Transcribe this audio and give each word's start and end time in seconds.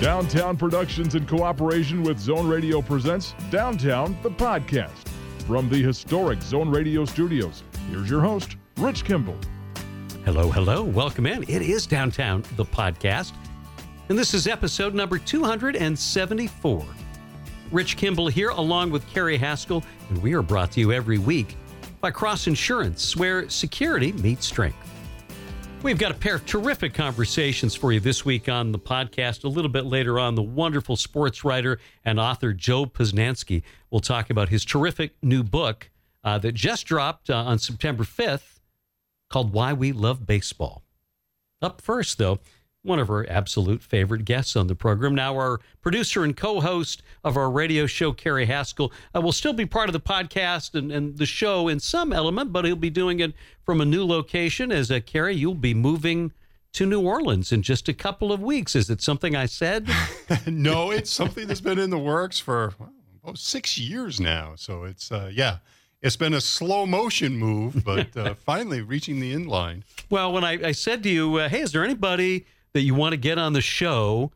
Downtown 0.00 0.56
Productions 0.56 1.16
in 1.16 1.26
cooperation 1.26 2.04
with 2.04 2.20
Zone 2.20 2.46
Radio 2.46 2.80
presents 2.80 3.34
Downtown 3.50 4.16
the 4.22 4.30
Podcast. 4.30 5.08
From 5.44 5.68
the 5.68 5.82
historic 5.82 6.40
Zone 6.40 6.70
Radio 6.70 7.04
studios, 7.04 7.64
here's 7.90 8.08
your 8.08 8.20
host, 8.20 8.54
Rich 8.76 9.04
Kimball. 9.04 9.36
Hello, 10.24 10.52
hello. 10.52 10.84
Welcome 10.84 11.26
in. 11.26 11.42
It 11.48 11.62
is 11.62 11.84
Downtown 11.84 12.44
the 12.54 12.64
Podcast, 12.64 13.32
and 14.08 14.16
this 14.16 14.34
is 14.34 14.46
episode 14.46 14.94
number 14.94 15.18
274. 15.18 16.84
Rich 17.72 17.96
Kimball 17.96 18.28
here, 18.28 18.50
along 18.50 18.92
with 18.92 19.04
Carrie 19.08 19.36
Haskell, 19.36 19.82
and 20.10 20.22
we 20.22 20.32
are 20.32 20.42
brought 20.42 20.70
to 20.72 20.80
you 20.80 20.92
every 20.92 21.18
week 21.18 21.56
by 22.00 22.12
Cross 22.12 22.46
Insurance, 22.46 23.16
where 23.16 23.48
security 23.48 24.12
meets 24.12 24.46
strength. 24.46 24.76
We've 25.80 25.96
got 25.98 26.10
a 26.10 26.14
pair 26.14 26.34
of 26.34 26.44
terrific 26.44 26.92
conversations 26.92 27.76
for 27.76 27.92
you 27.92 28.00
this 28.00 28.24
week 28.24 28.48
on 28.48 28.72
the 28.72 28.80
podcast. 28.80 29.44
A 29.44 29.48
little 29.48 29.70
bit 29.70 29.86
later 29.86 30.18
on, 30.18 30.34
the 30.34 30.42
wonderful 30.42 30.96
sports 30.96 31.44
writer 31.44 31.78
and 32.04 32.18
author 32.18 32.52
Joe 32.52 32.84
Posnanski 32.84 33.62
will 33.88 34.00
talk 34.00 34.28
about 34.28 34.48
his 34.48 34.64
terrific 34.64 35.14
new 35.22 35.44
book 35.44 35.88
uh, 36.24 36.36
that 36.38 36.52
just 36.52 36.84
dropped 36.84 37.30
uh, 37.30 37.36
on 37.36 37.60
September 37.60 38.02
5th 38.02 38.58
called 39.30 39.52
Why 39.52 39.72
We 39.72 39.92
Love 39.92 40.26
Baseball. 40.26 40.82
Up 41.62 41.80
first, 41.80 42.18
though, 42.18 42.40
one 42.88 42.98
of 42.98 43.10
our 43.10 43.26
absolute 43.28 43.82
favorite 43.82 44.24
guests 44.24 44.56
on 44.56 44.66
the 44.66 44.74
program. 44.74 45.14
Now, 45.14 45.34
our 45.34 45.60
producer 45.82 46.24
and 46.24 46.36
co 46.36 46.60
host 46.60 47.02
of 47.22 47.36
our 47.36 47.50
radio 47.50 47.86
show, 47.86 48.12
Carrie 48.12 48.46
Haskell, 48.46 48.92
uh, 49.14 49.20
will 49.20 49.32
still 49.32 49.52
be 49.52 49.66
part 49.66 49.88
of 49.88 49.92
the 49.92 50.00
podcast 50.00 50.74
and, 50.74 50.90
and 50.90 51.18
the 51.18 51.26
show 51.26 51.68
in 51.68 51.78
some 51.78 52.12
element, 52.12 52.52
but 52.52 52.64
he'll 52.64 52.74
be 52.74 52.90
doing 52.90 53.20
it 53.20 53.34
from 53.62 53.80
a 53.80 53.84
new 53.84 54.04
location. 54.04 54.72
As 54.72 54.90
uh, 54.90 55.00
Carrie, 55.04 55.36
you'll 55.36 55.54
be 55.54 55.74
moving 55.74 56.32
to 56.72 56.86
New 56.86 57.00
Orleans 57.00 57.52
in 57.52 57.62
just 57.62 57.88
a 57.88 57.94
couple 57.94 58.32
of 58.32 58.40
weeks. 58.40 58.74
Is 58.74 58.90
it 58.90 59.00
something 59.00 59.36
I 59.36 59.46
said? 59.46 59.88
no, 60.46 60.90
it's 60.90 61.10
something 61.10 61.46
that's 61.46 61.60
been 61.60 61.78
in 61.78 61.90
the 61.90 61.98
works 61.98 62.38
for 62.38 62.74
well, 63.22 63.36
six 63.36 63.78
years 63.78 64.20
now. 64.20 64.54
So 64.56 64.84
it's, 64.84 65.12
uh, 65.12 65.30
yeah. 65.32 65.58
It's 66.00 66.16
been 66.16 66.32
a 66.32 66.40
slow 66.40 66.86
motion 66.86 67.36
move, 67.36 67.82
but 67.84 68.16
uh, 68.16 68.34
finally 68.46 68.82
reaching 68.82 69.18
the 69.18 69.32
end 69.32 69.48
line. 69.48 69.82
Well, 70.08 70.32
when 70.32 70.44
I, 70.44 70.68
I 70.68 70.72
said 70.72 71.02
to 71.02 71.08
you, 71.08 71.36
uh, 71.36 71.48
hey, 71.48 71.60
is 71.60 71.72
there 71.72 71.84
anybody 71.84 72.46
that 72.72 72.82
you 72.82 72.94
want 72.94 73.12
to 73.12 73.16
get 73.16 73.38
on 73.38 73.52
the 73.52 73.60
show 73.60 74.32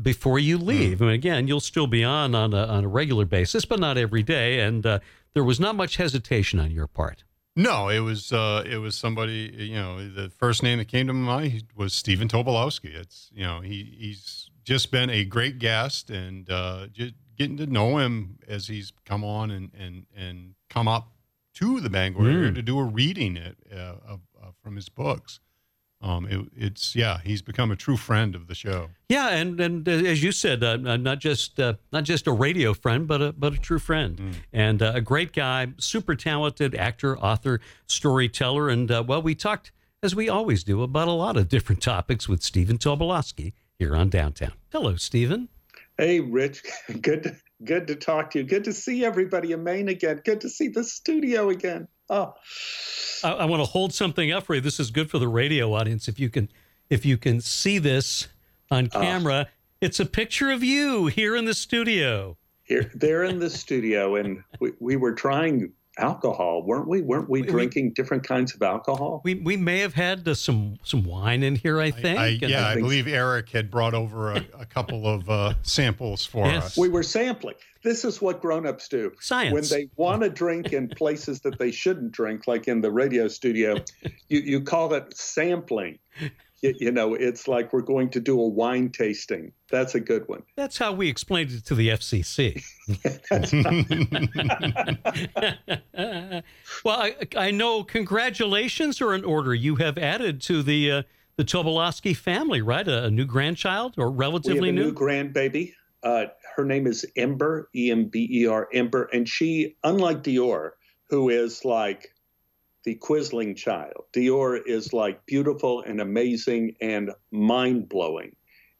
before 0.00 0.38
you 0.38 0.58
hmm. 0.58 0.66
leave. 0.66 0.98
Mm. 0.98 1.02
I 1.02 1.04
mean, 1.06 1.14
again, 1.14 1.48
you'll 1.48 1.60
still 1.60 1.86
be 1.86 2.04
on 2.04 2.34
on 2.34 2.52
a, 2.52 2.64
on 2.66 2.84
a 2.84 2.88
regular 2.88 3.24
basis, 3.24 3.64
but 3.64 3.80
not 3.80 3.96
every 3.96 4.22
day. 4.22 4.60
And 4.60 4.84
uh, 4.84 4.98
there 5.34 5.44
was 5.44 5.60
not 5.60 5.76
much 5.76 5.96
hesitation 5.96 6.58
on 6.58 6.70
your 6.70 6.86
part. 6.86 7.24
No, 7.56 7.88
it 7.88 8.00
was 8.00 8.32
uh, 8.32 8.64
it 8.66 8.78
was 8.78 8.96
somebody. 8.96 9.52
You 9.56 9.76
know, 9.76 10.08
the 10.08 10.30
first 10.30 10.62
name 10.62 10.78
that 10.78 10.88
came 10.88 11.06
to 11.06 11.12
my 11.12 11.36
mind 11.36 11.64
was 11.76 11.92
Stephen 11.92 12.26
Tobolowsky. 12.26 12.94
It's 12.94 13.30
you 13.32 13.44
know 13.44 13.60
he 13.60 13.94
he's 13.96 14.50
just 14.64 14.90
been 14.90 15.10
a 15.10 15.24
great 15.24 15.58
guest 15.58 16.10
and 16.10 16.50
uh, 16.50 16.88
just 16.92 17.14
getting 17.36 17.56
to 17.58 17.66
know 17.66 17.98
him 17.98 18.38
as 18.48 18.66
he's 18.66 18.92
come 19.04 19.22
on 19.22 19.52
and 19.52 19.70
and 19.78 20.06
and 20.16 20.54
come 20.68 20.88
up 20.88 21.12
to 21.54 21.78
the 21.78 21.90
Bangor 21.90 22.22
mm. 22.22 22.54
to 22.56 22.62
do 22.62 22.80
a 22.80 22.82
reading 22.82 23.36
it, 23.36 23.56
uh, 23.72 23.94
of, 24.04 24.20
from 24.60 24.74
his 24.74 24.88
books 24.88 25.38
um, 26.04 26.26
it, 26.26 26.40
it's 26.54 26.94
yeah, 26.94 27.18
he's 27.24 27.40
become 27.40 27.70
a 27.70 27.76
true 27.76 27.96
friend 27.96 28.34
of 28.34 28.46
the 28.46 28.54
show. 28.54 28.90
Yeah, 29.08 29.30
and 29.30 29.58
and 29.58 29.88
uh, 29.88 29.92
as 29.92 30.22
you 30.22 30.32
said, 30.32 30.62
uh, 30.62 30.78
uh, 30.84 30.96
not 30.98 31.18
just 31.18 31.58
uh, 31.58 31.74
not 31.92 32.04
just 32.04 32.26
a 32.26 32.32
radio 32.32 32.74
friend, 32.74 33.08
but 33.08 33.22
a 33.22 33.32
but 33.32 33.54
a 33.54 33.56
true 33.56 33.78
friend, 33.78 34.18
mm. 34.18 34.34
and 34.52 34.82
uh, 34.82 34.92
a 34.94 35.00
great 35.00 35.32
guy, 35.32 35.68
super 35.78 36.14
talented 36.14 36.74
actor, 36.74 37.18
author, 37.18 37.60
storyteller, 37.86 38.68
and 38.68 38.90
uh, 38.90 39.02
well, 39.06 39.22
we 39.22 39.34
talked 39.34 39.72
as 40.02 40.14
we 40.14 40.28
always 40.28 40.62
do 40.62 40.82
about 40.82 41.08
a 41.08 41.12
lot 41.12 41.38
of 41.38 41.48
different 41.48 41.82
topics 41.82 42.28
with 42.28 42.42
Stephen 42.42 42.76
Tobolowsky 42.76 43.54
here 43.78 43.96
on 43.96 44.10
Downtown. 44.10 44.52
Hello, 44.70 44.96
Stephen. 44.96 45.48
Hey, 45.96 46.20
Rich. 46.20 46.64
Good 47.00 47.22
to, 47.22 47.36
good 47.62 47.86
to 47.86 47.94
talk 47.94 48.32
to 48.32 48.40
you. 48.40 48.44
Good 48.44 48.64
to 48.64 48.72
see 48.72 49.04
everybody 49.04 49.52
in 49.52 49.62
Maine 49.62 49.88
again. 49.88 50.20
Good 50.24 50.40
to 50.42 50.50
see 50.50 50.68
the 50.68 50.82
studio 50.82 51.50
again. 51.50 51.88
Oh. 52.10 52.34
I, 53.22 53.32
I 53.32 53.44
want 53.46 53.60
to 53.60 53.66
hold 53.66 53.94
something 53.94 54.30
up 54.32 54.44
for 54.44 54.54
you. 54.54 54.60
This 54.60 54.78
is 54.78 54.90
good 54.90 55.10
for 55.10 55.18
the 55.18 55.28
radio 55.28 55.72
audience. 55.72 56.08
If 56.08 56.18
you 56.18 56.28
can, 56.30 56.48
if 56.90 57.04
you 57.04 57.16
can 57.16 57.40
see 57.40 57.78
this 57.78 58.28
on 58.70 58.90
ah. 58.94 59.00
camera, 59.00 59.48
it's 59.80 60.00
a 60.00 60.06
picture 60.06 60.50
of 60.50 60.62
you 60.62 61.06
here 61.06 61.36
in 61.36 61.44
the 61.44 61.54
studio. 61.54 62.36
Here, 62.62 62.90
they're 62.94 63.24
in 63.24 63.38
the 63.38 63.50
studio, 63.50 64.16
and 64.16 64.42
we, 64.58 64.72
we 64.80 64.96
were 64.96 65.12
trying 65.12 65.72
alcohol, 65.98 66.62
weren't 66.62 66.88
we? 66.88 67.02
Weren't 67.02 67.28
we 67.28 67.42
drinking 67.42 67.86
we, 67.86 67.90
different 67.90 68.24
kinds 68.26 68.54
of 68.54 68.62
alcohol? 68.62 69.20
We 69.24 69.34
we 69.34 69.56
may 69.56 69.78
have 69.80 69.94
had 69.94 70.26
uh, 70.26 70.34
some 70.34 70.78
some 70.82 71.04
wine 71.04 71.42
in 71.42 71.56
here. 71.56 71.80
I 71.80 71.90
think. 71.90 72.18
I, 72.18 72.24
I, 72.24 72.28
yeah, 72.40 72.68
I, 72.68 72.72
I 72.72 72.74
believe 72.76 73.06
Eric 73.06 73.50
had 73.50 73.70
brought 73.70 73.94
over 73.94 74.32
a, 74.32 74.44
a 74.58 74.66
couple 74.66 75.06
of 75.06 75.28
uh, 75.28 75.54
samples 75.62 76.24
for 76.24 76.46
yes. 76.46 76.64
us. 76.64 76.76
We 76.76 76.88
were 76.88 77.02
sampling. 77.02 77.56
This 77.82 78.04
is 78.04 78.22
what 78.22 78.40
grown-ups 78.40 78.88
do. 78.88 79.12
Science. 79.20 79.52
When 79.52 79.64
they 79.64 79.90
want 79.96 80.22
to 80.22 80.30
drink 80.30 80.72
in 80.72 80.88
places 80.88 81.40
that 81.40 81.58
they 81.58 81.70
shouldn't 81.70 82.12
drink, 82.12 82.46
like 82.46 82.66
in 82.66 82.80
the 82.80 82.90
radio 82.90 83.28
studio, 83.28 83.76
you 84.28 84.40
you 84.40 84.60
call 84.62 84.94
it 84.94 85.16
sampling 85.16 85.98
you 86.64 86.90
know, 86.90 87.14
it's 87.14 87.46
like 87.46 87.72
we're 87.72 87.82
going 87.82 88.08
to 88.10 88.20
do 88.20 88.40
a 88.40 88.48
wine 88.48 88.90
tasting. 88.90 89.52
That's 89.70 89.94
a 89.94 90.00
good 90.00 90.26
one. 90.28 90.42
That's 90.56 90.78
how 90.78 90.92
we 90.92 91.08
explained 91.08 91.50
it 91.50 91.64
to 91.66 91.74
the 91.74 91.90
FCC. 91.90 92.64
well, 96.84 97.00
I, 97.00 97.16
I, 97.36 97.50
know 97.50 97.84
congratulations 97.84 99.00
are 99.00 99.14
in 99.14 99.24
order. 99.24 99.54
You 99.54 99.76
have 99.76 99.98
added 99.98 100.40
to 100.42 100.62
the 100.62 100.90
uh, 100.90 101.02
the 101.36 101.44
Tobolowsky 101.44 102.16
family, 102.16 102.62
right? 102.62 102.86
A, 102.86 103.04
a, 103.04 103.10
new 103.10 103.26
grandchild 103.26 103.94
or 103.98 104.10
relatively 104.10 104.72
new? 104.72 104.84
new 104.84 104.94
grandbaby. 104.94 105.72
Uh, 106.02 106.26
her 106.56 106.64
name 106.64 106.86
is 106.86 107.06
Ember, 107.16 107.68
E 107.74 107.90
M 107.90 108.06
B 108.06 108.28
E 108.30 108.46
R, 108.46 108.68
Ember, 108.72 109.08
and 109.12 109.28
she, 109.28 109.76
unlike 109.84 110.22
Dior, 110.22 110.70
who 111.10 111.28
is 111.28 111.64
like 111.64 112.13
the 112.84 112.94
Quisling 112.96 113.56
child. 113.56 114.04
Dior 114.12 114.60
is 114.66 114.92
like 114.92 115.24
beautiful 115.26 115.82
and 115.82 116.00
amazing 116.00 116.76
and 116.80 117.10
mind 117.30 117.88
blowing. 117.88 118.36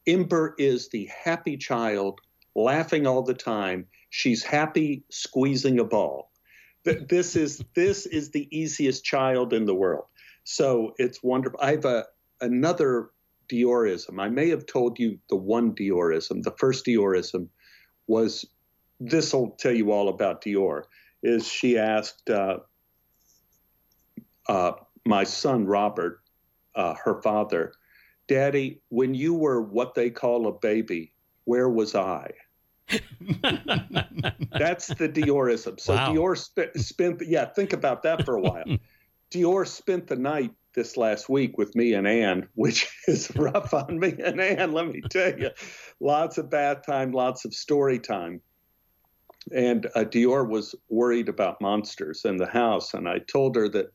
Ember 0.06 0.54
is 0.58 0.90
the 0.90 1.06
happy 1.06 1.56
child, 1.56 2.20
laughing 2.54 3.06
all 3.06 3.22
the 3.22 3.34
time. 3.34 3.86
She's 4.10 4.44
happy 4.44 5.02
squeezing 5.08 5.80
a 5.80 5.84
ball. 5.84 6.30
This 6.84 7.34
is 7.34 7.64
this 7.74 8.04
is 8.04 8.30
the 8.30 8.46
easiest 8.56 9.04
child 9.04 9.54
in 9.54 9.64
the 9.64 9.74
world. 9.74 10.04
So 10.44 10.94
it's 10.98 11.22
wonderful. 11.22 11.58
I 11.62 11.72
have 11.72 11.86
a 11.86 12.04
another 12.42 13.10
Diorism. 13.50 14.20
I 14.20 14.28
may 14.28 14.50
have 14.50 14.66
told 14.66 14.98
you 14.98 15.18
the 15.30 15.36
one 15.36 15.74
Diorism. 15.74 16.42
The 16.42 16.54
first 16.58 16.84
Diorism 16.84 17.48
was 18.06 18.44
this 19.00 19.32
will 19.32 19.50
tell 19.52 19.72
you 19.72 19.92
all 19.92 20.10
about 20.10 20.42
Dior. 20.42 20.82
Is 21.22 21.48
she 21.48 21.78
asked 21.78 22.28
uh, 22.28 22.58
uh, 24.48 24.72
my 25.04 25.24
son 25.24 25.66
Robert, 25.66 26.20
uh, 26.74 26.94
her 27.04 27.20
father, 27.22 27.72
Daddy, 28.26 28.80
when 28.88 29.14
you 29.14 29.34
were 29.34 29.60
what 29.60 29.94
they 29.94 30.10
call 30.10 30.46
a 30.46 30.52
baby, 30.52 31.12
where 31.44 31.68
was 31.68 31.94
I? 31.94 32.30
That's 32.88 34.88
the 34.88 35.08
Diorism. 35.08 35.80
So 35.80 35.94
wow. 35.94 36.12
Dior 36.12 36.36
sp- 36.36 36.76
spent, 36.76 37.22
yeah, 37.26 37.46
think 37.46 37.72
about 37.72 38.02
that 38.02 38.24
for 38.24 38.36
a 38.36 38.40
while. 38.40 38.64
Dior 39.30 39.66
spent 39.66 40.06
the 40.06 40.16
night 40.16 40.52
this 40.74 40.96
last 40.96 41.28
week 41.28 41.56
with 41.56 41.74
me 41.74 41.94
and 41.94 42.06
Ann, 42.06 42.48
which 42.54 42.88
is 43.08 43.34
rough 43.36 43.72
on 43.74 43.98
me 43.98 44.14
and 44.24 44.40
Ann, 44.40 44.72
let 44.72 44.88
me 44.88 45.02
tell 45.10 45.38
you. 45.38 45.50
Lots 46.00 46.38
of 46.38 46.50
bath 46.50 46.84
time, 46.86 47.12
lots 47.12 47.44
of 47.44 47.54
story 47.54 47.98
time. 47.98 48.40
And 49.52 49.86
uh, 49.94 50.04
Dior 50.04 50.48
was 50.48 50.74
worried 50.88 51.28
about 51.28 51.60
monsters 51.60 52.24
in 52.24 52.38
the 52.38 52.46
house. 52.46 52.94
And 52.94 53.08
I 53.08 53.18
told 53.18 53.56
her 53.56 53.68
that 53.70 53.92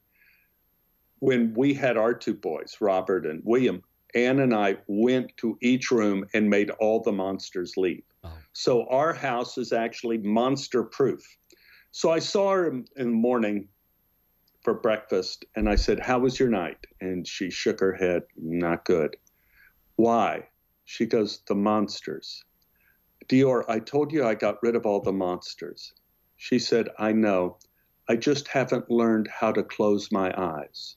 when 1.20 1.54
we 1.54 1.74
had 1.74 1.98
our 1.98 2.14
two 2.14 2.34
boys, 2.34 2.78
Robert 2.80 3.26
and 3.26 3.42
William, 3.44 3.84
Ann 4.16 4.40
and 4.40 4.54
I 4.54 4.78
went 4.88 5.36
to 5.38 5.58
each 5.62 5.92
room 5.92 6.26
and 6.34 6.50
made 6.50 6.72
all 6.72 7.02
the 7.02 7.12
monsters 7.12 7.74
leave. 7.78 8.04
Oh. 8.24 8.34
So 8.54 8.88
our 8.88 9.14
house 9.14 9.58
is 9.58 9.72
actually 9.72 10.18
monster 10.18 10.84
proof. 10.84 11.22
So 11.92 12.12
I 12.12 12.20
saw 12.20 12.52
her 12.52 12.68
in 12.70 12.86
the 12.96 13.06
morning 13.06 13.68
for 14.64 14.74
breakfast 14.74 15.46
and 15.56 15.70
I 15.70 15.76
said, 15.76 16.00
How 16.00 16.20
was 16.20 16.40
your 16.40 16.50
night? 16.50 16.86
And 17.02 17.28
she 17.28 17.50
shook 17.50 17.80
her 17.80 17.94
head, 17.94 18.24
Not 18.38 18.86
good. 18.86 19.16
Why? 19.96 20.48
She 20.86 21.06
goes, 21.06 21.42
The 21.48 21.56
monsters. 21.56 22.44
Dior, 23.28 23.64
I 23.68 23.80
told 23.80 24.12
you 24.12 24.26
I 24.26 24.34
got 24.34 24.62
rid 24.64 24.76
of 24.76 24.86
all 24.86 25.02
the 25.02 25.14
monsters. 25.14 25.94
She 26.38 26.58
said, 26.58 26.90
I 26.98 27.12
know. 27.12 27.58
I 28.08 28.16
just 28.16 28.48
haven't 28.48 28.90
learned 28.90 29.28
how 29.28 29.52
to 29.52 29.62
close 29.62 30.12
my 30.12 30.34
eyes. 30.36 30.96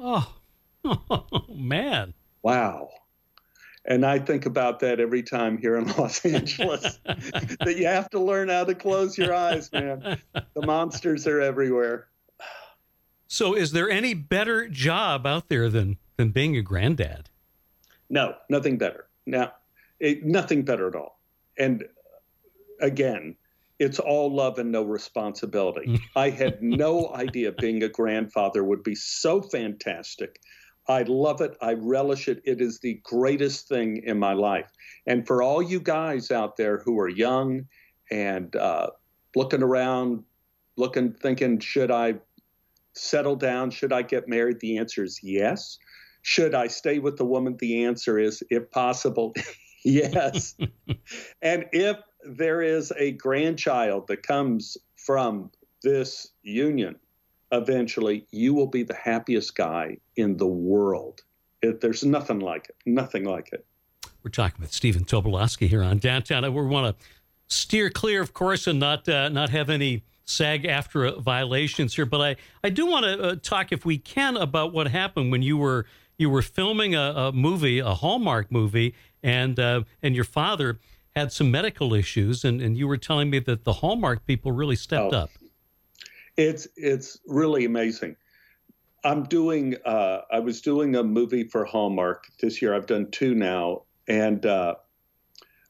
Oh, 0.00 0.34
oh 0.84 1.44
man. 1.54 2.14
Wow. 2.42 2.88
And 3.84 4.04
I 4.04 4.18
think 4.18 4.46
about 4.46 4.80
that 4.80 4.98
every 4.98 5.22
time 5.22 5.58
here 5.58 5.76
in 5.76 5.86
Los 5.96 6.24
Angeles 6.24 6.98
that 7.04 7.76
you 7.76 7.86
have 7.86 8.08
to 8.10 8.20
learn 8.20 8.48
how 8.48 8.64
to 8.64 8.74
close 8.74 9.16
your 9.16 9.34
eyes, 9.34 9.70
man. 9.72 10.18
The 10.32 10.66
monsters 10.66 11.26
are 11.26 11.40
everywhere. 11.40 12.08
So, 13.28 13.54
is 13.54 13.72
there 13.72 13.88
any 13.88 14.12
better 14.14 14.68
job 14.68 15.26
out 15.26 15.48
there 15.48 15.68
than, 15.68 15.98
than 16.16 16.30
being 16.30 16.56
a 16.56 16.62
granddad? 16.62 17.30
No, 18.08 18.34
nothing 18.48 18.76
better. 18.76 19.06
Now, 19.24 19.52
it, 20.00 20.24
nothing 20.24 20.62
better 20.62 20.88
at 20.88 20.96
all. 20.96 21.20
And 21.56 21.84
uh, 21.84 22.86
again, 22.86 23.36
it's 23.80 23.98
all 23.98 24.32
love 24.32 24.58
and 24.58 24.70
no 24.70 24.82
responsibility. 24.82 26.00
I 26.14 26.28
had 26.28 26.62
no 26.62 27.12
idea 27.14 27.50
being 27.50 27.82
a 27.82 27.88
grandfather 27.88 28.62
would 28.62 28.82
be 28.82 28.94
so 28.94 29.40
fantastic. 29.40 30.38
I 30.86 31.02
love 31.04 31.40
it. 31.40 31.56
I 31.62 31.72
relish 31.72 32.28
it. 32.28 32.42
It 32.44 32.60
is 32.60 32.80
the 32.80 33.00
greatest 33.02 33.68
thing 33.68 34.02
in 34.04 34.18
my 34.18 34.34
life. 34.34 34.70
And 35.06 35.26
for 35.26 35.42
all 35.42 35.62
you 35.62 35.80
guys 35.80 36.30
out 36.30 36.58
there 36.58 36.78
who 36.84 37.00
are 37.00 37.08
young 37.08 37.66
and 38.10 38.54
uh, 38.54 38.88
looking 39.34 39.62
around, 39.62 40.24
looking, 40.76 41.14
thinking, 41.14 41.58
should 41.58 41.90
I 41.90 42.16
settle 42.92 43.36
down? 43.36 43.70
Should 43.70 43.94
I 43.94 44.02
get 44.02 44.28
married? 44.28 44.60
The 44.60 44.76
answer 44.76 45.04
is 45.04 45.20
yes. 45.22 45.78
Should 46.20 46.54
I 46.54 46.66
stay 46.66 46.98
with 46.98 47.16
the 47.16 47.24
woman? 47.24 47.56
The 47.58 47.84
answer 47.84 48.18
is, 48.18 48.42
if 48.50 48.70
possible, 48.70 49.32
yes. 49.84 50.54
and 51.42 51.64
if 51.72 51.96
there 52.24 52.62
is 52.62 52.92
a 52.96 53.12
grandchild 53.12 54.06
that 54.08 54.22
comes 54.22 54.76
from 54.96 55.50
this 55.82 56.28
union, 56.42 56.96
eventually 57.52 58.26
you 58.30 58.54
will 58.54 58.66
be 58.66 58.82
the 58.82 58.94
happiest 58.94 59.54
guy 59.54 59.96
in 60.16 60.36
the 60.36 60.46
world. 60.46 61.22
It, 61.62 61.80
there's 61.80 62.04
nothing 62.04 62.40
like 62.40 62.68
it. 62.68 62.76
Nothing 62.86 63.24
like 63.24 63.52
it. 63.52 63.64
We're 64.22 64.30
talking 64.30 64.60
with 64.60 64.72
Stephen 64.72 65.04
Tobolowsky 65.04 65.68
here 65.68 65.82
on 65.82 65.98
Downtown. 65.98 66.42
We 66.54 66.66
want 66.66 66.98
to 66.98 67.04
steer 67.46 67.90
clear, 67.90 68.20
of 68.20 68.32
course, 68.32 68.66
and 68.66 68.78
not 68.78 69.08
uh, 69.08 69.28
not 69.30 69.50
have 69.50 69.70
any 69.70 70.04
SAG-AFTRA 70.24 71.22
violations 71.22 71.96
here. 71.96 72.06
But 72.06 72.20
I, 72.20 72.36
I 72.62 72.70
do 72.70 72.86
want 72.86 73.04
to 73.04 73.22
uh, 73.22 73.36
talk, 73.42 73.72
if 73.72 73.84
we 73.84 73.98
can, 73.98 74.36
about 74.36 74.72
what 74.72 74.88
happened 74.88 75.32
when 75.32 75.42
you 75.42 75.56
were 75.56 75.86
you 76.18 76.28
were 76.28 76.42
filming 76.42 76.94
a, 76.94 77.12
a 77.16 77.32
movie, 77.32 77.78
a 77.78 77.94
Hallmark 77.94 78.52
movie, 78.52 78.94
and 79.22 79.58
uh, 79.58 79.82
and 80.02 80.14
your 80.14 80.24
father 80.24 80.78
had 81.16 81.32
some 81.32 81.50
medical 81.50 81.94
issues, 81.94 82.44
and, 82.44 82.60
and 82.60 82.76
you 82.76 82.86
were 82.86 82.96
telling 82.96 83.30
me 83.30 83.40
that 83.40 83.64
the 83.64 83.72
Hallmark 83.72 84.26
people 84.26 84.52
really 84.52 84.76
stepped 84.76 85.12
oh, 85.12 85.18
up. 85.18 85.30
It's 86.36 86.68
it's 86.76 87.18
really 87.26 87.64
amazing. 87.64 88.16
I'm 89.02 89.24
doing. 89.24 89.76
Uh, 89.84 90.20
I 90.30 90.38
was 90.38 90.60
doing 90.60 90.96
a 90.96 91.02
movie 91.02 91.44
for 91.44 91.64
Hallmark 91.64 92.24
this 92.40 92.62
year. 92.62 92.74
I've 92.74 92.86
done 92.86 93.10
two 93.10 93.34
now, 93.34 93.82
and 94.08 94.44
uh, 94.46 94.76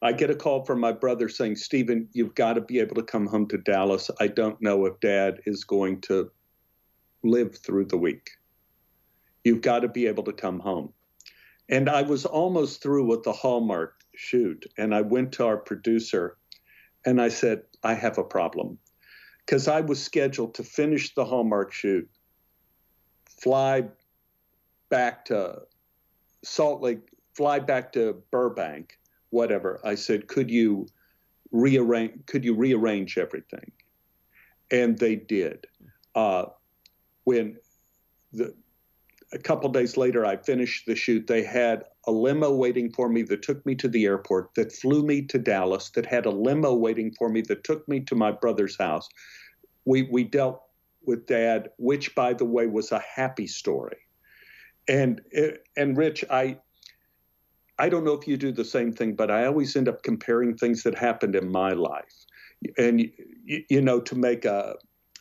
I 0.02 0.12
get 0.12 0.30
a 0.30 0.34
call 0.34 0.64
from 0.64 0.80
my 0.80 0.92
brother 0.92 1.28
saying, 1.28 1.56
"Stephen, 1.56 2.08
you've 2.12 2.34
got 2.34 2.54
to 2.54 2.60
be 2.60 2.78
able 2.78 2.96
to 2.96 3.02
come 3.02 3.26
home 3.26 3.48
to 3.48 3.58
Dallas. 3.58 4.10
I 4.20 4.28
don't 4.28 4.60
know 4.60 4.84
if 4.84 5.00
Dad 5.00 5.40
is 5.46 5.64
going 5.64 6.02
to 6.02 6.30
live 7.22 7.56
through 7.56 7.86
the 7.86 7.98
week." 7.98 8.30
You've 9.42 9.62
got 9.62 9.80
to 9.80 9.88
be 9.88 10.06
able 10.06 10.24
to 10.24 10.34
come 10.34 10.60
home. 10.60 10.92
And 11.70 11.88
I 11.88 12.02
was 12.02 12.26
almost 12.26 12.82
through 12.82 13.06
with 13.06 13.22
the 13.22 13.32
Hallmark 13.32 13.99
shoot. 14.20 14.66
And 14.76 14.94
I 14.94 15.00
went 15.00 15.32
to 15.32 15.46
our 15.46 15.56
producer 15.56 16.36
and 17.06 17.20
I 17.20 17.28
said, 17.28 17.62
I 17.82 17.94
have 17.94 18.18
a 18.18 18.24
problem. 18.24 18.78
Because 19.38 19.66
I 19.66 19.80
was 19.80 20.02
scheduled 20.02 20.54
to 20.54 20.62
finish 20.62 21.14
the 21.14 21.24
Hallmark 21.24 21.72
shoot, 21.72 22.08
fly 23.24 23.88
back 24.90 25.24
to 25.26 25.62
Salt 26.44 26.82
Lake, 26.82 27.00
fly 27.34 27.58
back 27.58 27.92
to 27.94 28.22
Burbank, 28.30 28.98
whatever. 29.30 29.80
I 29.82 29.94
said, 29.94 30.28
could 30.28 30.50
you 30.50 30.86
rearrange, 31.50 32.26
could 32.26 32.44
you 32.44 32.54
rearrange 32.54 33.16
everything? 33.16 33.72
And 34.70 34.98
they 34.98 35.16
did. 35.16 35.66
Uh, 36.14 36.46
when 37.24 37.56
the 38.32 38.54
a 39.32 39.38
couple 39.38 39.70
days 39.70 39.96
later, 39.96 40.26
I 40.26 40.36
finished 40.36 40.86
the 40.86 40.96
shoot. 40.96 41.26
They 41.26 41.44
had 41.44 41.84
a 42.06 42.12
limo 42.12 42.52
waiting 42.52 42.90
for 42.90 43.08
me 43.08 43.22
that 43.22 43.42
took 43.42 43.64
me 43.64 43.74
to 43.76 43.88
the 43.88 44.04
airport, 44.04 44.54
that 44.54 44.72
flew 44.72 45.04
me 45.04 45.22
to 45.22 45.38
Dallas, 45.38 45.90
that 45.90 46.06
had 46.06 46.26
a 46.26 46.30
limo 46.30 46.74
waiting 46.74 47.12
for 47.12 47.28
me 47.28 47.40
that 47.42 47.62
took 47.62 47.86
me 47.88 48.00
to 48.00 48.14
my 48.16 48.32
brother's 48.32 48.76
house. 48.76 49.08
We 49.84 50.02
we 50.10 50.24
dealt 50.24 50.62
with 51.04 51.26
Dad, 51.26 51.70
which, 51.78 52.14
by 52.14 52.32
the 52.32 52.44
way, 52.44 52.66
was 52.66 52.90
a 52.90 52.98
happy 52.98 53.46
story. 53.46 53.98
And 54.88 55.20
and 55.76 55.96
Rich, 55.96 56.24
I 56.28 56.58
I 57.78 57.88
don't 57.88 58.04
know 58.04 58.14
if 58.14 58.26
you 58.26 58.36
do 58.36 58.50
the 58.50 58.64
same 58.64 58.92
thing, 58.92 59.14
but 59.14 59.30
I 59.30 59.46
always 59.46 59.76
end 59.76 59.88
up 59.88 60.02
comparing 60.02 60.56
things 60.56 60.82
that 60.82 60.96
happened 60.96 61.36
in 61.36 61.52
my 61.52 61.70
life, 61.70 62.26
and 62.76 63.00
you, 63.00 63.62
you 63.68 63.80
know, 63.80 64.00
to 64.00 64.16
make 64.16 64.44
a 64.44 64.74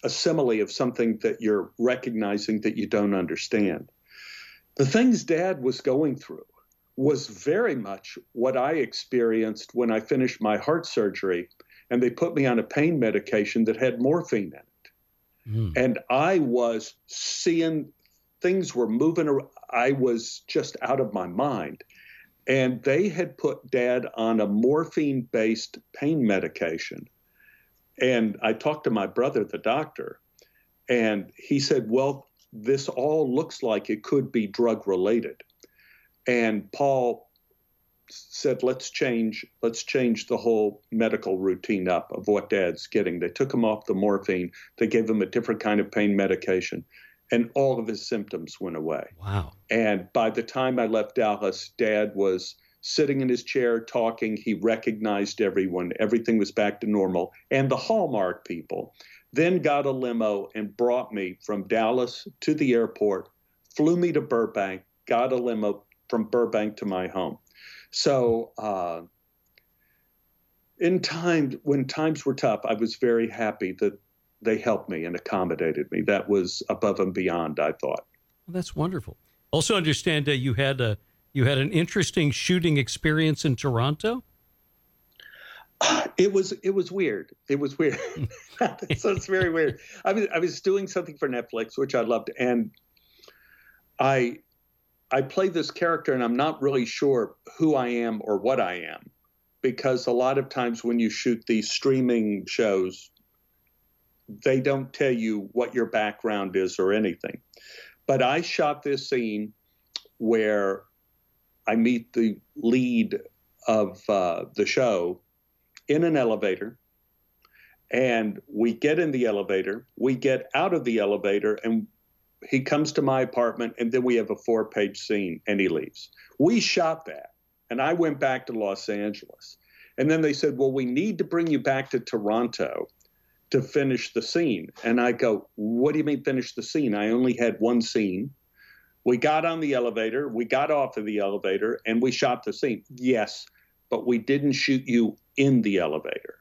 a 0.04 0.10
simile 0.10 0.62
of 0.62 0.72
something 0.72 1.20
that 1.20 1.42
you're 1.42 1.72
recognizing 1.78 2.62
that 2.62 2.78
you 2.78 2.88
don't 2.88 3.14
understand 3.14 3.92
the 4.80 4.86
things 4.86 5.26
dad 5.26 5.62
was 5.62 5.82
going 5.82 6.16
through 6.16 6.46
was 6.96 7.28
very 7.28 7.76
much 7.76 8.18
what 8.32 8.56
I 8.56 8.76
experienced 8.76 9.76
when 9.76 9.92
I 9.92 10.00
finished 10.00 10.42
my 10.42 10.58
heart 10.58 10.86
surgery 10.86 11.50
and 11.90 12.02
they 12.02 12.10
put 12.10 12.34
me 12.34 12.46
on 12.46 12.60
a 12.60 12.64
pain 12.64 12.98
medication 12.98 13.66
that 13.66 13.76
had 13.76 14.02
morphine 14.02 14.54
in 14.54 14.54
it. 14.54 15.52
Mm. 15.54 15.74
And 15.76 16.00
I 16.10 16.40
was 16.40 16.96
seeing 17.08 17.92
things 18.40 18.74
were 18.74 18.88
moving 18.88 19.28
around. 19.28 19.50
I 19.70 19.92
was 19.92 20.44
just 20.48 20.78
out 20.82 21.02
of 21.02 21.14
my 21.14 21.28
mind. 21.28 21.84
And 22.48 22.82
they 22.82 23.10
had 23.10 23.38
put 23.38 23.70
dad 23.70 24.08
on 24.16 24.40
a 24.40 24.48
morphine 24.48 25.28
based 25.34 25.78
pain 25.94 26.26
medication. 26.26 27.06
And 28.00 28.38
I 28.42 28.54
talked 28.54 28.86
to 28.86 28.92
my 28.92 29.08
brother, 29.08 29.44
the 29.44 29.58
doctor, 29.58 30.22
and 30.88 31.34
he 31.36 31.60
said, 31.60 31.90
Well, 31.90 32.29
this 32.52 32.90
all 32.90 33.34
looks 33.34 33.62
like 33.64 33.90
it 33.90 34.04
could 34.04 34.32
be 34.32 34.48
drug 34.48 34.88
related. 34.88 35.42
And 36.28 36.72
Paul 36.72 37.30
said, 38.10 38.64
let's 38.64 38.90
change, 38.90 39.46
let's 39.62 39.84
change 39.84 40.28
the 40.28 40.38
whole 40.38 40.82
medical 40.92 41.38
routine 41.38 41.88
up 41.88 42.12
of 42.12 42.28
what 42.28 42.50
dad's 42.50 42.88
getting. 42.88 43.20
They 43.20 43.30
took 43.30 43.54
him 43.54 43.64
off 43.64 43.86
the 43.86 43.94
morphine, 43.94 44.52
they 44.78 44.88
gave 44.88 45.10
him 45.10 45.22
a 45.22 45.28
different 45.28 45.62
kind 45.62 45.80
of 45.80 45.92
pain 45.92 46.16
medication, 46.16 46.84
and 47.32 47.52
all 47.54 47.80
of 47.80 47.88
his 47.88 48.08
symptoms 48.08 48.60
went 48.60 48.78
away. 48.78 49.06
Wow. 49.22 49.52
And 49.70 50.12
by 50.14 50.32
the 50.32 50.44
time 50.44 50.80
I 50.80 50.88
left 50.88 51.16
Dallas, 51.16 51.72
dad 51.78 52.14
was 52.16 52.56
sitting 52.82 53.22
in 53.22 53.30
his 53.30 53.44
chair 53.44 53.80
talking. 53.80 54.38
He 54.38 54.54
recognized 54.56 55.42
everyone. 55.42 55.92
Everything 56.00 56.38
was 56.38 56.52
back 56.52 56.82
to 56.82 56.90
normal. 56.90 57.34
And 57.52 57.70
the 57.70 57.78
Hallmark 57.78 58.48
people 58.48 58.96
then 59.34 59.60
got 59.60 59.86
a 59.86 59.92
limo 59.92 60.50
and 60.56 60.76
brought 60.76 61.14
me 61.14 61.38
from 61.44 61.68
Dallas 61.68 62.28
to 62.42 62.54
the 62.54 62.74
airport, 62.74 63.30
flew 63.76 63.96
me 63.96 64.12
to 64.12 64.22
Burbank, 64.22 64.82
got 65.08 65.32
a 65.32 65.36
limo 65.36 65.84
from 66.10 66.26
Burbank 66.26 66.78
to 66.78 66.86
my 66.86 67.08
home. 67.08 67.38
So, 67.92 68.52
uh, 68.58 69.02
in 70.80 71.00
times 71.02 71.56
when 71.64 71.86
times 71.86 72.26
were 72.26 72.34
tough, 72.34 72.62
I 72.64 72.74
was 72.74 72.96
very 72.96 73.30
happy 73.30 73.74
that 73.80 74.00
they 74.42 74.58
helped 74.58 74.90
me 74.90 75.06
and 75.06 75.16
accommodated 75.16 75.92
me. 75.92 76.02
That 76.02 76.30
was 76.30 76.64
above 76.70 77.00
and 77.00 77.14
beyond, 77.14 77.60
I 77.60 77.74
thought. 77.74 78.06
Well, 78.48 78.54
that's 78.54 78.76
wonderful. 78.76 79.18
Also, 79.52 79.76
understand 79.76 80.26
that 80.26 80.38
you 80.38 80.54
had 80.54 80.80
a 80.80 80.98
you 81.34 81.46
had 81.46 81.58
an 81.58 81.72
interesting 81.72 82.32
shooting 82.32 82.78
experience 82.78 83.46
in 83.46 83.56
Toronto. 83.56 84.24
It 86.18 86.34
was 86.34 86.52
it 86.64 86.72
was 86.72 86.92
weird. 86.92 87.32
It 87.48 87.60
was 87.60 87.78
weird. 87.78 87.98
so 88.98 89.12
it's 89.12 89.26
very 89.26 89.50
weird. 89.50 89.80
I 90.04 90.12
was 90.12 90.28
I 90.34 90.40
was 90.40 90.60
doing 90.60 90.88
something 90.88 91.18
for 91.18 91.30
Netflix, 91.30 91.78
which 91.78 91.96
I 91.96 92.02
loved, 92.02 92.30
and 92.38 92.72
I 94.00 94.40
I 95.12 95.22
play 95.22 95.48
this 95.48 95.72
character, 95.72 96.14
and 96.14 96.24
I'm 96.24 96.36
not 96.36 96.62
really 96.62 96.86
sure 96.86 97.36
who 97.58 97.76
I 97.76 97.88
am 97.88 98.22
or 98.24 98.38
what 98.38 98.60
I 98.60 98.82
am, 98.82 99.10
because 99.62 100.08
a 100.08 100.12
lot 100.12 100.38
of 100.38 100.50
times 100.50 100.84
when 100.84 101.00
you 101.00 101.10
shoot 101.10 101.44
these 101.48 101.72
streaming 101.72 102.46
shows, 102.48 103.12
they 104.44 104.60
don't 104.60 104.92
tell 104.94 105.12
you 105.12 105.50
what 105.54 105.74
your 105.74 105.88
background 105.88 106.56
is 106.56 106.80
or 106.80 106.94
anything. 106.94 107.40
But 108.06 108.22
I 108.22 108.42
shot 108.42 108.84
this 108.84 109.10
scene 109.10 109.54
where 110.18 110.84
I 111.68 111.76
meet 111.76 112.14
the 112.14 112.38
lead 112.56 113.20
of 113.68 114.02
uh, 114.10 114.46
the 114.56 114.66
show 114.66 115.22
in 115.90 116.04
an 116.04 116.16
elevator 116.16 116.78
and 117.92 118.40
we 118.48 118.74
get 118.74 119.00
in 119.00 119.12
the 119.12 119.26
elevator, 119.26 119.88
we 119.98 120.16
get 120.16 120.50
out 120.54 120.74
of 120.74 120.84
the 120.84 121.00
elevator, 121.00 121.56
and 121.64 121.88
he 122.48 122.62
comes 122.62 122.92
to 122.94 123.02
my 123.02 123.22
apartment, 123.22 123.74
and 123.80 123.92
then 123.92 124.04
we 124.04 124.16
have 124.16 124.30
a 124.30 124.36
four 124.36 124.66
page 124.66 125.00
scene, 125.00 125.42
and 125.48 125.60
he 125.60 125.68
leaves. 125.68 126.12
We 126.38 126.60
shot 126.60 127.06
that, 127.06 127.32
and 127.70 127.82
I 127.82 127.94
went 127.94 128.20
back 128.20 128.46
to 128.46 128.54
Los 128.54 128.90
Angeles. 128.90 129.58
And 129.98 130.10
then 130.10 130.22
they 130.22 130.34
said, 130.34 130.58
Well, 130.58 130.72
we 130.72 130.86
need 130.86 131.18
to 131.18 131.24
bring 131.24 131.48
you 131.48 131.60
back 131.60 131.90
to 131.90 132.00
Toronto 132.00 132.88
to 133.50 133.62
finish 133.62 134.14
the 134.14 134.22
scene. 134.22 134.72
And 134.84 135.02
I 135.02 135.12
go, 135.12 135.50
What 135.56 135.94
do 135.94 135.98
you 135.98 136.06
mean 136.06 136.24
finish 136.24 136.54
the 136.54 136.64
scene? 136.64 136.94
I 136.94 137.10
only 137.10 137.34
had 137.34 137.58
one 137.60 137.82
scene. 137.82 138.30
We 139.04 139.18
got 139.18 139.46
on 139.46 139.60
the 139.60 139.74
elevator, 139.74 140.30
we 140.30 140.46
got 140.46 140.72
off 140.72 140.96
of 140.98 141.06
the 141.06 141.18
elevator, 141.18 141.80
and 141.86 142.02
we 142.02 142.12
shot 142.12 142.44
the 142.44 142.54
scene. 142.54 142.84
Yes, 142.96 143.46
but 143.90 144.06
we 144.06 144.18
didn't 144.18 144.54
shoot 144.54 144.88
you 144.88 145.18
in 145.38 145.62
the 145.62 145.78
elevator. 145.78 146.36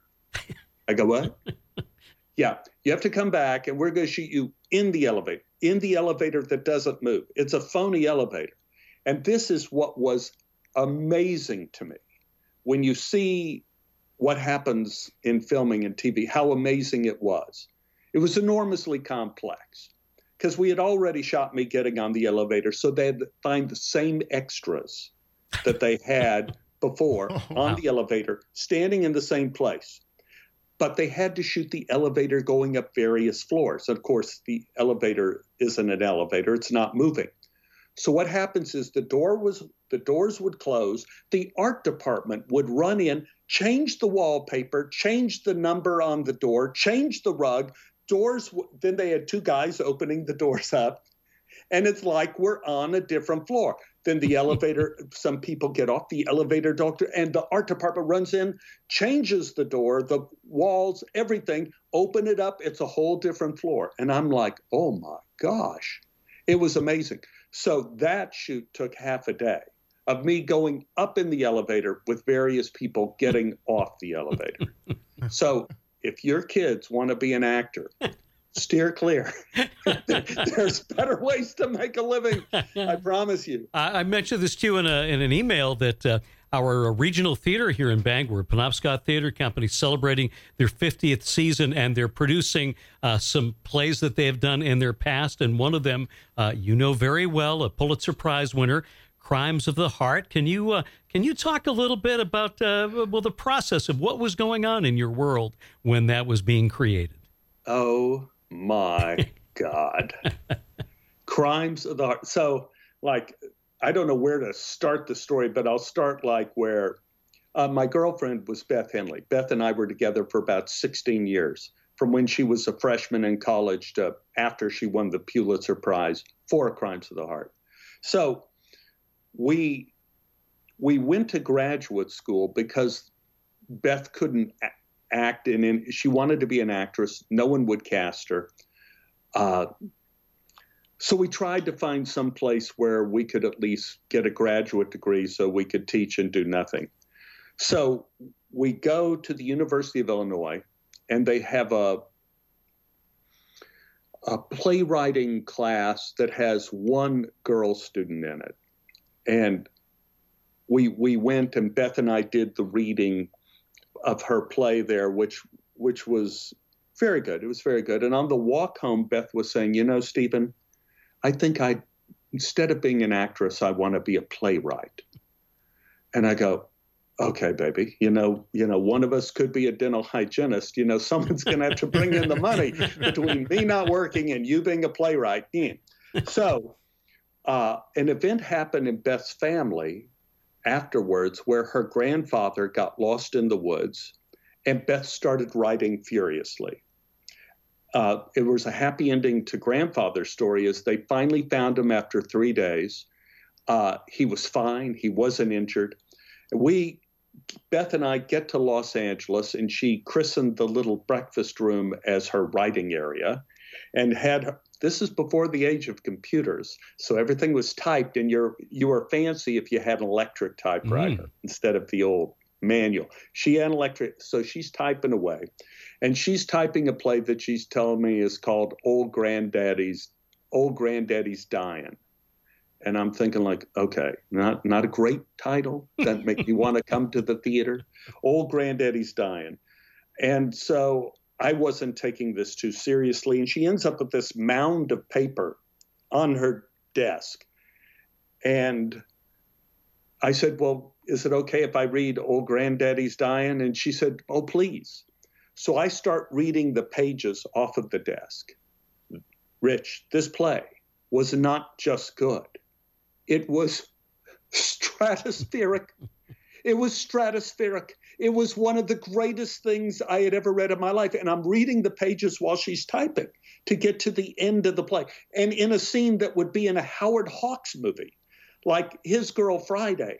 I 0.88 0.95
go, 0.95 1.07
what? 1.07 1.38
yeah, 2.37 2.59
you 2.85 2.93
have 2.93 3.00
to 3.02 3.11
come 3.11 3.31
back 3.31 3.69
and 3.69 3.78
we're 3.78 3.90
going 3.90 4.07
to 4.07 4.12
shoot 4.12 4.31
you 4.31 4.52
in 4.71 4.93
the 4.93 5.07
elevator, 5.07 5.43
in 5.61 5.78
the 5.78 5.95
elevator 5.95 6.43
that 6.43 6.64
doesn't 6.64 7.02
move. 7.02 7.25
It's 7.37 7.52
a 7.52 7.61
phony 7.61 8.07
elevator. 8.07 8.52
And 9.07 9.25
this 9.25 9.50
is 9.50 9.73
what 9.73 9.99
was 9.99 10.33
amazing 10.76 11.71
to 11.73 11.85
me 11.85 11.97
when 12.64 12.83
you 12.83 12.95
see 12.95 13.64
what 14.19 14.38
happens 14.38 15.11
in 15.23 15.40
filming 15.40 15.85
and 15.85 15.97
TV, 15.97 16.28
how 16.28 16.52
amazing 16.52 17.07
it 17.07 17.23
was. 17.23 17.69
It 18.12 18.19
was 18.19 18.37
enormously 18.37 18.99
complex 18.99 19.90
because 20.37 20.59
we 20.59 20.69
had 20.69 20.78
already 20.78 21.23
shot 21.23 21.55
me 21.55 21.64
getting 21.64 21.99
on 21.99 22.12
the 22.12 22.26
elevator, 22.26 22.73
so 22.73 22.90
they'd 22.90 23.23
find 23.43 23.69
the 23.69 23.76
same 23.76 24.23
extras 24.31 25.11
that 25.64 25.81
they 25.81 25.99
had 26.05 26.57
before 26.80 27.28
oh, 27.32 27.42
wow. 27.50 27.62
on 27.62 27.75
the 27.76 27.87
elevator, 27.87 28.42
standing 28.52 29.04
in 29.04 29.12
the 29.12 29.23
same 29.23 29.50
place. 29.50 30.00
But 30.78 30.97
they 30.97 31.08
had 31.08 31.37
to 31.37 31.42
shoot 31.42 31.70
the 31.70 31.87
elevator 31.90 32.40
going 32.40 32.76
up 32.76 32.94
various 32.94 33.42
floors. 33.42 33.88
Of 33.88 34.02
course, 34.02 34.42
the 34.47 34.64
elevator 34.76 35.44
isn't 35.58 35.90
an 35.90 36.02
elevator, 36.02 36.54
it's 36.54 36.70
not 36.70 36.94
moving. 36.94 37.28
So 37.97 38.12
what 38.12 38.28
happens 38.28 38.76
is 38.76 38.92
the 38.92 39.02
door 39.02 39.37
was 39.37 39.64
the 39.90 39.99
doors 39.99 40.40
would 40.40 40.61
close, 40.61 41.04
the 41.32 41.50
art 41.58 41.82
department 41.82 42.44
would 42.50 42.70
run 42.70 43.00
in, 43.00 43.26
change 43.49 43.99
the 43.99 44.06
wallpaper, 44.06 44.88
change 44.92 45.42
the 45.42 45.54
number 45.54 46.00
on 46.00 46.23
the 46.23 46.32
door, 46.32 46.70
change 46.70 47.23
the 47.25 47.35
rug, 47.35 47.73
doors 48.08 48.52
then 48.80 48.97
they 48.97 49.11
had 49.11 49.28
two 49.28 49.40
guys 49.40 49.80
opening 49.80 50.25
the 50.25 50.35
doors 50.35 50.73
up 50.73 51.04
and 51.70 51.87
it's 51.87 52.02
like 52.02 52.38
we're 52.38 52.62
on 52.64 52.94
a 52.94 53.00
different 53.00 53.47
floor 53.47 53.76
then 54.05 54.19
the 54.21 54.37
elevator 54.43 54.99
some 55.12 55.40
people 55.40 55.69
get 55.69 55.90
off 55.90 56.09
the 56.09 56.26
elevator 56.28 56.73
doctor 56.73 57.11
and 57.17 57.33
the 57.33 57.47
art 57.52 57.67
department 57.67 58.09
runs 58.09 58.35
in 58.35 58.59
changes 58.88 59.55
the 59.55 59.64
door 59.64 60.02
the 60.02 60.21
walls 60.45 61.05
everything 61.14 61.71
open 61.93 62.26
it 62.26 62.40
up 62.40 62.59
it's 62.61 62.81
a 62.81 62.87
whole 62.87 63.19
different 63.19 63.59
floor. 63.59 63.93
And 63.99 64.12
i'm 64.12 64.31
like 64.31 64.59
oh 64.73 64.93
my 64.93 65.17
gosh. 65.40 66.00
It 66.47 66.59
was 66.59 66.76
amazing. 66.76 67.21
So 67.50 67.93
that 67.97 68.35
shoot 68.35 68.67
took 68.73 68.95
half 68.95 69.28
a 69.28 69.35
day 69.35 69.61
of 70.07 70.25
me 70.25 70.40
going 70.40 70.87
up 70.97 71.19
in 71.19 71.28
the 71.28 71.45
elevator 71.45 72.00
with 72.07 72.25
various 72.25 72.71
people 72.71 73.14
getting 73.19 73.59
off 73.67 73.99
the 74.00 74.14
elevator. 74.14 74.75
So 75.31 75.67
if 76.02 76.23
your 76.25 76.43
kids 76.43 76.88
want 76.90 77.11
to 77.11 77.17
be 77.17 77.33
an 77.33 77.43
actor 77.43 77.90
steer 78.59 78.93
clear. 78.93 79.33
There's 80.07 80.81
better 80.81 81.19
ways 81.21 81.55
to 81.55 81.69
make 81.69 81.97
a 81.97 82.03
living. 82.03 82.45
I 82.53 82.97
promise 83.03 83.47
you. 83.49 83.69
I, 83.73 84.00
I 84.00 84.03
mentioned 84.05 84.43
this 84.43 84.57
to 84.57 84.67
you 84.67 84.77
in, 84.79 84.87
a, 84.87 85.03
in 85.03 85.21
an 85.21 85.33
email 85.33 85.75
that 85.77 86.05
uh, 86.05 86.19
our 86.53 86.93
regional 86.93 87.37
theater 87.37 87.71
here 87.71 87.91
in 87.91 88.00
Bangor, 88.00 88.43
Penobscot 88.43 89.05
Theater 89.05 89.31
Company, 89.31 89.69
celebrating 89.69 90.31
their 90.57 90.69
50th 90.69 91.23
season, 91.23 91.73
and 91.73 91.97
they're 91.97 92.09
producing 92.09 92.75
uh, 93.03 93.19
some 93.19 93.55
plays 93.65 94.00
that 94.00 94.17
they 94.17 94.27
have 94.27 94.41
done 94.41 94.62
in 94.62 94.79
their 94.79 94.93
past. 94.93 95.41
And 95.41 95.59
one 95.59 95.75
of 95.75 95.83
them, 95.83 96.09
uh, 96.37 96.55
you 96.57 96.75
know 96.75 96.95
very 96.95 97.27
well, 97.27 97.62
a 97.62 97.71
Pulitzer 97.71 98.12
Prize 98.12 98.55
winner. 98.55 98.85
Crimes 99.19 99.69
of 99.69 99.75
the 99.75 99.91
Heart. 99.91 100.31
Can 100.31 100.47
you 100.47 100.71
uh, 100.71 100.85
can 101.11 101.23
you 101.23 101.35
talk 101.35 101.67
a 101.67 101.71
little 101.71 101.99
bit 101.99 102.19
about 102.19 102.62
uh, 102.62 102.88
well 103.11 103.21
the 103.21 103.31
process 103.31 103.91
of 103.91 104.00
what 104.00 104.19
was 104.19 104.35
going 104.35 104.65
on 104.65 104.87
in 104.87 104.97
your 104.97 105.11
world 105.11 105.55
when 105.83 106.07
that 106.07 106.27
was 106.27 106.41
being 106.41 106.71
created? 106.71 107.19
Oh 107.67 108.31
my 108.50 109.31
God. 109.55 110.14
Crimes 111.26 111.87
of 111.87 111.97
the 111.97 112.07
heart. 112.07 112.26
So, 112.26 112.71
like, 113.02 113.35
I 113.83 113.93
don't 113.93 114.07
know 114.07 114.14
where 114.14 114.38
to 114.38 114.52
start 114.52 115.07
the 115.07 115.14
story, 115.14 115.49
but 115.49 115.69
I'll 115.69 115.78
start 115.78 116.25
like 116.25 116.50
where 116.55 116.97
uh, 117.55 117.69
my 117.69 117.87
girlfriend 117.87 118.49
was 118.49 118.64
Beth 118.64 118.93
Henley. 118.93 119.23
Beth 119.28 119.50
and 119.50 119.62
I 119.62 119.73
were 119.73 119.87
together 119.87 120.25
for 120.25 120.38
about 120.38 120.69
16 120.69 121.26
years, 121.26 121.73
from 121.97 122.12
when 122.12 122.26
she 122.26 122.43
was 122.43 122.67
a 122.67 122.78
freshman 122.78 123.25
in 123.25 123.38
college 123.38 123.93
to 123.95 124.14
after 124.37 124.71
she 124.71 124.87
won 124.87 125.11
the 125.11 125.19
Pulitzer 125.19 125.75
Prize 125.75 126.25
for 126.49 126.75
Crimes 126.75 127.11
of 127.11 127.17
the 127.17 127.26
Heart. 127.26 127.52
So 128.00 128.45
we 129.37 129.93
we 130.78 130.99
went 130.99 131.28
to 131.31 131.40
graduate 131.40 132.11
school 132.11 132.49
because 132.49 133.11
Beth 133.69 134.12
couldn't 134.12 134.52
act 135.12 135.49
and 135.49 135.65
in, 135.65 135.91
she 135.91 136.09
wanted 136.09 136.41
to 136.41 136.47
be 136.47 136.61
an 136.61 136.71
actress. 136.71 137.25
No 137.31 137.47
one 137.47 137.67
would 137.67 137.85
cast 137.85 138.29
her. 138.29 138.50
Uh, 139.35 139.67
so 140.99 141.15
we 141.15 141.29
tried 141.29 141.65
to 141.67 141.73
find 141.73 142.07
some 142.07 142.33
place 142.33 142.71
where 142.77 143.05
we 143.05 143.25
could 143.25 143.45
at 143.45 143.61
least 143.61 143.99
get 144.09 144.27
a 144.27 144.31
graduate 144.31 144.91
degree 144.91 145.27
so 145.27 145.49
we 145.49 145.65
could 145.65 145.87
teach 145.87 146.19
and 146.19 146.33
do 146.33 146.45
nothing. 146.45 146.88
So 147.57 148.07
we 148.50 148.73
go 148.73 149.15
to 149.17 149.35
the 149.35 149.45
University 149.45 150.00
of 150.00 150.09
Illinois 150.09 150.62
and 151.09 151.25
they 151.25 151.41
have 151.41 151.73
a 151.73 151.99
a 154.25 154.37
playwriting 154.37 155.45
class 155.45 156.12
that 156.19 156.31
has 156.31 156.69
one 156.69 157.27
girl 157.45 157.75
student 157.75 158.25
in 158.25 158.43
it. 158.43 158.57
And 159.27 159.69
we 160.67 160.88
we 160.88 161.17
went 161.17 161.55
and 161.55 161.75
Beth 161.75 161.99
and 161.99 162.11
I 162.11 162.23
did 162.23 162.57
the 162.57 162.65
reading 162.65 163.29
of 164.05 164.23
her 164.23 164.43
play 164.43 164.81
there, 164.81 165.11
which 165.11 165.43
which 165.75 166.07
was 166.07 166.52
very 166.99 167.21
good. 167.21 167.43
It 167.43 167.47
was 167.47 167.62
very 167.62 167.83
good. 167.83 168.02
And 168.02 168.14
on 168.14 168.28
the 168.28 168.37
walk 168.37 168.78
home, 168.78 169.05
Beth 169.05 169.33
was 169.35 169.50
saying, 169.50 169.75
"You 169.75 169.85
know, 169.85 170.00
Stephen, 170.00 170.52
I 171.23 171.33
think 171.33 171.61
I 171.61 171.83
instead 172.33 172.71
of 172.71 172.81
being 172.81 173.02
an 173.02 173.12
actress, 173.12 173.62
I 173.62 173.71
want 173.71 173.95
to 173.95 174.00
be 174.00 174.17
a 174.17 174.23
playwright." 174.23 175.02
And 176.14 176.26
I 176.26 176.35
go, 176.35 176.67
"Okay, 177.21 177.52
baby. 177.52 177.97
You 178.00 178.11
know, 178.11 178.47
you 178.52 178.67
know, 178.67 178.78
one 178.78 179.05
of 179.05 179.12
us 179.12 179.31
could 179.31 179.52
be 179.52 179.67
a 179.67 179.73
dental 179.73 180.02
hygienist. 180.02 180.76
You 180.76 180.85
know, 180.85 180.99
someone's 180.99 181.45
going 181.45 181.59
to 181.59 181.67
have 181.67 181.76
to 181.76 181.87
bring 181.87 182.14
in 182.14 182.28
the 182.28 182.37
money 182.37 182.73
between 182.99 183.47
me 183.49 183.64
not 183.64 183.88
working 183.88 184.33
and 184.33 184.47
you 184.47 184.62
being 184.62 184.85
a 184.85 184.88
playwright." 184.88 185.47
So, 186.26 186.76
uh, 187.45 187.81
an 187.97 188.09
event 188.09 188.40
happened 188.40 188.88
in 188.88 188.97
Beth's 188.99 189.33
family 189.33 190.09
afterwards 190.68 191.40
where 191.46 191.64
her 191.64 191.82
grandfather 191.82 192.68
got 192.68 193.00
lost 193.00 193.34
in 193.34 193.48
the 193.48 193.56
woods 193.56 194.12
and 194.66 194.84
Beth 194.84 195.06
started 195.06 195.50
writing 195.54 196.02
furiously. 196.02 196.82
Uh, 197.94 198.18
it 198.37 198.42
was 198.42 198.66
a 198.66 198.70
happy 198.70 199.10
ending 199.10 199.44
to 199.46 199.56
grandfather's 199.56 200.30
story 200.30 200.66
as 200.66 200.82
they 200.82 200.98
finally 201.08 201.48
found 201.48 201.78
him 201.78 201.90
after 201.90 202.20
three 202.20 202.52
days. 202.52 203.06
Uh, 203.66 203.96
he 204.08 204.26
was 204.26 204.46
fine, 204.46 204.94
he 204.94 205.08
wasn't 205.08 205.52
injured. 205.52 205.94
We, 206.52 207.00
Beth 207.70 207.94
and 207.94 208.04
I, 208.04 208.18
get 208.18 208.48
to 208.50 208.58
Los 208.58 208.94
Angeles, 208.94 209.54
and 209.54 209.72
she 209.72 210.02
christened 210.04 210.58
the 210.58 210.68
little 210.68 210.96
breakfast 210.96 211.60
room 211.60 211.94
as 212.04 212.28
her 212.28 212.44
writing 212.44 212.92
area 212.92 213.42
and 213.94 214.12
had 214.12 214.56
this 214.80 215.02
is 215.02 215.11
before 215.11 215.49
the 215.49 215.64
age 215.64 215.88
of 215.88 216.02
computers, 216.02 216.76
so 216.99 217.16
everything 217.16 217.52
was 217.52 217.75
typed, 217.75 218.16
and 218.16 218.30
you're 218.30 218.56
you 218.70 218.88
were 218.88 219.08
fancy 219.11 219.56
if 219.56 219.73
you 219.73 219.80
had 219.80 220.00
an 220.00 220.06
electric 220.06 220.56
typewriter 220.56 221.25
mm. 221.25 221.30
instead 221.42 221.76
of 221.76 221.90
the 221.90 222.02
old 222.02 222.35
manual. 222.61 223.06
She 223.32 223.54
had 223.54 223.66
an 223.66 223.73
electric, 223.73 224.23
so 224.23 224.42
she's 224.42 224.70
typing 224.70 225.12
away, 225.12 225.40
and 226.02 226.16
she's 226.16 226.47
typing 226.47 226.88
a 226.88 226.92
play 226.92 227.20
that 227.20 227.40
she's 227.40 227.66
telling 227.66 228.02
me 228.02 228.20
is 228.20 228.38
called 228.38 228.75
"Old 228.85 229.12
Granddaddy's 229.12 230.11
Old 230.52 230.76
Granddaddy's 230.76 231.44
Dying." 231.44 231.97
And 232.82 232.97
I'm 232.97 233.12
thinking 233.12 233.42
like, 233.42 233.66
okay, 233.76 234.12
not 234.30 234.64
not 234.64 234.85
a 234.85 234.88
great 234.88 235.23
title 235.42 235.88
that 235.99 236.25
make 236.25 236.47
you 236.47 236.56
want 236.56 236.76
to 236.76 236.82
come 236.85 237.11
to 237.11 237.20
the 237.20 237.38
theater. 237.38 237.82
Old 238.23 238.50
Granddaddy's 238.52 239.12
dying, 239.12 239.58
and 240.20 240.54
so 240.54 241.12
I 241.40 241.52
wasn't 241.52 241.97
taking 241.97 242.35
this 242.35 242.54
too 242.54 242.73
seriously. 242.73 243.38
And 243.38 243.49
she 243.49 243.66
ends 243.66 243.87
up 243.87 244.00
with 244.00 244.11
this 244.11 244.35
mound 244.37 244.92
of 244.92 245.09
paper 245.09 245.59
on 246.11 246.35
her 246.35 246.68
desk. 246.95 247.45
And 248.45 249.02
I 250.23 250.33
said, 250.33 250.61
Well, 250.61 250.95
is 251.07 251.26
it 251.26 251.33
okay 251.33 251.62
if 251.62 251.76
I 251.76 251.85
read 251.85 252.18
Old 252.18 252.47
Granddaddy's 252.47 253.16
Dying? 253.16 253.61
And 253.61 253.76
she 253.76 253.92
said, 253.92 254.21
Oh, 254.28 254.42
please. 254.42 255.04
So 255.54 255.76
I 255.76 255.88
start 255.88 256.28
reading 256.30 256.73
the 256.73 256.85
pages 256.85 257.45
off 257.54 257.78
of 257.78 257.90
the 257.90 257.99
desk. 257.99 258.52
Rich, 259.61 260.07
this 260.12 260.28
play 260.28 260.62
was 261.11 261.33
not 261.33 261.78
just 261.78 262.16
good, 262.16 262.47
it 263.26 263.49
was 263.49 263.88
stratospheric. 264.52 265.88
it 266.64 266.75
was 266.75 266.92
stratospheric. 266.92 267.90
It 268.18 268.30
was 268.30 268.56
one 268.56 268.76
of 268.76 268.88
the 268.88 268.96
greatest 268.96 269.62
things 269.62 270.02
I 270.02 270.20
had 270.20 270.34
ever 270.34 270.52
read 270.52 270.72
in 270.72 270.80
my 270.80 270.90
life. 270.90 271.14
And 271.14 271.30
I'm 271.30 271.46
reading 271.46 271.82
the 271.82 271.90
pages 271.90 272.40
while 272.40 272.56
she's 272.56 272.84
typing 272.84 273.28
to 273.66 273.76
get 273.76 274.00
to 274.00 274.10
the 274.10 274.34
end 274.38 274.66
of 274.66 274.76
the 274.76 274.82
play. 274.82 275.04
And 275.37 275.52
in 275.52 275.72
a 275.72 275.78
scene 275.78 276.18
that 276.18 276.37
would 276.37 276.52
be 276.52 276.66
in 276.66 276.76
a 276.76 276.82
Howard 276.82 277.28
Hawks 277.28 277.76
movie, 277.76 278.14
like 278.64 278.98
His 279.04 279.30
Girl 279.30 279.58
Friday. 279.58 280.18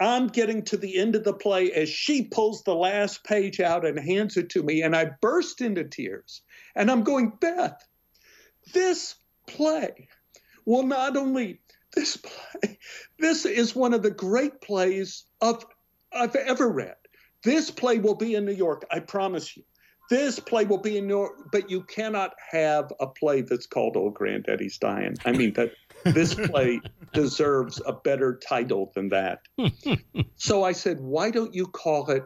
I'm 0.00 0.28
getting 0.28 0.62
to 0.64 0.78
the 0.78 0.98
end 0.98 1.14
of 1.14 1.24
the 1.24 1.34
play 1.34 1.70
as 1.72 1.90
she 1.90 2.22
pulls 2.22 2.62
the 2.62 2.74
last 2.74 3.22
page 3.22 3.60
out 3.60 3.84
and 3.84 3.98
hands 3.98 4.38
it 4.38 4.48
to 4.50 4.62
me, 4.62 4.80
and 4.80 4.96
I 4.96 5.10
burst 5.20 5.60
into 5.60 5.84
tears. 5.84 6.40
And 6.74 6.90
I'm 6.90 7.02
going, 7.02 7.34
Beth, 7.38 7.86
this 8.72 9.16
play 9.46 10.08
will 10.64 10.84
not 10.84 11.18
only 11.18 11.60
this 11.94 12.16
play, 12.16 12.78
this 13.18 13.44
is 13.44 13.76
one 13.76 13.92
of 13.92 14.02
the 14.02 14.10
great 14.10 14.62
plays 14.62 15.24
of 15.42 15.66
I've 16.12 16.34
ever 16.34 16.68
read. 16.68 16.96
This 17.42 17.70
play 17.70 17.98
will 17.98 18.14
be 18.14 18.34
in 18.34 18.44
New 18.44 18.52
York, 18.52 18.84
I 18.90 19.00
promise 19.00 19.56
you. 19.56 19.62
This 20.10 20.40
play 20.40 20.64
will 20.64 20.78
be 20.78 20.98
in 20.98 21.06
New 21.06 21.18
York, 21.18 21.52
but 21.52 21.70
you 21.70 21.82
cannot 21.84 22.34
have 22.50 22.92
a 22.98 23.06
play 23.06 23.42
that's 23.42 23.66
called 23.66 23.96
Old 23.96 24.14
Granddaddy's 24.14 24.76
Dying. 24.76 25.16
I 25.24 25.30
mean 25.32 25.52
that 25.52 25.70
This 26.04 26.34
play 26.34 26.80
deserves 27.12 27.80
a 27.86 27.92
better 27.92 28.40
title 28.46 28.90
than 28.94 29.08
that. 29.10 29.42
so 30.36 30.64
I 30.64 30.72
said, 30.72 31.00
why 31.00 31.30
don't 31.30 31.54
you 31.54 31.66
call 31.66 32.10
it? 32.10 32.24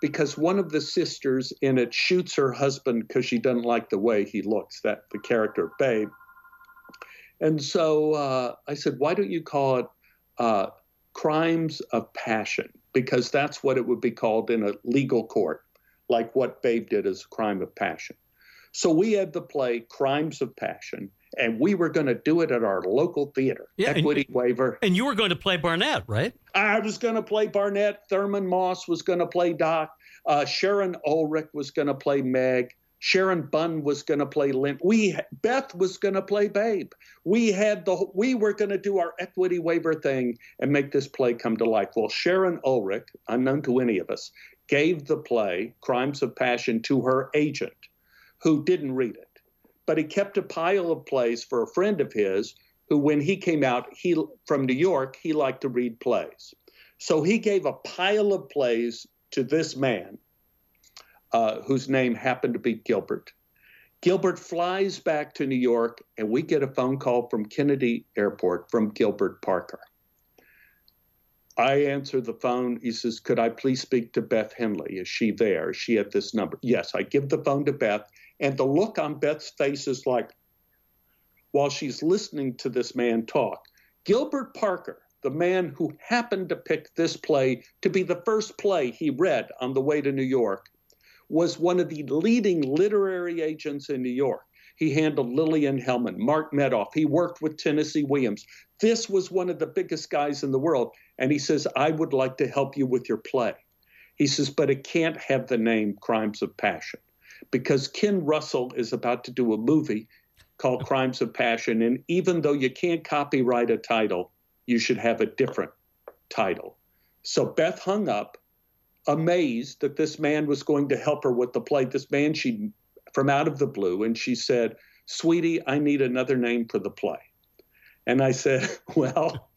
Because 0.00 0.36
one 0.36 0.58
of 0.58 0.70
the 0.70 0.80
sisters 0.80 1.52
in 1.62 1.78
it 1.78 1.94
shoots 1.94 2.34
her 2.34 2.50
husband 2.50 3.06
because 3.06 3.24
she 3.24 3.38
doesn't 3.38 3.62
like 3.62 3.88
the 3.88 3.98
way 3.98 4.24
he 4.24 4.42
looks, 4.42 4.80
that 4.80 5.04
the 5.12 5.20
character, 5.20 5.70
Babe. 5.78 6.08
And 7.40 7.62
so 7.62 8.14
uh, 8.14 8.54
I 8.66 8.74
said, 8.74 8.98
why 8.98 9.14
don't 9.14 9.30
you 9.30 9.42
call 9.42 9.76
it 9.76 9.86
uh, 10.38 10.66
Crimes 11.12 11.80
of 11.92 12.12
Passion? 12.14 12.68
Because 12.92 13.30
that's 13.30 13.62
what 13.62 13.78
it 13.78 13.86
would 13.86 14.00
be 14.00 14.10
called 14.10 14.50
in 14.50 14.62
a 14.62 14.72
legal 14.84 15.26
court, 15.26 15.62
like 16.08 16.34
what 16.36 16.62
Babe 16.62 16.88
did 16.88 17.06
as 17.06 17.22
a 17.24 17.34
crime 17.34 17.62
of 17.62 17.74
passion. 17.74 18.16
So 18.72 18.90
we 18.90 19.12
had 19.12 19.32
the 19.32 19.42
play 19.42 19.80
Crimes 19.80 20.40
of 20.40 20.56
Passion, 20.56 21.10
and 21.38 21.60
we 21.60 21.74
were 21.74 21.90
going 21.90 22.06
to 22.06 22.14
do 22.14 22.40
it 22.40 22.50
at 22.50 22.64
our 22.64 22.82
local 22.82 23.32
theater, 23.34 23.68
yeah, 23.76 23.90
Equity 23.90 24.24
and, 24.26 24.34
Waiver. 24.34 24.78
And 24.82 24.96
you 24.96 25.04
were 25.04 25.14
going 25.14 25.28
to 25.28 25.36
play 25.36 25.58
Barnett, 25.58 26.04
right? 26.06 26.34
I 26.54 26.80
was 26.80 26.96
going 26.96 27.14
to 27.14 27.22
play 27.22 27.46
Barnett. 27.46 28.08
Thurman 28.08 28.46
Moss 28.46 28.88
was 28.88 29.02
going 29.02 29.18
to 29.18 29.26
play 29.26 29.52
Doc. 29.52 29.90
Uh, 30.24 30.46
Sharon 30.46 30.96
Ulrich 31.06 31.48
was 31.52 31.70
going 31.70 31.88
to 31.88 31.94
play 31.94 32.22
Meg. 32.22 32.70
Sharon 33.04 33.42
Bunn 33.42 33.82
was 33.82 34.04
going 34.04 34.20
to 34.20 34.26
play 34.26 34.52
Lynn. 34.52 34.78
We 34.80 35.18
Beth 35.42 35.74
was 35.74 35.98
going 35.98 36.14
to 36.14 36.22
play 36.22 36.46
Babe. 36.46 36.92
We 37.24 37.50
had 37.50 37.84
the 37.84 38.06
we 38.14 38.36
were 38.36 38.52
going 38.52 38.68
to 38.70 38.78
do 38.78 38.98
our 38.98 39.14
equity 39.18 39.58
waiver 39.58 39.92
thing 39.92 40.38
and 40.60 40.70
make 40.70 40.92
this 40.92 41.08
play 41.08 41.34
come 41.34 41.56
to 41.56 41.64
life. 41.64 41.88
Well, 41.96 42.08
Sharon 42.08 42.60
Ulrich, 42.64 43.08
unknown 43.26 43.62
to 43.62 43.80
any 43.80 43.98
of 43.98 44.08
us, 44.08 44.30
gave 44.68 45.06
the 45.06 45.16
play 45.16 45.74
Crimes 45.80 46.22
of 46.22 46.36
Passion 46.36 46.80
to 46.82 47.00
her 47.00 47.28
agent 47.34 47.72
who 48.40 48.62
didn't 48.62 48.94
read 48.94 49.16
it. 49.16 49.40
But 49.84 49.98
he 49.98 50.04
kept 50.04 50.38
a 50.38 50.42
pile 50.42 50.92
of 50.92 51.04
plays 51.04 51.42
for 51.42 51.64
a 51.64 51.72
friend 51.74 52.00
of 52.00 52.12
his 52.12 52.54
who, 52.88 52.98
when 52.98 53.20
he 53.20 53.36
came 53.36 53.64
out 53.64 53.88
he, 53.96 54.14
from 54.46 54.64
New 54.64 54.74
York, 54.74 55.16
he 55.20 55.32
liked 55.32 55.62
to 55.62 55.68
read 55.68 55.98
plays. 55.98 56.54
So 56.98 57.24
he 57.24 57.38
gave 57.38 57.66
a 57.66 57.72
pile 57.72 58.32
of 58.32 58.48
plays 58.48 59.08
to 59.32 59.42
this 59.42 59.74
man, 59.74 60.18
uh, 61.32 61.60
whose 61.62 61.88
name 61.88 62.14
happened 62.14 62.54
to 62.54 62.60
be 62.60 62.74
Gilbert. 62.74 63.32
Gilbert 64.00 64.38
flies 64.38 64.98
back 64.98 65.32
to 65.34 65.46
New 65.46 65.54
York, 65.54 66.02
and 66.18 66.28
we 66.28 66.42
get 66.42 66.62
a 66.62 66.66
phone 66.66 66.98
call 66.98 67.28
from 67.28 67.44
Kennedy 67.46 68.04
Airport 68.16 68.70
from 68.70 68.90
Gilbert 68.90 69.40
Parker. 69.42 69.80
I 71.56 71.74
answer 71.84 72.20
the 72.20 72.34
phone. 72.34 72.80
He 72.82 72.92
says, 72.92 73.20
Could 73.20 73.38
I 73.38 73.50
please 73.50 73.80
speak 73.80 74.12
to 74.14 74.22
Beth 74.22 74.54
Henley? 74.54 74.98
Is 74.98 75.08
she 75.08 75.30
there? 75.30 75.70
Is 75.70 75.76
she 75.76 75.98
at 75.98 76.10
this 76.10 76.34
number? 76.34 76.58
Yes, 76.62 76.94
I 76.94 77.02
give 77.02 77.28
the 77.28 77.42
phone 77.44 77.64
to 77.66 77.72
Beth. 77.72 78.10
And 78.40 78.56
the 78.56 78.64
look 78.64 78.98
on 78.98 79.20
Beth's 79.20 79.50
face 79.50 79.86
is 79.86 80.06
like, 80.06 80.30
while 81.52 81.68
she's 81.68 82.02
listening 82.02 82.56
to 82.56 82.68
this 82.68 82.96
man 82.96 83.26
talk, 83.26 83.66
Gilbert 84.04 84.54
Parker, 84.54 85.02
the 85.22 85.30
man 85.30 85.68
who 85.76 85.92
happened 86.04 86.48
to 86.48 86.56
pick 86.56 86.92
this 86.94 87.16
play 87.16 87.62
to 87.82 87.90
be 87.90 88.02
the 88.02 88.22
first 88.24 88.58
play 88.58 88.90
he 88.90 89.10
read 89.10 89.48
on 89.60 89.74
the 89.74 89.80
way 89.80 90.00
to 90.00 90.10
New 90.10 90.22
York, 90.22 90.70
was 91.32 91.58
one 91.58 91.80
of 91.80 91.88
the 91.88 92.02
leading 92.04 92.60
literary 92.60 93.40
agents 93.40 93.88
in 93.88 94.02
New 94.02 94.10
York. 94.10 94.42
He 94.76 94.92
handled 94.92 95.32
Lillian 95.32 95.80
Hellman, 95.80 96.18
Mark 96.18 96.52
Medoff. 96.52 96.88
He 96.92 97.06
worked 97.06 97.40
with 97.40 97.56
Tennessee 97.56 98.04
Williams. 98.04 98.44
This 98.80 99.08
was 99.08 99.30
one 99.30 99.48
of 99.48 99.58
the 99.58 99.66
biggest 99.66 100.10
guys 100.10 100.42
in 100.42 100.50
the 100.50 100.58
world. 100.58 100.92
And 101.18 101.32
he 101.32 101.38
says, 101.38 101.66
I 101.74 101.90
would 101.90 102.12
like 102.12 102.36
to 102.36 102.46
help 102.46 102.76
you 102.76 102.86
with 102.86 103.08
your 103.08 103.18
play. 103.18 103.54
He 104.16 104.26
says, 104.26 104.50
but 104.50 104.70
it 104.70 104.84
can't 104.84 105.16
have 105.16 105.46
the 105.46 105.56
name 105.56 105.96
Crimes 106.02 106.42
of 106.42 106.54
Passion 106.56 107.00
because 107.50 107.88
Ken 107.88 108.24
Russell 108.24 108.72
is 108.76 108.92
about 108.92 109.24
to 109.24 109.30
do 109.30 109.54
a 109.54 109.58
movie 109.58 110.08
called 110.58 110.84
Crimes 110.84 111.22
of 111.22 111.32
Passion. 111.32 111.80
And 111.80 112.04
even 112.08 112.42
though 112.42 112.52
you 112.52 112.70
can't 112.70 113.04
copyright 113.04 113.70
a 113.70 113.78
title, 113.78 114.32
you 114.66 114.78
should 114.78 114.98
have 114.98 115.20
a 115.22 115.26
different 115.26 115.70
title. 116.28 116.76
So 117.22 117.46
Beth 117.46 117.78
hung 117.78 118.08
up, 118.08 118.36
amazed 119.06 119.80
that 119.80 119.96
this 119.96 120.18
man 120.18 120.46
was 120.46 120.62
going 120.62 120.88
to 120.88 120.96
help 120.96 121.24
her 121.24 121.32
with 121.32 121.52
the 121.52 121.60
play. 121.60 121.84
This 121.84 122.10
man 122.10 122.34
she 122.34 122.70
from 123.12 123.28
out 123.28 123.48
of 123.48 123.58
the 123.58 123.66
blue, 123.66 124.04
and 124.04 124.16
she 124.16 124.34
said, 124.34 124.76
Sweetie, 125.06 125.60
I 125.66 125.78
need 125.78 126.00
another 126.00 126.36
name 126.36 126.66
for 126.66 126.78
the 126.78 126.90
play. 126.90 127.18
And 128.06 128.22
I 128.22 128.30
said, 128.32 128.68
Well, 128.96 129.50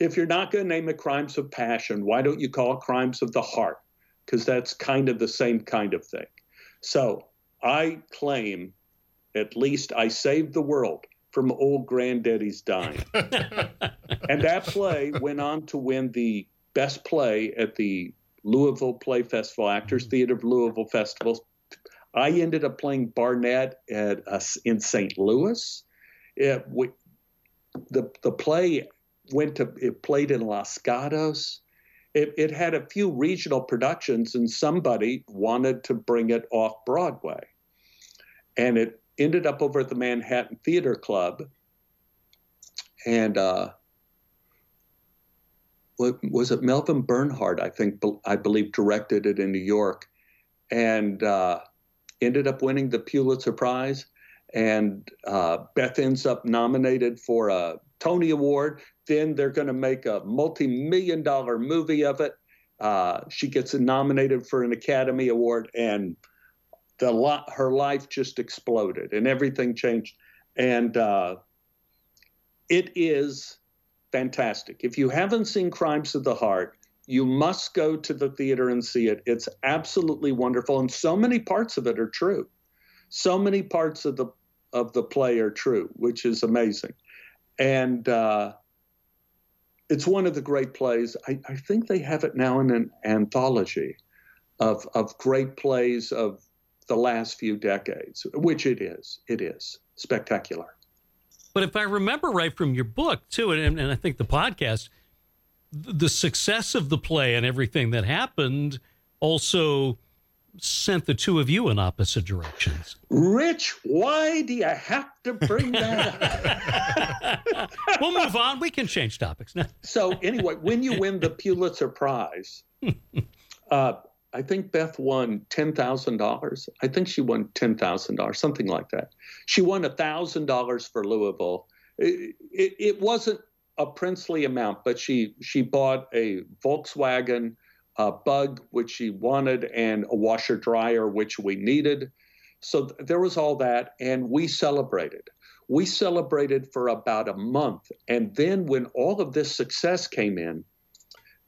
if 0.00 0.16
you're 0.16 0.26
not 0.26 0.50
going 0.50 0.64
to 0.64 0.68
name 0.68 0.88
it 0.88 0.98
Crimes 0.98 1.38
of 1.38 1.50
Passion, 1.50 2.04
why 2.04 2.22
don't 2.22 2.40
you 2.40 2.50
call 2.50 2.74
it 2.74 2.80
Crimes 2.80 3.22
of 3.22 3.32
the 3.32 3.42
Heart? 3.42 3.78
Because 4.24 4.44
that's 4.44 4.74
kind 4.74 5.08
of 5.08 5.18
the 5.18 5.28
same 5.28 5.60
kind 5.60 5.94
of 5.94 6.04
thing. 6.04 6.26
So 6.80 7.26
I 7.62 8.00
claim 8.12 8.72
at 9.34 9.56
least 9.56 9.92
I 9.92 10.08
saved 10.08 10.54
the 10.54 10.62
world 10.62 11.04
from 11.32 11.50
old 11.52 11.86
granddaddy's 11.86 12.62
dying. 12.62 13.02
and 13.14 14.42
that 14.42 14.64
play 14.66 15.12
went 15.20 15.40
on 15.40 15.66
to 15.66 15.78
win 15.78 16.12
the 16.12 16.46
best 16.74 17.04
play 17.04 17.52
at 17.54 17.74
the 17.74 18.12
Louisville 18.44 18.94
Play 18.94 19.22
Festival, 19.22 19.68
Actors 19.68 20.04
mm-hmm. 20.04 20.10
Theater 20.10 20.34
of 20.34 20.44
Louisville 20.44 20.88
Festival. 20.88 21.46
I 22.14 22.30
ended 22.30 22.64
up 22.64 22.78
playing 22.78 23.08
Barnett 23.08 23.80
at 23.90 24.22
uh, 24.28 24.40
in 24.64 24.78
St. 24.78 25.18
Louis. 25.18 25.82
It, 26.36 26.64
we, 26.70 26.90
the 27.90 28.10
the 28.22 28.30
play 28.30 28.88
went 29.32 29.56
to 29.56 29.72
it 29.80 30.02
played 30.02 30.30
in 30.30 30.42
Los 30.42 30.78
Gatos 30.78 31.60
it, 32.14 32.32
it 32.38 32.50
had 32.52 32.74
a 32.74 32.86
few 32.86 33.10
regional 33.10 33.60
productions, 33.60 34.34
and 34.36 34.48
somebody 34.48 35.24
wanted 35.26 35.82
to 35.84 35.94
bring 35.94 36.30
it 36.30 36.46
off 36.52 36.84
Broadway. 36.86 37.40
And 38.56 38.78
it 38.78 39.02
ended 39.18 39.46
up 39.46 39.60
over 39.60 39.80
at 39.80 39.88
the 39.88 39.96
Manhattan 39.96 40.58
Theater 40.64 40.94
Club. 40.94 41.42
And 43.04 43.36
uh, 43.36 43.70
was 45.98 46.50
it 46.50 46.62
Melvin 46.62 47.02
Bernhardt? 47.02 47.60
I 47.60 47.68
think 47.68 48.02
I 48.24 48.36
believe 48.36 48.72
directed 48.72 49.26
it 49.26 49.38
in 49.38 49.52
New 49.52 49.58
York, 49.58 50.06
and 50.70 51.22
uh, 51.22 51.60
ended 52.20 52.46
up 52.46 52.62
winning 52.62 52.88
the 52.88 52.98
Pulitzer 52.98 53.52
Prize. 53.52 54.06
And 54.52 55.08
uh, 55.26 55.58
Beth 55.74 55.98
ends 55.98 56.26
up 56.26 56.44
nominated 56.44 57.18
for 57.18 57.48
a 57.48 57.80
Tony 57.98 58.30
Award. 58.30 58.82
Then 59.06 59.34
they're 59.34 59.50
going 59.50 59.66
to 59.66 59.72
make 59.72 60.06
a 60.06 60.22
multi 60.24 60.66
million 60.66 61.22
dollar 61.22 61.58
movie 61.58 62.04
of 62.04 62.20
it. 62.20 62.34
Uh, 62.80 63.20
she 63.28 63.48
gets 63.48 63.74
nominated 63.74 64.46
for 64.46 64.62
an 64.62 64.72
Academy 64.72 65.28
Award, 65.28 65.70
and 65.74 66.16
the 66.98 67.10
lot, 67.10 67.50
her 67.52 67.72
life 67.72 68.08
just 68.08 68.38
exploded 68.38 69.12
and 69.12 69.26
everything 69.26 69.74
changed. 69.74 70.16
And 70.56 70.96
uh, 70.96 71.36
it 72.68 72.92
is 72.94 73.58
fantastic. 74.14 74.80
If 74.84 74.96
you 74.96 75.08
haven't 75.08 75.46
seen 75.46 75.70
Crimes 75.70 76.14
of 76.14 76.24
the 76.24 76.34
Heart, 76.34 76.78
you 77.06 77.26
must 77.26 77.74
go 77.74 77.96
to 77.96 78.14
the 78.14 78.30
theater 78.30 78.68
and 78.70 78.84
see 78.84 79.08
it. 79.08 79.22
It's 79.26 79.48
absolutely 79.62 80.32
wonderful, 80.32 80.80
and 80.80 80.90
so 80.90 81.16
many 81.16 81.38
parts 81.38 81.76
of 81.76 81.86
it 81.86 81.98
are 81.98 82.08
true. 82.08 82.48
So 83.08 83.38
many 83.38 83.62
parts 83.62 84.04
of 84.04 84.16
the 84.16 84.26
of 84.72 84.92
the 84.92 85.02
play 85.02 85.38
are 85.38 85.50
true, 85.50 85.88
which 85.94 86.24
is 86.24 86.42
amazing 86.42 86.94
and 87.58 88.08
uh, 88.08 88.52
it's 89.88 90.06
one 90.06 90.26
of 90.26 90.34
the 90.34 90.40
great 90.40 90.74
plays. 90.74 91.16
I, 91.28 91.38
I, 91.48 91.56
think 91.56 91.86
they 91.86 92.00
have 92.00 92.24
it 92.24 92.34
now 92.34 92.60
in 92.60 92.70
an 92.70 92.90
anthology 93.04 93.96
of 94.60 94.88
of 94.94 95.16
great 95.18 95.56
plays 95.56 96.12
of 96.12 96.40
the 96.88 96.96
last 96.96 97.38
few 97.38 97.56
decades, 97.56 98.26
which 98.34 98.66
it 98.66 98.80
is. 98.80 99.20
It 99.28 99.40
is 99.40 99.78
spectacular. 99.96 100.76
But 101.54 101.62
if 101.62 101.76
I 101.76 101.82
remember 101.82 102.30
right 102.30 102.54
from 102.54 102.74
your 102.74 102.84
book 102.84 103.28
too, 103.30 103.52
and, 103.52 103.80
and 103.80 103.90
I 103.90 103.94
think 103.94 104.18
the 104.18 104.24
podcast, 104.24 104.88
the 105.72 106.08
success 106.08 106.74
of 106.74 106.88
the 106.88 106.98
play 106.98 107.36
and 107.36 107.46
everything 107.46 107.90
that 107.92 108.04
happened 108.04 108.80
also 109.20 109.98
sent 110.58 111.06
the 111.06 111.14
two 111.14 111.40
of 111.40 111.50
you 111.50 111.68
in 111.68 111.78
opposite 111.78 112.24
directions. 112.24 112.96
Rich, 113.10 113.74
why 113.84 114.42
do 114.42 114.54
you 114.54 114.64
have 114.64 115.10
to 115.24 115.34
bring 115.34 115.72
that 115.72 117.42
up? 117.54 117.70
we'll 118.00 118.12
move 118.12 118.36
on. 118.36 118.60
We 118.60 118.70
can 118.70 118.86
change 118.86 119.18
topics 119.18 119.54
now. 119.54 119.66
so, 119.82 120.12
anyway, 120.22 120.54
when 120.54 120.82
you 120.82 120.98
win 120.98 121.18
the 121.18 121.30
Pulitzer 121.30 121.88
Prize, 121.88 122.62
uh, 123.70 123.94
I 124.34 124.42
think 124.42 124.72
Beth 124.72 124.98
won 124.98 125.46
$10,000. 125.50 126.68
I 126.82 126.88
think 126.88 127.06
she 127.06 127.20
won 127.20 127.44
$10,000, 127.54 128.36
something 128.36 128.66
like 128.66 128.88
that. 128.90 129.14
She 129.46 129.62
won 129.62 129.84
$1,000 129.84 130.92
for 130.92 131.04
Louisville. 131.04 131.68
It, 131.98 132.34
it, 132.50 132.74
it 132.80 133.00
wasn't 133.00 133.40
a 133.78 133.86
princely 133.86 134.44
amount, 134.44 134.84
but 134.84 134.98
she, 134.98 135.36
she 135.40 135.62
bought 135.62 136.08
a 136.12 136.42
Volkswagen 136.64 137.54
bug, 138.24 138.60
which 138.70 138.90
she 138.90 139.10
wanted, 139.10 139.66
and 139.66 140.04
a 140.10 140.16
washer 140.16 140.56
dryer, 140.56 141.08
which 141.08 141.38
we 141.38 141.54
needed. 141.54 142.10
So 142.60 142.86
th- 142.86 143.06
there 143.06 143.20
was 143.20 143.36
all 143.36 143.54
that, 143.56 143.92
and 144.00 144.28
we 144.28 144.48
celebrated. 144.48 145.28
We 145.68 145.86
celebrated 145.86 146.72
for 146.72 146.88
about 146.88 147.28
a 147.28 147.36
month. 147.36 147.90
And 148.08 148.34
then 148.34 148.66
when 148.66 148.86
all 148.86 149.20
of 149.20 149.32
this 149.32 149.54
success 149.54 150.08
came 150.08 150.38
in, 150.38 150.64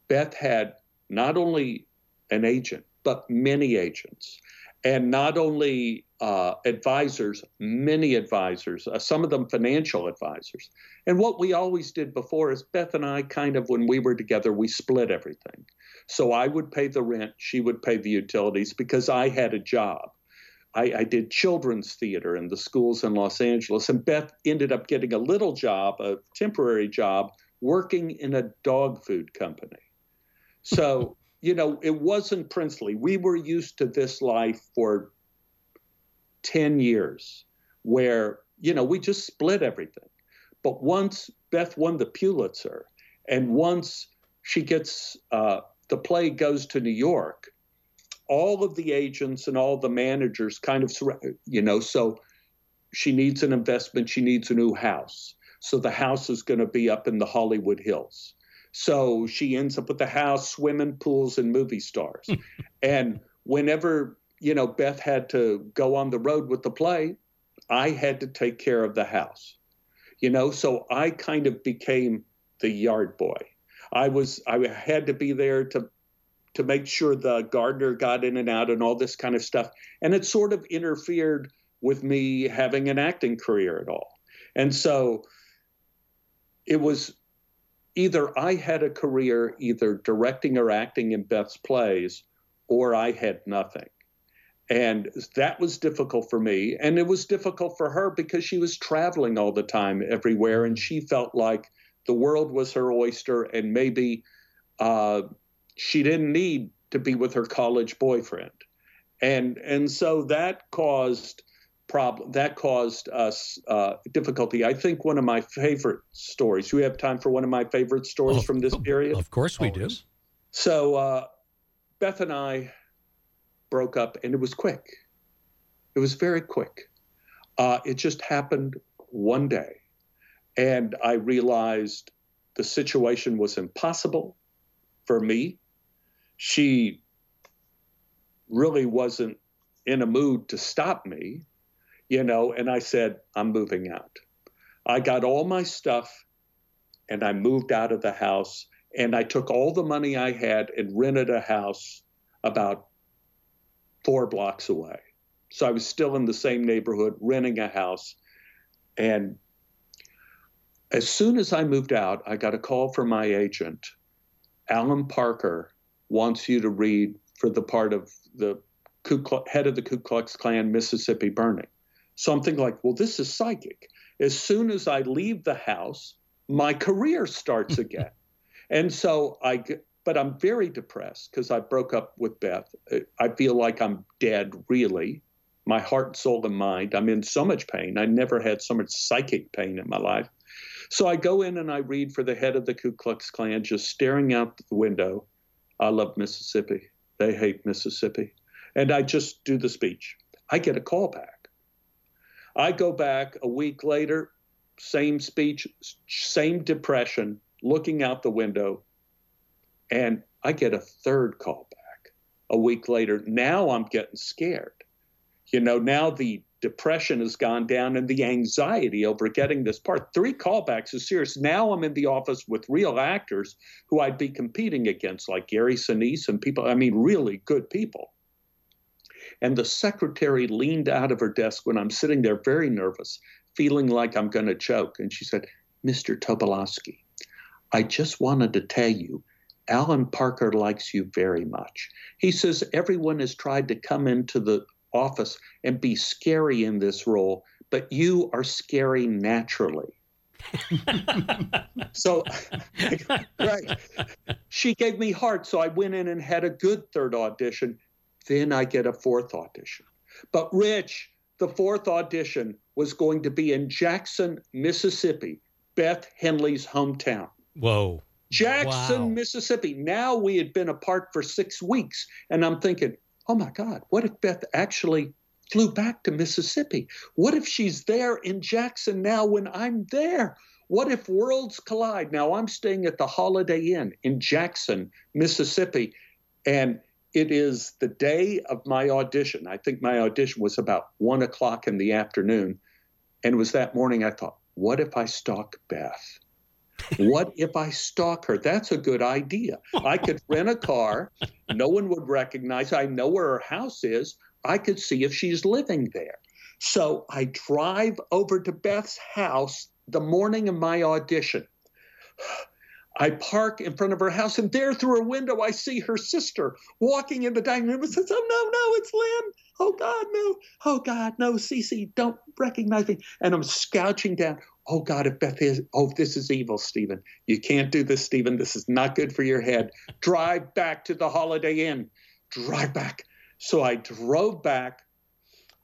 Beth 0.08 0.34
had 0.34 0.74
not 1.10 1.36
only 1.36 1.85
an 2.30 2.44
agent, 2.44 2.84
but 3.04 3.28
many 3.28 3.76
agents. 3.76 4.40
And 4.84 5.10
not 5.10 5.36
only 5.36 6.04
uh, 6.20 6.54
advisors, 6.64 7.42
many 7.58 8.14
advisors, 8.14 8.86
uh, 8.86 8.98
some 8.98 9.24
of 9.24 9.30
them 9.30 9.48
financial 9.48 10.06
advisors. 10.06 10.70
And 11.06 11.18
what 11.18 11.40
we 11.40 11.52
always 11.52 11.92
did 11.92 12.14
before 12.14 12.52
is 12.52 12.62
Beth 12.62 12.94
and 12.94 13.04
I 13.04 13.22
kind 13.22 13.56
of, 13.56 13.68
when 13.68 13.86
we 13.86 13.98
were 13.98 14.14
together, 14.14 14.52
we 14.52 14.68
split 14.68 15.10
everything. 15.10 15.64
So 16.08 16.32
I 16.32 16.46
would 16.46 16.70
pay 16.70 16.88
the 16.88 17.02
rent, 17.02 17.32
she 17.36 17.60
would 17.60 17.82
pay 17.82 17.96
the 17.96 18.10
utilities 18.10 18.72
because 18.72 19.08
I 19.08 19.28
had 19.28 19.54
a 19.54 19.58
job. 19.58 20.10
I, 20.74 20.92
I, 20.98 21.04
did 21.04 21.30
children's 21.30 21.94
theater 21.94 22.36
in 22.36 22.48
the 22.48 22.56
schools 22.56 23.02
in 23.02 23.14
Los 23.14 23.40
Angeles, 23.40 23.88
and 23.88 24.04
Beth 24.04 24.30
ended 24.44 24.72
up 24.72 24.86
getting 24.88 25.14
a 25.14 25.18
little 25.18 25.54
job, 25.54 25.96
a 26.00 26.16
temporary 26.34 26.86
job, 26.86 27.32
working 27.62 28.10
in 28.10 28.34
a 28.34 28.50
dog 28.62 29.02
food 29.02 29.32
company. 29.32 29.80
So, 30.62 31.16
you 31.40 31.54
know, 31.54 31.78
it 31.82 32.00
wasn't 32.00 32.50
princely. 32.50 32.94
We 32.94 33.16
were 33.16 33.36
used 33.36 33.78
to 33.78 33.86
this 33.86 34.22
life 34.22 34.60
for 34.74 35.12
10 36.42 36.80
years 36.80 37.44
where, 37.82 38.40
you 38.60 38.74
know, 38.74 38.84
we 38.84 38.98
just 38.98 39.26
split 39.26 39.62
everything. 39.62 40.08
But 40.62 40.82
once 40.82 41.30
Beth 41.50 41.76
won 41.76 41.98
the 41.98 42.06
Pulitzer, 42.06 42.86
and 43.28 43.50
once 43.50 44.08
she 44.42 44.62
gets 44.62 45.16
uh, 45.30 45.60
the 45.88 45.96
play 45.96 46.30
goes 46.30 46.66
to 46.66 46.80
New 46.80 46.90
York, 46.90 47.48
all 48.28 48.64
of 48.64 48.74
the 48.74 48.92
agents 48.92 49.46
and 49.46 49.56
all 49.56 49.76
the 49.76 49.88
managers 49.88 50.58
kind 50.58 50.82
of, 50.82 50.92
you 51.44 51.62
know, 51.62 51.80
so 51.80 52.18
she 52.92 53.12
needs 53.12 53.42
an 53.42 53.52
investment, 53.52 54.08
she 54.08 54.20
needs 54.20 54.50
a 54.50 54.54
new 54.54 54.74
house. 54.74 55.34
So 55.60 55.78
the 55.78 55.90
house 55.90 56.30
is 56.30 56.42
going 56.42 56.60
to 56.60 56.66
be 56.66 56.88
up 56.88 57.08
in 57.08 57.18
the 57.18 57.26
Hollywood 57.26 57.80
Hills. 57.80 58.34
So 58.78 59.26
she 59.26 59.56
ends 59.56 59.78
up 59.78 59.88
with 59.88 59.96
the 59.96 60.06
house, 60.06 60.50
swimming 60.50 60.98
pools, 60.98 61.38
and 61.38 61.50
movie 61.50 61.80
stars. 61.80 62.28
and 62.82 63.20
whenever, 63.44 64.18
you 64.38 64.52
know, 64.52 64.66
Beth 64.66 65.00
had 65.00 65.30
to 65.30 65.70
go 65.72 65.94
on 65.94 66.10
the 66.10 66.18
road 66.18 66.50
with 66.50 66.62
the 66.62 66.70
play, 66.70 67.16
I 67.70 67.88
had 67.88 68.20
to 68.20 68.26
take 68.26 68.58
care 68.58 68.84
of 68.84 68.94
the 68.94 69.06
house. 69.06 69.56
You 70.20 70.28
know, 70.28 70.50
so 70.50 70.84
I 70.90 71.08
kind 71.08 71.46
of 71.46 71.64
became 71.64 72.26
the 72.60 72.68
yard 72.68 73.16
boy. 73.16 73.38
I 73.94 74.08
was 74.08 74.42
I 74.46 74.58
had 74.68 75.06
to 75.06 75.14
be 75.14 75.32
there 75.32 75.64
to 75.64 75.88
to 76.52 76.62
make 76.62 76.86
sure 76.86 77.16
the 77.16 77.48
gardener 77.50 77.94
got 77.94 78.26
in 78.26 78.36
and 78.36 78.50
out 78.50 78.70
and 78.70 78.82
all 78.82 78.94
this 78.94 79.16
kind 79.16 79.34
of 79.34 79.42
stuff. 79.42 79.70
And 80.02 80.12
it 80.12 80.26
sort 80.26 80.52
of 80.52 80.66
interfered 80.66 81.50
with 81.80 82.02
me 82.02 82.42
having 82.42 82.90
an 82.90 82.98
acting 82.98 83.38
career 83.38 83.78
at 83.78 83.88
all. 83.88 84.10
And 84.54 84.74
so 84.74 85.24
it 86.66 86.78
was 86.78 87.14
either 87.96 88.38
I 88.38 88.54
had 88.54 88.82
a 88.82 88.90
career 88.90 89.56
either 89.58 89.94
directing 90.04 90.58
or 90.58 90.70
acting 90.70 91.12
in 91.12 91.24
Beth's 91.24 91.56
plays, 91.56 92.22
or 92.68 92.94
I 92.94 93.12
had 93.12 93.40
nothing. 93.46 93.88
And 94.70 95.10
that 95.36 95.60
was 95.60 95.78
difficult 95.78 96.28
for 96.30 96.40
me. 96.40 96.76
And 96.80 96.98
it 96.98 97.06
was 97.06 97.26
difficult 97.26 97.78
for 97.78 97.90
her 97.90 98.10
because 98.10 98.44
she 98.44 98.58
was 98.58 98.76
traveling 98.76 99.38
all 99.38 99.52
the 99.52 99.62
time 99.62 100.02
everywhere. 100.08 100.64
And 100.64 100.78
she 100.78 101.00
felt 101.00 101.34
like 101.34 101.70
the 102.06 102.14
world 102.14 102.50
was 102.50 102.72
her 102.72 102.92
oyster 102.92 103.44
and 103.44 103.72
maybe 103.72 104.24
uh, 104.78 105.22
she 105.76 106.02
didn't 106.02 106.32
need 106.32 106.70
to 106.90 106.98
be 106.98 107.14
with 107.14 107.34
her 107.34 107.44
college 107.44 107.98
boyfriend, 107.98 108.50
and 109.20 109.58
and 109.58 109.90
so 109.90 110.22
that 110.24 110.70
caused 110.70 111.42
problem 111.88 112.32
that 112.32 112.56
caused 112.56 113.08
us 113.08 113.58
uh, 113.68 113.94
difficulty. 114.12 114.64
I 114.64 114.74
think 114.74 115.04
one 115.04 115.18
of 115.18 115.24
my 115.24 115.40
favorite 115.40 116.00
stories. 116.12 116.68
Do 116.68 116.76
we 116.76 116.82
have 116.82 116.98
time 116.98 117.18
for 117.18 117.30
one 117.30 117.44
of 117.44 117.50
my 117.50 117.64
favorite 117.64 118.06
stories 118.06 118.38
oh, 118.38 118.42
from 118.42 118.58
this 118.58 118.76
period? 118.76 119.16
Of 119.16 119.30
course 119.30 119.60
we 119.60 119.70
do. 119.70 119.88
So 120.50 120.94
uh, 120.96 121.24
Beth 121.98 122.20
and 122.20 122.32
I 122.32 122.72
broke 123.70 123.96
up, 123.96 124.18
and 124.24 124.34
it 124.34 124.40
was 124.40 124.54
quick. 124.54 124.84
It 125.94 126.00
was 126.00 126.14
very 126.14 126.40
quick. 126.40 126.88
Uh, 127.58 127.78
it 127.84 127.94
just 127.94 128.20
happened 128.22 128.74
one 129.08 129.48
day, 129.48 129.76
and 130.56 130.94
I 131.02 131.14
realized 131.14 132.10
the 132.56 132.64
situation 132.64 133.38
was 133.38 133.58
impossible 133.58 134.36
for 135.04 135.20
me 135.20 135.58
she 136.36 137.00
really 138.48 138.86
wasn't 138.86 139.38
in 139.86 140.02
a 140.02 140.06
mood 140.06 140.48
to 140.48 140.58
stop 140.58 141.06
me, 141.06 141.42
you 142.08 142.24
know, 142.24 142.52
and 142.52 142.70
I 142.70 142.78
said, 142.78 143.16
I'm 143.34 143.52
moving 143.52 143.90
out. 143.90 144.18
I 144.86 145.00
got 145.00 145.24
all 145.24 145.44
my 145.44 145.62
stuff 145.62 146.24
and 147.08 147.22
I 147.22 147.32
moved 147.32 147.72
out 147.72 147.92
of 147.92 148.02
the 148.02 148.12
house 148.12 148.66
and 148.96 149.14
I 149.14 149.22
took 149.22 149.50
all 149.50 149.72
the 149.72 149.82
money 149.82 150.16
I 150.16 150.32
had 150.32 150.70
and 150.76 150.96
rented 150.96 151.30
a 151.30 151.40
house 151.40 152.02
about 152.44 152.86
four 154.04 154.26
blocks 154.26 154.68
away. 154.68 154.98
So 155.50 155.66
I 155.66 155.70
was 155.70 155.86
still 155.86 156.16
in 156.16 156.24
the 156.24 156.34
same 156.34 156.64
neighborhood, 156.64 157.14
renting 157.20 157.58
a 157.58 157.68
house. 157.68 158.14
And 158.96 159.36
as 160.92 161.08
soon 161.08 161.38
as 161.38 161.52
I 161.52 161.64
moved 161.64 161.92
out, 161.92 162.22
I 162.26 162.36
got 162.36 162.54
a 162.54 162.58
call 162.58 162.92
from 162.92 163.08
my 163.08 163.24
agent, 163.24 163.86
Alan 164.68 165.06
Parker, 165.06 165.72
wants 166.08 166.48
you 166.48 166.60
to 166.60 166.70
read 166.70 167.16
for 167.38 167.50
the 167.50 167.62
part 167.62 167.92
of 167.92 168.12
the 168.36 168.60
Ku 169.02 169.22
Klux, 169.22 169.50
head 169.50 169.66
of 169.66 169.74
the 169.74 169.82
Ku 169.82 169.98
Klux 169.98 170.36
Klan 170.36 170.72
Mississippi 170.72 171.28
burning. 171.28 171.66
Something 172.16 172.56
like, 172.56 172.82
well, 172.82 172.94
this 172.94 173.20
is 173.20 173.32
psychic. 173.32 173.88
As 174.20 174.38
soon 174.38 174.70
as 174.70 174.88
I 174.88 175.00
leave 175.00 175.44
the 175.44 175.54
house, 175.54 176.14
my 176.48 176.74
career 176.74 177.26
starts 177.26 177.78
again. 177.86 178.10
and 178.70 178.92
so 178.92 179.38
I, 179.42 179.62
but 180.04 180.18
I'm 180.18 180.38
very 180.38 180.68
depressed 180.68 181.30
because 181.30 181.50
I 181.50 181.60
broke 181.60 181.94
up 181.94 182.14
with 182.18 182.38
Beth. 182.40 182.74
I 183.20 183.28
feel 183.28 183.54
like 183.54 183.80
I'm 183.80 184.04
dead, 184.18 184.52
really. 184.68 185.22
My 185.66 185.80
heart, 185.80 186.16
soul, 186.16 186.46
and 186.46 186.56
mind. 186.56 186.94
I'm 186.94 187.08
in 187.08 187.22
so 187.22 187.44
much 187.44 187.66
pain. 187.66 187.98
I 187.98 188.06
never 188.06 188.40
had 188.40 188.62
so 188.62 188.74
much 188.74 188.90
psychic 188.90 189.50
pain 189.52 189.78
in 189.78 189.88
my 189.88 189.98
life. 189.98 190.28
So 190.90 191.08
I 191.08 191.16
go 191.16 191.42
in 191.42 191.58
and 191.58 191.72
I 191.72 191.78
read 191.78 192.12
for 192.12 192.22
the 192.22 192.36
head 192.36 192.54
of 192.54 192.66
the 192.66 192.74
Ku 192.74 192.92
Klux 192.92 193.30
Klan, 193.30 193.64
just 193.64 193.90
staring 193.90 194.32
out 194.32 194.56
the 194.56 194.76
window 194.76 195.26
I 195.78 195.88
love 195.88 196.16
Mississippi. 196.16 196.90
They 197.18 197.34
hate 197.34 197.66
Mississippi. 197.66 198.32
And 198.74 198.90
I 198.90 199.02
just 199.02 199.44
do 199.44 199.58
the 199.58 199.68
speech. 199.68 200.16
I 200.50 200.58
get 200.58 200.76
a 200.76 200.80
call 200.80 201.08
back. 201.08 201.35
I 202.56 202.72
go 202.72 202.90
back 202.90 203.36
a 203.42 203.48
week 203.48 203.84
later, 203.84 204.30
same 204.78 205.20
speech, 205.20 205.68
same 206.08 206.64
depression, 206.64 207.40
looking 207.62 208.02
out 208.02 208.22
the 208.22 208.30
window, 208.30 208.82
and 209.90 210.22
I 210.42 210.52
get 210.52 210.74
a 210.74 210.78
third 210.78 211.38
call 211.38 211.68
back 211.70 212.12
a 212.50 212.56
week 212.56 212.88
later. 212.88 213.22
Now 213.26 213.70
I'm 213.70 213.84
getting 213.84 214.16
scared. 214.16 214.72
You 215.52 215.60
know, 215.60 215.78
now 215.78 216.10
the 216.10 216.42
depression 216.62 217.20
has 217.20 217.36
gone 217.36 217.66
down 217.66 217.96
and 217.96 218.08
the 218.08 218.24
anxiety 218.24 219.04
over 219.04 219.28
getting 219.28 219.62
this 219.62 219.78
part. 219.78 220.08
Three 220.14 220.32
callbacks 220.32 220.94
is 220.94 221.06
serious. 221.06 221.36
Now 221.36 221.72
I'm 221.72 221.84
in 221.84 221.94
the 221.94 222.06
office 222.06 222.44
with 222.48 222.64
real 222.68 222.98
actors 222.98 223.56
who 223.88 224.00
I'd 224.00 224.18
be 224.18 224.28
competing 224.28 224.88
against, 224.88 225.28
like 225.28 225.46
Gary 225.46 225.74
Sinise 225.74 226.28
and 226.28 226.40
people, 226.40 226.66
I 226.66 226.74
mean, 226.74 226.94
really 226.94 227.42
good 227.44 227.68
people. 227.70 228.12
And 229.42 229.56
the 229.56 229.64
secretary 229.64 230.46
leaned 230.46 230.88
out 230.88 231.12
of 231.12 231.20
her 231.20 231.28
desk 231.28 231.66
when 231.66 231.76
I'm 231.76 231.90
sitting 231.90 232.22
there 232.22 232.40
very 232.44 232.70
nervous, 232.70 233.20
feeling 233.54 233.88
like 233.88 234.16
I'm 234.16 234.30
going 234.30 234.46
to 234.46 234.54
choke. 234.54 234.98
And 234.98 235.12
she 235.12 235.24
said, 235.24 235.46
Mr. 235.84 236.18
Tobolowsky, 236.18 236.98
I 237.72 237.82
just 237.82 238.20
wanted 238.20 238.52
to 238.54 238.60
tell 238.60 238.88
you 238.88 239.22
Alan 239.68 240.06
Parker 240.06 240.52
likes 240.52 240.94
you 240.94 241.10
very 241.14 241.44
much. 241.44 241.90
He 242.18 242.30
says 242.30 242.64
everyone 242.72 243.18
has 243.20 243.34
tried 243.34 243.68
to 243.68 243.74
come 243.74 244.06
into 244.06 244.40
the 244.40 244.64
office 244.92 245.38
and 245.64 245.80
be 245.80 245.96
scary 245.96 246.64
in 246.64 246.78
this 246.78 247.06
role, 247.06 247.44
but 247.70 247.90
you 247.92 248.30
are 248.32 248.44
scary 248.44 249.06
naturally. 249.06 249.92
so, 251.92 252.24
right. 253.38 253.78
She 254.48 254.74
gave 254.74 254.98
me 254.98 255.10
heart, 255.10 255.46
so 255.46 255.58
I 255.58 255.68
went 255.68 255.94
in 255.94 256.08
and 256.08 256.22
had 256.22 256.44
a 256.44 256.50
good 256.50 256.90
third 256.92 257.14
audition. 257.14 257.78
Then 258.26 258.52
I 258.52 258.64
get 258.64 258.86
a 258.86 258.92
fourth 258.92 259.34
audition. 259.34 259.86
But 260.32 260.48
Rich, 260.52 261.10
the 261.38 261.48
fourth 261.48 261.88
audition 261.88 262.56
was 262.74 262.92
going 262.92 263.22
to 263.22 263.30
be 263.30 263.52
in 263.52 263.68
Jackson, 263.68 264.40
Mississippi, 264.52 265.40
Beth 265.74 266.10
Henley's 266.18 266.66
hometown. 266.66 267.28
Whoa. 267.54 268.02
Jackson, 268.30 269.02
wow. 269.02 269.08
Mississippi. 269.08 269.74
Now 269.74 270.16
we 270.16 270.36
had 270.36 270.52
been 270.52 270.68
apart 270.68 271.08
for 271.12 271.22
six 271.22 271.62
weeks, 271.62 272.06
and 272.30 272.44
I'm 272.44 272.60
thinking, 272.60 272.96
oh 273.28 273.34
my 273.34 273.50
God, 273.50 273.82
what 273.90 274.04
if 274.04 274.20
Beth 274.20 274.42
actually 274.52 275.12
flew 275.52 275.72
back 275.72 276.02
to 276.04 276.10
Mississippi? 276.10 276.88
What 277.14 277.34
if 277.34 277.46
she's 277.46 277.84
there 277.84 278.16
in 278.16 278.40
Jackson 278.40 279.02
now 279.02 279.24
when 279.24 279.48
I'm 279.48 279.86
there? 279.92 280.36
What 280.68 280.90
if 280.90 281.08
worlds 281.08 281.60
collide? 281.60 282.10
Now 282.10 282.34
I'm 282.34 282.48
staying 282.48 282.86
at 282.86 282.98
the 282.98 283.06
Holiday 283.06 283.60
Inn 283.60 283.94
in 284.02 284.18
Jackson, 284.18 284.90
Mississippi, 285.14 285.94
and 286.44 286.80
it 287.16 287.32
is 287.32 287.72
the 287.80 287.88
day 287.88 288.40
of 288.40 288.66
my 288.66 288.90
audition. 288.90 289.46
I 289.46 289.56
think 289.56 289.80
my 289.80 290.00
audition 290.00 290.42
was 290.42 290.58
about 290.58 290.88
one 290.98 291.22
o'clock 291.22 291.66
in 291.66 291.78
the 291.78 291.92
afternoon. 291.92 292.58
And 293.24 293.34
it 293.34 293.38
was 293.38 293.52
that 293.52 293.74
morning 293.74 294.04
I 294.04 294.10
thought, 294.10 294.36
what 294.52 294.80
if 294.80 294.98
I 294.98 295.06
stalk 295.06 295.56
Beth? 295.70 296.18
what 296.98 297.32
if 297.36 297.56
I 297.56 297.70
stalk 297.70 298.26
her? 298.26 298.36
That's 298.36 298.70
a 298.70 298.76
good 298.76 299.00
idea. 299.00 299.60
I 299.72 299.96
could 299.96 300.20
rent 300.28 300.50
a 300.50 300.56
car. 300.56 301.10
No 301.48 301.68
one 301.68 301.88
would 301.88 302.06
recognize. 302.06 302.74
I 302.74 302.84
know 302.84 303.08
where 303.08 303.28
her 303.28 303.42
house 303.48 303.82
is. 303.82 304.18
I 304.44 304.58
could 304.58 304.78
see 304.78 305.02
if 305.02 305.14
she's 305.14 305.46
living 305.46 305.88
there. 305.94 306.18
So 306.58 307.06
I 307.08 307.30
drive 307.32 307.98
over 308.12 308.40
to 308.40 308.52
Beth's 308.52 308.98
house 309.14 309.68
the 309.88 310.00
morning 310.00 310.50
of 310.50 310.54
my 310.54 310.82
audition. 310.82 311.48
I 312.98 313.10
park 313.10 313.60
in 313.60 313.76
front 313.76 313.92
of 313.92 314.00
her 314.00 314.10
house, 314.10 314.38
and 314.38 314.50
there 314.50 314.72
through 314.72 314.96
her 314.96 315.02
window, 315.02 315.40
I 315.40 315.50
see 315.50 315.80
her 315.80 315.96
sister 315.96 316.56
walking 316.80 317.24
in 317.24 317.34
the 317.34 317.42
dining 317.42 317.68
room 317.68 317.82
and 317.82 317.92
says, 317.92 318.10
Oh, 318.10 318.26
no, 318.28 318.50
no, 318.50 318.76
it's 318.76 318.92
Lynn. 318.94 319.32
Oh, 319.60 319.72
God, 319.72 320.06
no. 320.12 320.36
Oh, 320.64 320.78
God, 320.78 321.14
no. 321.18 321.34
Cece, 321.34 321.94
don't 321.94 322.16
recognize 322.38 322.88
me. 322.88 322.98
And 323.20 323.34
I'm 323.34 323.42
scouching 323.42 324.16
down. 324.16 324.38
Oh, 324.66 324.80
God, 324.80 325.06
if 325.06 325.18
Beth 325.18 325.40
is, 325.42 325.62
oh, 325.74 325.92
this 325.96 326.16
is 326.16 326.30
evil, 326.30 326.58
Stephen. 326.58 327.02
You 327.26 327.40
can't 327.40 327.70
do 327.70 327.84
this, 327.84 328.04
Stephen. 328.04 328.36
This 328.36 328.56
is 328.56 328.68
not 328.68 328.94
good 328.94 329.14
for 329.14 329.22
your 329.22 329.40
head. 329.40 329.70
Drive 330.00 330.54
back 330.54 330.84
to 330.86 330.94
the 330.94 331.08
Holiday 331.08 331.66
Inn. 331.66 331.88
Drive 332.30 332.72
back. 332.72 333.04
So 333.38 333.62
I 333.62 333.76
drove 333.76 334.42
back. 334.42 334.80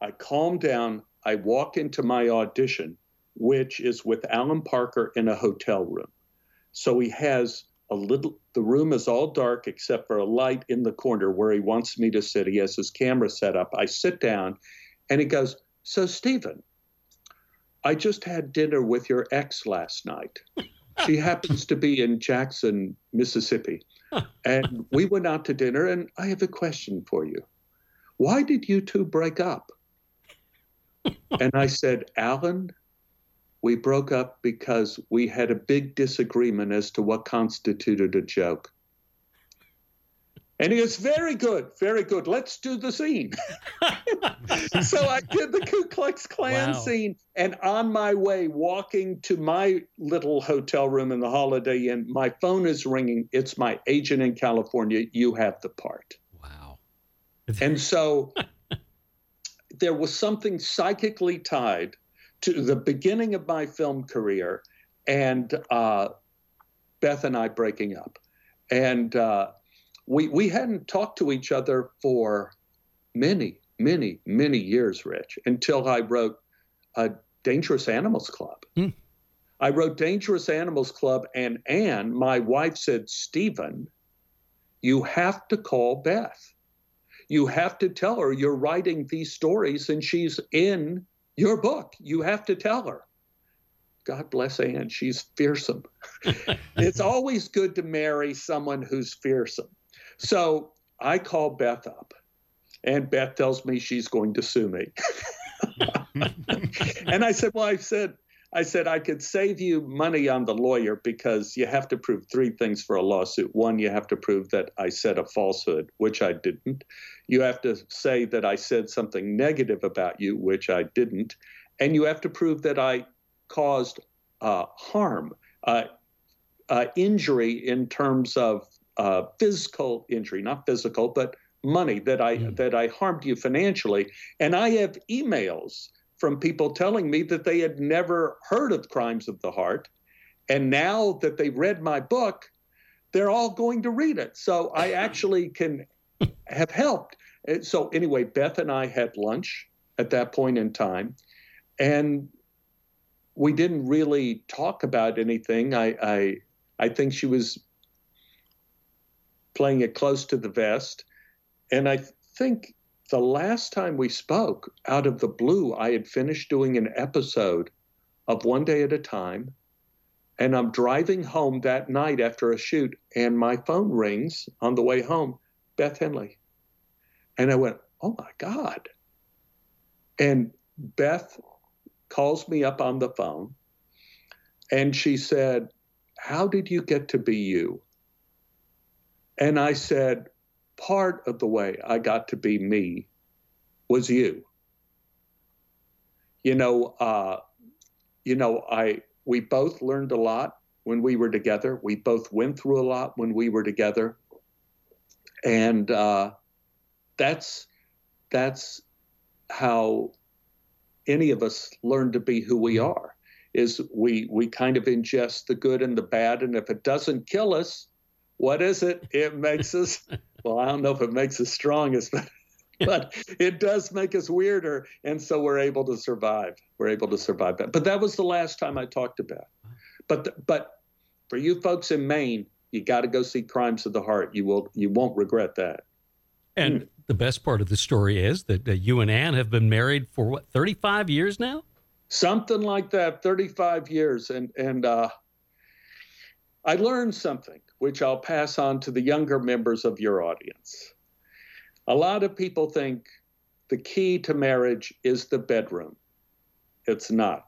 I 0.01 0.11
calmed 0.11 0.61
down. 0.61 1.03
I 1.25 1.37
walk 1.37 1.77
into 1.77 2.03
my 2.03 2.29
audition, 2.29 2.97
which 3.35 3.81
is 3.81 4.05
with 4.05 4.25
Alan 4.31 4.62
Parker 4.62 5.12
in 5.16 5.29
a 5.29 5.35
hotel 5.35 5.85
room. 5.85 6.11
So 6.72 6.98
he 6.98 7.11
has 7.11 7.64
a 7.90 7.94
little, 7.94 8.38
the 8.54 8.62
room 8.62 8.92
is 8.92 9.06
all 9.06 9.32
dark 9.32 9.68
except 9.68 10.06
for 10.06 10.16
a 10.16 10.24
light 10.24 10.64
in 10.68 10.82
the 10.82 10.92
corner 10.92 11.30
where 11.30 11.52
he 11.52 11.61
wants 11.61 11.98
me 11.98 12.11
to 12.11 12.22
sit. 12.22 12.46
He 12.46 12.56
has 12.56 12.74
his 12.74 12.90
camera 12.90 13.28
set 13.28 13.56
up. 13.56 13.70
I 13.76 13.85
sit 13.85 14.20
down 14.20 14.56
and 15.11 15.20
he 15.20 15.26
goes, 15.26 15.56
So, 15.82 16.06
Stephen, 16.06 16.62
I 17.85 17.94
just 17.94 18.24
had 18.24 18.52
dinner 18.52 18.80
with 18.80 19.08
your 19.11 19.26
ex 19.32 19.66
last 19.66 20.06
night. 20.06 20.38
She 21.04 21.16
happens 21.28 21.66
to 21.66 21.76
be 21.76 22.00
in 22.00 22.20
Jackson, 22.20 22.96
Mississippi. 23.12 23.82
And 24.44 24.85
we 24.90 25.06
went 25.06 25.26
out 25.26 25.44
to 25.46 25.54
dinner, 25.54 25.87
and 25.87 26.08
I 26.18 26.26
have 26.26 26.42
a 26.42 26.48
question 26.48 27.04
for 27.08 27.24
you. 27.24 27.38
Why 28.16 28.42
did 28.42 28.68
you 28.68 28.80
two 28.80 29.04
break 29.04 29.40
up? 29.40 29.70
And 31.04 31.50
I 31.54 31.66
said, 31.66 32.11
Alan, 32.16 32.70
we 33.62 33.77
broke 33.77 34.11
up 34.11 34.38
because 34.42 34.98
we 35.09 35.29
had 35.29 35.51
a 35.51 35.55
big 35.55 35.94
disagreement 35.94 36.72
as 36.72 36.90
to 36.90 37.03
what 37.03 37.25
constituted 37.25 38.14
a 38.16 38.22
joke. 38.22 38.72
And 40.59 40.72
he 40.72 40.79
goes, 40.79 40.96
Very 40.96 41.35
good, 41.35 41.70
very 41.81 42.05
good. 42.05 42.29
Let's 42.29 42.59
do 42.59 42.77
the 42.77 42.92
scene. 42.92 43.33
so 44.83 45.09
I 45.09 45.20
did 45.20 45.51
the 45.51 45.61
Ku 45.66 45.85
Klux 45.87 46.27
Klan 46.27 46.72
wow. 46.72 46.79
scene. 46.79 47.16
And 47.35 47.57
on 47.62 47.92
my 47.92 48.14
way, 48.14 48.46
walking 48.46 49.20
to 49.22 49.37
my 49.37 49.83
little 49.98 50.40
hotel 50.40 50.88
room 50.88 51.11
in 51.11 51.18
the 51.18 51.31
Holiday 51.31 51.88
Inn, 51.88 52.07
my 52.09 52.33
phone 52.40 52.66
is 52.66 52.87
ringing. 52.87 53.29
It's 53.33 53.59
my 53.59 53.81
agent 53.88 54.22
in 54.22 54.35
California. 54.35 55.07
You 55.12 55.35
have 55.35 55.61
the 55.62 55.68
part. 55.68 56.14
Wow. 56.40 56.79
and 57.61 57.81
so 57.81 58.33
there 59.81 59.94
was 59.94 60.16
something 60.16 60.61
psychically 60.61 61.40
tied 61.40 61.96
to 62.42 62.62
the 62.62 62.76
beginning 62.76 63.35
of 63.35 63.46
my 63.46 63.66
film 63.66 64.05
career 64.05 64.62
and 65.07 65.55
uh, 65.70 66.09
Beth 67.00 67.24
and 67.24 67.37
I 67.37 67.48
breaking 67.48 67.96
up. 67.96 68.18
And 68.70 69.14
uh, 69.16 69.52
we, 70.07 70.28
we 70.28 70.48
hadn't 70.48 70.88
talked 70.88 71.18
to 71.18 71.33
each 71.33 71.52
other 71.52 71.90
for 72.00 72.52
many, 73.14 73.59
many, 73.78 74.20
many 74.26 74.59
years, 74.59 75.05
Rich, 75.05 75.38
until 75.46 75.88
I 75.88 76.00
wrote 76.00 76.38
a 76.96 77.11
Dangerous 77.42 77.88
Animals 77.88 78.31
Club. 78.31 78.64
Mm. 78.76 78.92
I 79.61 79.70
wrote 79.70 79.96
Dangerous 79.96 80.48
Animals 80.48 80.90
Club, 80.90 81.26
and 81.35 81.59
Ann, 81.66 82.12
my 82.12 82.40
wife, 82.40 82.76
said, 82.76 83.09
Stephen, 83.09 83.87
you 84.81 85.02
have 85.05 85.46
to 85.48 85.57
call 85.57 85.96
Beth. 85.96 86.52
You 87.28 87.46
have 87.46 87.78
to 87.78 87.88
tell 87.88 88.18
her 88.20 88.33
you're 88.33 88.57
writing 88.57 89.07
these 89.09 89.33
stories 89.33 89.88
and 89.88 90.02
she's 90.02 90.40
in 90.50 91.07
your 91.37 91.61
book. 91.61 91.95
You 91.99 92.23
have 92.23 92.45
to 92.47 92.55
tell 92.55 92.87
her. 92.87 93.03
God 94.05 94.31
bless 94.31 94.59
Ann. 94.59 94.88
She's 94.88 95.27
fearsome. 95.37 95.85
it's 96.77 97.01
always 97.01 97.49
good 97.49 97.75
to 97.77 97.83
marry 97.83 98.35
someone 98.35 98.83
who's 98.83 99.14
fearsome. 99.14 99.68
So 100.18 100.73
I 101.01 101.18
call 101.18 101.51
Beth 101.51 101.87
up, 101.87 102.12
and 102.85 103.09
Beth 103.09 103.37
tells 103.37 103.64
me 103.64 103.79
she's 103.79 104.09
going 104.09 104.35
to 104.35 104.42
sue 104.42 104.68
me. 104.68 104.87
and 107.07 107.25
I 107.25 107.33
said, 107.33 107.53
Well, 107.55 107.64
I 107.64 107.77
said, 107.77 108.14
I 108.55 108.62
said 108.62 108.87
I 108.87 108.99
could 108.99 109.23
save 109.23 109.61
you 109.61 109.81
money 109.81 110.29
on 110.29 110.45
the 110.45 110.55
lawyer 110.55 111.01
because 111.03 111.57
you 111.57 111.67
have 111.67 111.88
to 111.88 111.97
prove 111.97 112.27
three 112.31 112.51
things 112.51 112.83
for 112.83 112.97
a 112.97 113.03
lawsuit. 113.03 113.55
One, 113.55 113.79
you 113.79 113.88
have 113.88 114.07
to 114.09 114.17
prove 114.17 114.51
that 114.51 114.73
I 114.77 114.91
said 114.91 115.19
a 115.19 115.25
falsehood, 115.25 115.91
which 115.97 116.21
I 116.21 116.35
didn't. 116.35 116.85
You 117.29 117.41
have 117.41 117.62
to 117.62 117.77
say 117.88 118.27
that 118.27 118.45
I 118.45 118.57
said 118.57 118.91
something 118.91 119.37
negative 119.37 119.85
about 119.85 120.21
you, 120.21 120.37
which 120.37 120.69
I 120.69 120.83
didn't. 120.95 121.37
And 121.81 121.95
you 121.95 122.03
have 122.05 122.21
to 122.23 122.29
prove 122.29 122.61
that 122.62 122.79
I 122.79 123.07
caused 123.49 124.01
uh, 124.43 124.67
harm, 124.77 125.35
uh, 125.65 125.85
uh, 126.69 126.87
injury 126.95 127.53
in 127.53 127.87
terms 127.88 128.37
of 128.37 128.67
uh, 128.99 129.23
physical 129.38 130.05
injury, 130.11 130.43
not 130.43 130.67
physical, 130.67 131.09
but 131.09 131.37
money 131.65 132.01
that 132.01 132.21
I 132.21 132.37
mm. 132.37 132.57
that 132.57 132.75
I 132.75 132.88
harmed 132.88 133.25
you 133.25 133.37
financially. 133.37 134.11
And 134.41 134.55
I 134.55 134.71
have 134.71 134.99
emails 135.11 135.88
from 136.22 136.38
people 136.38 136.70
telling 136.70 137.11
me 137.11 137.24
that 137.24 137.42
they 137.42 137.58
had 137.58 137.80
never 137.80 138.38
heard 138.48 138.70
of 138.70 138.88
crimes 138.88 139.26
of 139.26 139.40
the 139.40 139.50
heart. 139.50 139.88
And 140.48 140.70
now 140.70 141.14
that 141.14 141.37
they 141.37 141.50
read 141.50 141.82
my 141.82 141.98
book, 141.98 142.48
they're 143.11 143.28
all 143.28 143.50
going 143.50 143.82
to 143.82 143.90
read 143.90 144.18
it. 144.18 144.37
So 144.37 144.68
I 144.68 144.92
actually 145.06 145.48
can 145.48 145.85
have 146.46 146.70
helped. 146.70 147.16
Uh, 147.48 147.61
so, 147.62 147.88
anyway, 147.88 148.22
Beth 148.22 148.58
and 148.58 148.70
I 148.70 148.87
had 148.87 149.16
lunch 149.16 149.68
at 149.98 150.11
that 150.11 150.32
point 150.32 150.58
in 150.58 150.72
time. 150.72 151.16
And 151.80 152.28
we 153.35 153.52
didn't 153.52 153.88
really 153.88 154.44
talk 154.46 154.85
about 154.85 155.18
anything. 155.18 155.74
I, 155.74 155.96
I, 156.00 156.37
I 156.78 156.88
think 156.88 157.14
she 157.14 157.26
was 157.26 157.58
playing 159.54 159.80
it 159.80 159.96
close 159.96 160.24
to 160.26 160.37
the 160.37 160.48
vest. 160.48 161.04
And 161.72 161.88
I 161.88 161.96
think 162.37 162.76
the 163.12 163.20
last 163.20 163.75
time 163.75 163.98
we 163.98 164.09
spoke, 164.09 164.75
out 164.88 165.07
of 165.07 165.18
the 165.18 165.29
blue, 165.29 165.75
I 165.75 165.92
had 165.92 166.09
finished 166.09 166.48
doing 166.48 166.79
an 166.79 166.88
episode 166.96 167.68
of 168.27 168.46
One 168.46 168.64
Day 168.64 168.85
at 168.85 168.94
a 168.94 168.98
Time. 168.98 169.53
And 170.38 170.57
I'm 170.57 170.72
driving 170.72 171.22
home 171.22 171.61
that 171.61 171.90
night 171.90 172.20
after 172.20 172.53
a 172.53 172.59
shoot, 172.59 172.98
and 173.14 173.38
my 173.38 173.59
phone 173.66 173.90
rings 173.90 174.48
on 174.62 174.75
the 174.75 174.83
way 174.83 175.03
home 175.03 175.38
Beth 175.77 175.98
Henley. 175.98 176.38
And 177.37 177.53
I 177.53 177.55
went, 177.57 177.77
Oh 178.01 178.16
my 178.18 178.31
God. 178.38 178.88
And 180.18 180.51
Beth 180.79 181.38
calls 182.09 182.48
me 182.48 182.64
up 182.64 182.81
on 182.81 182.98
the 182.98 183.11
phone 183.11 183.55
and 184.70 184.96
she 184.96 185.18
said, 185.18 185.68
How 186.18 186.48
did 186.48 186.70
you 186.70 186.81
get 186.81 187.09
to 187.09 187.18
be 187.18 187.37
you? 187.37 187.83
And 189.37 189.61
I 189.61 189.75
said, 189.75 190.29
part 190.87 191.23
of 191.27 191.38
the 191.38 191.47
way 191.47 191.77
I 191.87 191.99
got 191.99 192.29
to 192.29 192.37
be 192.37 192.59
me 192.59 193.07
was 193.88 194.11
you. 194.11 194.45
You 196.42 196.57
know, 196.57 196.95
uh, 196.99 197.38
you 198.25 198.35
know, 198.35 198.64
I 198.71 199.03
we 199.25 199.40
both 199.40 199.81
learned 199.81 200.12
a 200.12 200.16
lot 200.16 200.57
when 200.85 201.03
we 201.03 201.14
were 201.16 201.31
together. 201.31 201.79
We 201.83 201.97
both 201.97 202.33
went 202.33 202.59
through 202.59 202.81
a 202.81 202.88
lot 202.88 203.16
when 203.16 203.33
we 203.33 203.49
were 203.49 203.62
together, 203.62 204.16
and 205.45 205.90
uh, 205.90 206.33
that's 207.16 207.68
that's 208.31 208.83
how 209.51 210.12
any 211.07 211.31
of 211.31 211.42
us 211.42 211.71
learn 211.83 212.11
to 212.12 212.21
be 212.21 212.40
who 212.40 212.57
we 212.57 212.79
are. 212.79 213.14
Is 213.55 213.81
we 213.95 214.27
we 214.31 214.49
kind 214.49 214.77
of 214.77 214.85
ingest 214.85 215.47
the 215.47 215.55
good 215.55 215.83
and 215.83 215.97
the 215.97 216.03
bad, 216.03 216.42
and 216.42 216.57
if 216.57 216.71
it 216.71 216.83
doesn't 216.83 217.29
kill 217.29 217.55
us, 217.55 217.87
what 218.42 218.61
is 218.61 218.83
it? 218.83 219.07
It 219.12 219.37
makes 219.37 219.72
us 219.72 220.00
well, 220.44 220.59
I 220.59 220.66
don't 220.66 220.83
know 220.83 220.90
if 220.90 221.00
it 221.00 221.12
makes 221.12 221.40
us 221.40 221.52
strongest, 221.52 222.11
but 222.11 222.28
but 222.81 223.14
it 223.38 223.61
does 223.61 223.92
make 223.92 224.16
us 224.16 224.28
weirder, 224.28 224.88
and 225.05 225.22
so 225.22 225.40
we're 225.40 225.61
able 225.61 225.85
to 225.85 225.96
survive. 225.96 226.57
We're 226.76 226.88
able 226.88 227.07
to 227.09 227.18
survive 227.18 227.59
that. 227.59 227.70
But 227.70 227.85
that 227.85 228.00
was 228.00 228.16
the 228.16 228.24
last 228.24 228.59
time 228.59 228.76
I 228.76 228.87
talked 228.87 229.20
about. 229.20 229.46
But 230.09 230.44
but 230.44 230.81
for 231.28 231.37
you 231.37 231.61
folks 231.61 231.92
in 231.92 232.05
Maine, 232.05 232.44
you 232.72 232.83
got 232.83 233.02
to 233.02 233.07
go 233.07 233.22
see 233.22 233.42
Crimes 233.42 233.87
of 233.87 233.92
the 233.92 234.02
Heart. 234.02 234.35
You 234.35 234.44
will 234.44 234.68
you 234.74 234.90
won't 234.90 235.16
regret 235.16 235.55
that. 235.55 235.85
And 236.57 236.81
mm. 236.81 236.88
the 237.07 237.14
best 237.14 237.44
part 237.44 237.61
of 237.61 237.68
the 237.68 237.76
story 237.76 238.18
is 238.18 238.42
that 238.44 238.68
uh, 238.68 238.72
you 238.72 238.98
and 238.98 239.11
Ann 239.11 239.35
have 239.35 239.50
been 239.50 239.70
married 239.70 240.09
for 240.11 240.28
what 240.28 240.50
thirty 240.50 240.74
five 240.74 241.09
years 241.09 241.38
now. 241.38 241.62
Something 242.09 242.62
like 242.62 242.90
that, 242.90 243.22
thirty 243.22 243.46
five 243.46 243.88
years, 243.88 244.31
and 244.31 244.50
and 244.59 244.85
uh, 244.85 245.11
I 246.64 246.74
learned 246.74 247.14
something 247.14 247.61
which 247.83 248.01
I'll 248.01 248.21
pass 248.21 248.61
on 248.61 248.79
to 248.83 248.92
the 248.92 249.01
younger 249.01 249.40
members 249.40 249.85
of 249.85 249.99
your 249.99 250.23
audience. 250.23 250.95
A 251.88 251.95
lot 251.97 252.23
of 252.23 252.37
people 252.37 252.71
think 252.71 253.09
the 253.71 253.77
key 253.77 254.21
to 254.21 254.35
marriage 254.35 254.95
is 255.03 255.25
the 255.25 255.40
bedroom. 255.40 255.97
It's 256.87 257.11
not, 257.11 257.42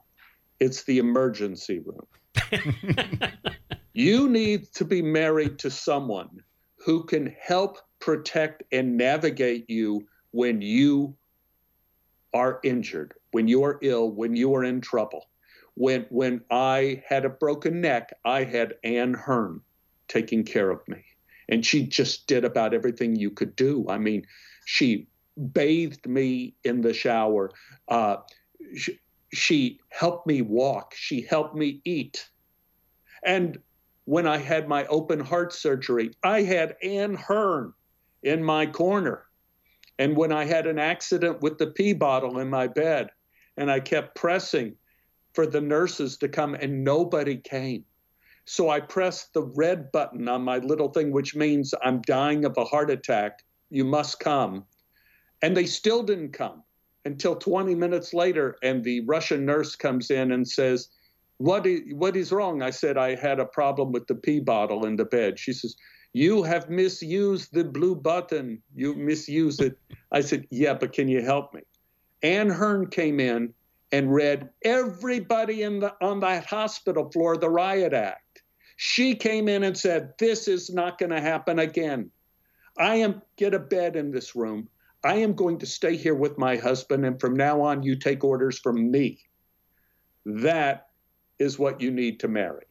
it's 0.58 0.82
the 0.82 0.98
emergency 0.98 1.84
room. 1.86 2.60
you 3.92 4.28
need 4.28 4.72
to 4.72 4.84
be 4.84 5.02
married 5.02 5.56
to 5.60 5.70
someone 5.70 6.42
who 6.84 7.04
can 7.04 7.32
help 7.40 7.78
protect 8.00 8.64
and 8.72 8.96
navigate 8.96 9.70
you 9.70 10.04
when 10.32 10.60
you 10.60 11.14
are 12.34 12.58
injured, 12.64 13.14
when 13.30 13.46
you 13.46 13.62
are 13.62 13.78
ill, 13.82 14.10
when 14.10 14.34
you 14.34 14.52
are 14.56 14.64
in 14.64 14.80
trouble, 14.80 15.26
when 15.74 16.06
when 16.10 16.40
I 16.50 17.04
had 17.06 17.24
a 17.24 17.30
broken 17.30 17.80
neck, 17.80 18.12
I 18.24 18.42
had 18.42 18.74
Ann 18.82 19.14
Hearn 19.14 19.60
taking 20.08 20.44
care 20.44 20.70
of 20.70 20.86
me. 20.88 21.04
And 21.48 21.64
she 21.64 21.86
just 21.86 22.26
did 22.26 22.44
about 22.44 22.74
everything 22.74 23.16
you 23.16 23.30
could 23.30 23.54
do. 23.56 23.86
I 23.88 23.98
mean, 23.98 24.26
she 24.64 25.08
bathed 25.52 26.06
me 26.06 26.54
in 26.64 26.80
the 26.80 26.94
shower. 26.94 27.50
Uh, 27.88 28.16
she, 28.76 28.98
she 29.32 29.80
helped 29.90 30.26
me 30.26 30.42
walk. 30.42 30.94
She 30.96 31.20
helped 31.20 31.54
me 31.54 31.80
eat. 31.84 32.28
And 33.24 33.58
when 34.04 34.26
I 34.26 34.38
had 34.38 34.68
my 34.68 34.86
open 34.86 35.20
heart 35.20 35.52
surgery, 35.52 36.12
I 36.22 36.42
had 36.42 36.76
Ann 36.82 37.14
Hearn 37.14 37.72
in 38.22 38.42
my 38.42 38.66
corner. 38.66 39.26
And 39.98 40.16
when 40.16 40.32
I 40.32 40.44
had 40.44 40.66
an 40.66 40.78
accident 40.78 41.40
with 41.40 41.58
the 41.58 41.68
pee 41.68 41.92
bottle 41.92 42.38
in 42.38 42.48
my 42.48 42.66
bed, 42.66 43.10
and 43.56 43.70
I 43.70 43.80
kept 43.80 44.16
pressing 44.16 44.74
for 45.34 45.46
the 45.46 45.60
nurses 45.60 46.16
to 46.18 46.28
come, 46.28 46.54
and 46.54 46.84
nobody 46.84 47.36
came. 47.36 47.84
So 48.46 48.68
I 48.68 48.80
pressed 48.80 49.32
the 49.32 49.42
red 49.42 49.90
button 49.92 50.28
on 50.28 50.42
my 50.42 50.58
little 50.58 50.88
thing, 50.88 51.12
which 51.12 51.34
means 51.34 51.74
I'm 51.82 52.02
dying 52.02 52.44
of 52.44 52.56
a 52.58 52.64
heart 52.64 52.90
attack. 52.90 53.42
You 53.70 53.84
must 53.84 54.20
come. 54.20 54.64
And 55.42 55.56
they 55.56 55.66
still 55.66 56.02
didn't 56.02 56.32
come 56.32 56.62
until 57.04 57.36
20 57.36 57.74
minutes 57.74 58.12
later. 58.14 58.56
And 58.62 58.84
the 58.84 59.00
Russian 59.00 59.44
nurse 59.44 59.76
comes 59.76 60.10
in 60.10 60.32
and 60.32 60.46
says, 60.46 60.88
what 61.38 61.66
is, 61.66 61.80
what 61.92 62.16
is 62.16 62.32
wrong? 62.32 62.62
I 62.62 62.70
said, 62.70 62.96
I 62.96 63.14
had 63.14 63.40
a 63.40 63.44
problem 63.44 63.92
with 63.92 64.06
the 64.06 64.14
pee 64.14 64.40
bottle 64.40 64.86
in 64.86 64.96
the 64.96 65.04
bed. 65.04 65.38
She 65.38 65.52
says, 65.52 65.76
You 66.12 66.42
have 66.42 66.70
misused 66.70 67.52
the 67.52 67.64
blue 67.64 67.94
button. 67.94 68.62
You 68.74 68.94
misused 68.94 69.60
it. 69.60 69.78
I 70.12 70.20
said, 70.20 70.46
Yeah, 70.50 70.74
but 70.74 70.92
can 70.92 71.08
you 71.08 71.22
help 71.22 71.52
me? 71.52 71.62
Ann 72.22 72.48
Hearn 72.48 72.88
came 72.88 73.20
in 73.20 73.52
and 73.92 74.12
read 74.12 74.48
everybody 74.64 75.62
in 75.62 75.80
the, 75.80 75.94
on 76.00 76.20
that 76.20 76.46
hospital 76.46 77.10
floor 77.10 77.36
the 77.36 77.50
riot 77.50 77.92
act. 77.92 78.23
She 78.76 79.14
came 79.14 79.48
in 79.48 79.62
and 79.62 79.76
said, 79.76 80.14
This 80.18 80.48
is 80.48 80.70
not 80.70 80.98
going 80.98 81.10
to 81.10 81.20
happen 81.20 81.58
again. 81.58 82.10
I 82.78 82.96
am 82.96 83.22
get 83.36 83.54
a 83.54 83.58
bed 83.58 83.96
in 83.96 84.10
this 84.10 84.34
room. 84.34 84.68
I 85.04 85.16
am 85.16 85.34
going 85.34 85.58
to 85.58 85.66
stay 85.66 85.96
here 85.96 86.14
with 86.14 86.38
my 86.38 86.56
husband, 86.56 87.04
and 87.04 87.20
from 87.20 87.36
now 87.36 87.60
on, 87.60 87.82
you 87.82 87.94
take 87.94 88.24
orders 88.24 88.58
from 88.58 88.90
me. 88.90 89.20
That 90.24 90.88
is 91.38 91.58
what 91.58 91.80
you 91.80 91.90
need 91.90 92.20
to 92.20 92.28
marry. 92.28 92.64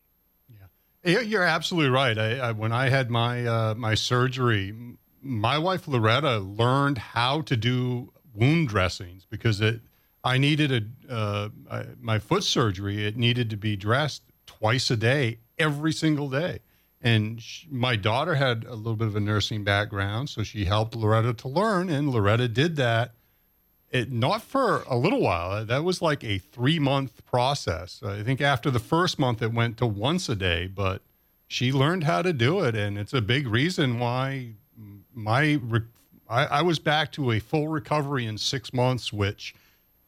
Yeah, 1.05 1.19
you're 1.19 1.43
absolutely 1.43 1.89
right. 1.89 2.17
I, 2.17 2.37
I, 2.37 2.51
when 2.53 2.71
I 2.71 2.87
had 2.87 3.09
my 3.09 3.45
uh, 3.45 3.75
my 3.75 3.93
surgery, 3.93 4.73
my 5.21 5.57
wife 5.57 5.87
Loretta 5.87 6.37
learned 6.37 6.97
how 6.97 7.41
to 7.41 7.57
do 7.57 8.13
wound 8.33 8.69
dressings 8.69 9.25
because 9.29 9.59
it 9.59 9.81
I 10.23 10.37
needed 10.37 10.93
a 11.09 11.51
uh, 11.69 11.83
my 11.99 12.19
foot 12.19 12.45
surgery. 12.45 13.05
It 13.05 13.17
needed 13.17 13.49
to 13.49 13.57
be 13.57 13.75
dressed 13.75 14.23
twice 14.63 14.89
a 14.89 14.95
day, 14.95 15.39
every 15.59 15.91
single 15.91 16.29
day. 16.29 16.57
And 17.01 17.41
she, 17.41 17.67
my 17.69 17.97
daughter 17.97 18.35
had 18.35 18.63
a 18.63 18.75
little 18.75 18.95
bit 18.95 19.09
of 19.09 19.15
a 19.17 19.19
nursing 19.19 19.65
background, 19.65 20.29
so 20.29 20.41
she 20.41 20.63
helped 20.63 20.95
Loretta 20.95 21.33
to 21.33 21.49
learn, 21.49 21.89
and 21.89 22.09
Loretta 22.09 22.47
did 22.47 22.77
that. 22.77 23.11
It 23.91 24.09
not 24.09 24.41
for 24.41 24.83
a 24.87 24.95
little 24.95 25.19
while. 25.19 25.51
Uh, 25.51 25.63
that 25.65 25.83
was 25.83 26.01
like 26.01 26.23
a 26.23 26.37
three 26.37 26.79
month 26.79 27.25
process. 27.25 28.01
I 28.03 28.23
think 28.23 28.39
after 28.39 28.71
the 28.71 28.79
first 28.79 29.19
month, 29.19 29.41
it 29.41 29.51
went 29.51 29.75
to 29.79 29.85
once 29.85 30.29
a 30.29 30.35
day, 30.35 30.67
but 30.67 31.01
she 31.45 31.73
learned 31.73 32.05
how 32.05 32.21
to 32.21 32.31
do 32.31 32.61
it, 32.61 32.73
and 32.73 32.97
it's 32.97 33.13
a 33.13 33.21
big 33.21 33.47
reason 33.47 33.99
why 33.99 34.53
my 35.13 35.59
I, 36.29 36.45
I 36.45 36.61
was 36.61 36.79
back 36.79 37.11
to 37.11 37.31
a 37.31 37.39
full 37.39 37.67
recovery 37.67 38.25
in 38.25 38.37
six 38.37 38.71
months, 38.71 39.11
which 39.11 39.53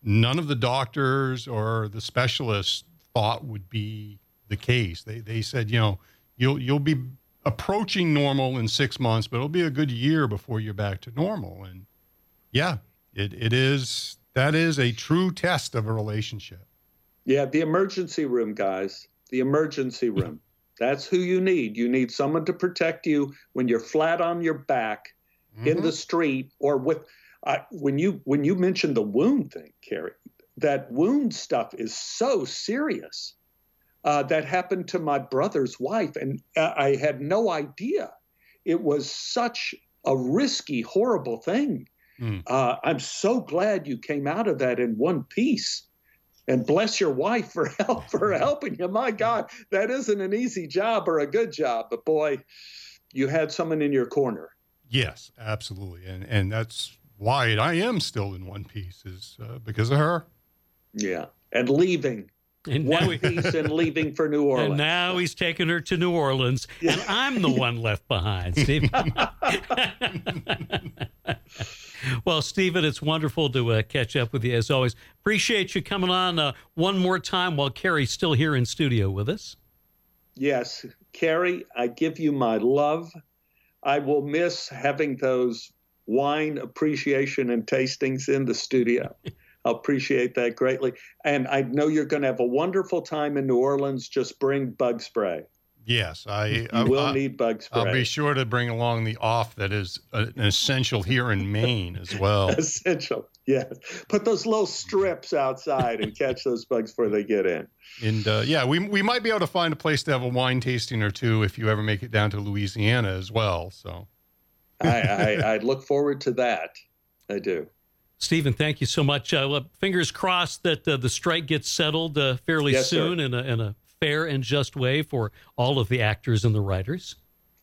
none 0.01 0.39
of 0.39 0.47
the 0.47 0.55
doctors 0.55 1.45
or 1.45 1.89
the 1.89 1.99
specialists 1.99 2.85
thought 3.13 3.43
would 3.43 3.69
be 3.69 4.17
the 4.55 4.65
case. 4.65 5.03
They 5.03 5.19
they 5.19 5.41
said, 5.41 5.69
you 5.69 5.79
know, 5.79 5.99
you'll 6.37 6.59
you'll 6.59 6.79
be 6.79 6.95
approaching 7.45 8.13
normal 8.13 8.57
in 8.57 8.67
six 8.67 8.99
months, 8.99 9.27
but 9.27 9.37
it'll 9.37 9.49
be 9.49 9.61
a 9.61 9.69
good 9.69 9.91
year 9.91 10.27
before 10.27 10.59
you're 10.59 10.73
back 10.73 11.01
to 11.01 11.11
normal. 11.11 11.63
And 11.65 11.85
yeah, 12.51 12.77
it 13.13 13.33
it 13.33 13.53
is 13.53 14.17
that 14.33 14.55
is 14.55 14.79
a 14.79 14.91
true 14.91 15.31
test 15.31 15.75
of 15.75 15.87
a 15.87 15.93
relationship. 15.93 16.65
Yeah, 17.25 17.45
the 17.45 17.61
emergency 17.61 18.25
room, 18.25 18.53
guys. 18.53 19.07
The 19.31 19.39
emergency 19.39 20.09
room. 20.09 20.39
That's 20.79 21.07
who 21.07 21.17
you 21.17 21.41
need. 21.41 21.77
You 21.77 21.87
need 21.89 22.11
someone 22.11 22.45
to 22.45 22.53
protect 22.53 23.07
you 23.07 23.33
when 23.53 23.67
you're 23.67 23.79
flat 23.79 24.21
on 24.21 24.41
your 24.41 24.53
back 24.53 25.15
mm-hmm. 25.57 25.67
in 25.67 25.81
the 25.81 25.91
street 25.91 26.51
or 26.59 26.77
with 26.77 26.99
I, 27.45 27.63
when 27.71 27.97
you 27.97 28.21
when 28.23 28.43
you 28.43 28.55
mentioned 28.55 28.95
the 28.95 29.01
wound 29.01 29.53
thing, 29.53 29.73
Carrie, 29.81 30.11
that 30.57 30.91
wound 30.91 31.33
stuff 31.33 31.73
is 31.73 31.95
so 31.95 32.45
serious. 32.45 33.35
Uh, 34.05 34.21
that 34.21 34.45
happened 34.45 34.87
to 34.87 34.99
my 34.99 35.17
brother's 35.17 35.79
wife, 35.79 36.15
and 36.15 36.39
I 36.55 36.95
had 36.95 37.21
no 37.21 37.49
idea. 37.49 38.11
It 38.63 38.81
was 38.81 39.11
such 39.11 39.73
a 40.05 40.15
risky, 40.15 40.81
horrible 40.81 41.37
thing. 41.37 41.87
Mm. 42.19 42.43
Uh, 42.47 42.75
I'm 42.83 42.99
so 42.99 43.41
glad 43.41 43.87
you 43.87 43.97
came 43.97 44.27
out 44.27 44.47
of 44.47 44.59
that 44.59 44.79
in 44.79 44.97
one 44.97 45.23
piece. 45.23 45.87
And 46.47 46.63
bless 46.63 47.01
your 47.01 47.11
wife 47.11 47.51
for 47.51 47.65
help 47.79 48.07
for 48.11 48.31
helping 48.37 48.75
you. 48.75 48.87
My 48.87 49.09
God, 49.09 49.49
that 49.71 49.89
isn't 49.89 50.21
an 50.21 50.33
easy 50.33 50.67
job 50.67 51.09
or 51.09 51.17
a 51.17 51.27
good 51.27 51.51
job, 51.51 51.87
but 51.89 52.05
boy, 52.05 52.37
you 53.11 53.27
had 53.27 53.51
someone 53.51 53.81
in 53.81 53.91
your 53.91 54.05
corner. 54.05 54.51
Yes, 54.87 55.31
absolutely, 55.39 56.05
and 56.05 56.23
and 56.23 56.51
that's 56.51 56.95
why 57.17 57.55
I 57.55 57.73
am 57.73 57.99
still 57.99 58.35
in 58.35 58.45
one 58.45 58.65
piece 58.65 59.03
is 59.03 59.37
uh, 59.41 59.57
because 59.57 59.89
of 59.89 59.97
her. 59.97 60.27
Yeah, 60.93 61.25
and 61.51 61.67
leaving. 61.67 62.29
And 62.69 62.85
one 62.85 63.11
he, 63.11 63.17
piece 63.17 63.53
and 63.53 63.71
leaving 63.71 64.13
for 64.13 64.27
New 64.27 64.43
Orleans. 64.45 64.69
And 64.69 64.77
now 64.77 65.17
he's 65.17 65.35
taking 65.35 65.69
her 65.69 65.81
to 65.81 65.97
New 65.97 66.11
Orleans, 66.11 66.67
and 66.81 67.01
I'm 67.07 67.41
the 67.41 67.51
one 67.51 67.77
left 67.77 68.07
behind, 68.07 68.55
Steve. 68.57 68.89
well, 72.25 72.41
Stephen, 72.41 72.85
it's 72.85 73.01
wonderful 73.01 73.49
to 73.51 73.73
uh, 73.73 73.81
catch 73.83 74.15
up 74.15 74.33
with 74.33 74.43
you 74.43 74.55
as 74.55 74.71
always. 74.71 74.95
Appreciate 75.21 75.75
you 75.75 75.81
coming 75.81 76.09
on 76.09 76.39
uh, 76.39 76.53
one 76.73 76.97
more 76.97 77.19
time 77.19 77.57
while 77.57 77.69
Carrie's 77.69 78.11
still 78.11 78.33
here 78.33 78.55
in 78.55 78.65
studio 78.65 79.09
with 79.09 79.29
us. 79.29 79.55
Yes, 80.35 80.85
Carrie, 81.13 81.65
I 81.75 81.87
give 81.87 82.19
you 82.19 82.31
my 82.31 82.57
love. 82.57 83.11
I 83.83 83.99
will 83.99 84.21
miss 84.21 84.67
having 84.67 85.17
those 85.17 85.71
wine 86.07 86.57
appreciation 86.57 87.49
and 87.49 87.65
tastings 87.65 88.27
in 88.27 88.45
the 88.45 88.53
studio. 88.53 89.15
I 89.65 89.71
appreciate 89.71 90.35
that 90.35 90.55
greatly. 90.55 90.93
And 91.23 91.47
I 91.47 91.63
know 91.63 91.87
you're 91.87 92.05
going 92.05 92.21
to 92.21 92.27
have 92.27 92.39
a 92.39 92.45
wonderful 92.45 93.01
time 93.01 93.37
in 93.37 93.47
New 93.47 93.57
Orleans. 93.57 94.07
Just 94.07 94.39
bring 94.39 94.71
bug 94.71 95.01
spray. 95.01 95.43
Yes, 95.87 96.25
I, 96.27 96.67
I 96.73 96.83
will 96.83 97.07
I, 97.07 97.13
need 97.13 97.37
bug 97.37 97.61
spray. 97.61 97.81
I'll 97.81 97.93
be 97.93 98.03
sure 98.03 98.33
to 98.33 98.43
bring 98.43 98.69
along 98.69 99.03
the 99.03 99.17
off 99.17 99.53
that 99.55 99.71
is 99.71 99.99
an 100.13 100.33
essential 100.39 101.03
here 101.03 101.31
in 101.31 101.51
Maine 101.51 101.95
as 101.95 102.17
well. 102.17 102.49
essential, 102.57 103.29
yes. 103.45 103.71
Put 104.09 104.25
those 104.25 104.47
little 104.47 104.65
strips 104.65 105.31
outside 105.31 106.01
and 106.01 106.17
catch 106.17 106.43
those 106.43 106.65
bugs 106.65 106.91
before 106.91 107.09
they 107.09 107.23
get 107.23 107.45
in. 107.45 107.67
And 108.03 108.27
uh, 108.27 108.41
yeah, 108.45 108.65
we 108.65 108.79
we 108.79 109.03
might 109.03 109.21
be 109.21 109.29
able 109.29 109.41
to 109.41 109.47
find 109.47 109.71
a 109.71 109.75
place 109.75 110.01
to 110.03 110.11
have 110.11 110.23
a 110.23 110.27
wine 110.27 110.59
tasting 110.59 111.03
or 111.03 111.11
two 111.11 111.43
if 111.43 111.59
you 111.59 111.69
ever 111.69 111.83
make 111.83 112.01
it 112.01 112.09
down 112.09 112.31
to 112.31 112.39
Louisiana 112.39 113.09
as 113.09 113.31
well. 113.31 113.69
So 113.69 114.07
I, 114.81 115.01
I, 115.01 115.31
I 115.33 115.57
look 115.57 115.83
forward 115.83 116.19
to 116.21 116.31
that. 116.31 116.71
I 117.29 117.37
do. 117.37 117.67
Stephen, 118.17 118.53
thank 118.53 118.81
you 118.81 118.87
so 118.87 119.03
much. 119.03 119.33
Uh, 119.33 119.61
fingers 119.79 120.11
crossed 120.11 120.63
that 120.63 120.87
uh, 120.87 120.97
the 120.97 121.09
strike 121.09 121.45
gets 121.45 121.69
settled 121.69 122.17
uh, 122.17 122.37
fairly 122.37 122.73
yes, 122.73 122.89
soon 122.89 123.19
in 123.19 123.33
a, 123.33 123.43
in 123.43 123.59
a, 123.59 123.75
fair 124.01 124.25
and 124.25 124.43
just 124.43 124.75
way 124.75 125.01
for 125.01 125.31
all 125.55 125.79
of 125.79 125.87
the 125.87 126.01
actors 126.01 126.43
and 126.43 126.53
the 126.53 126.61
writers. 126.61 127.15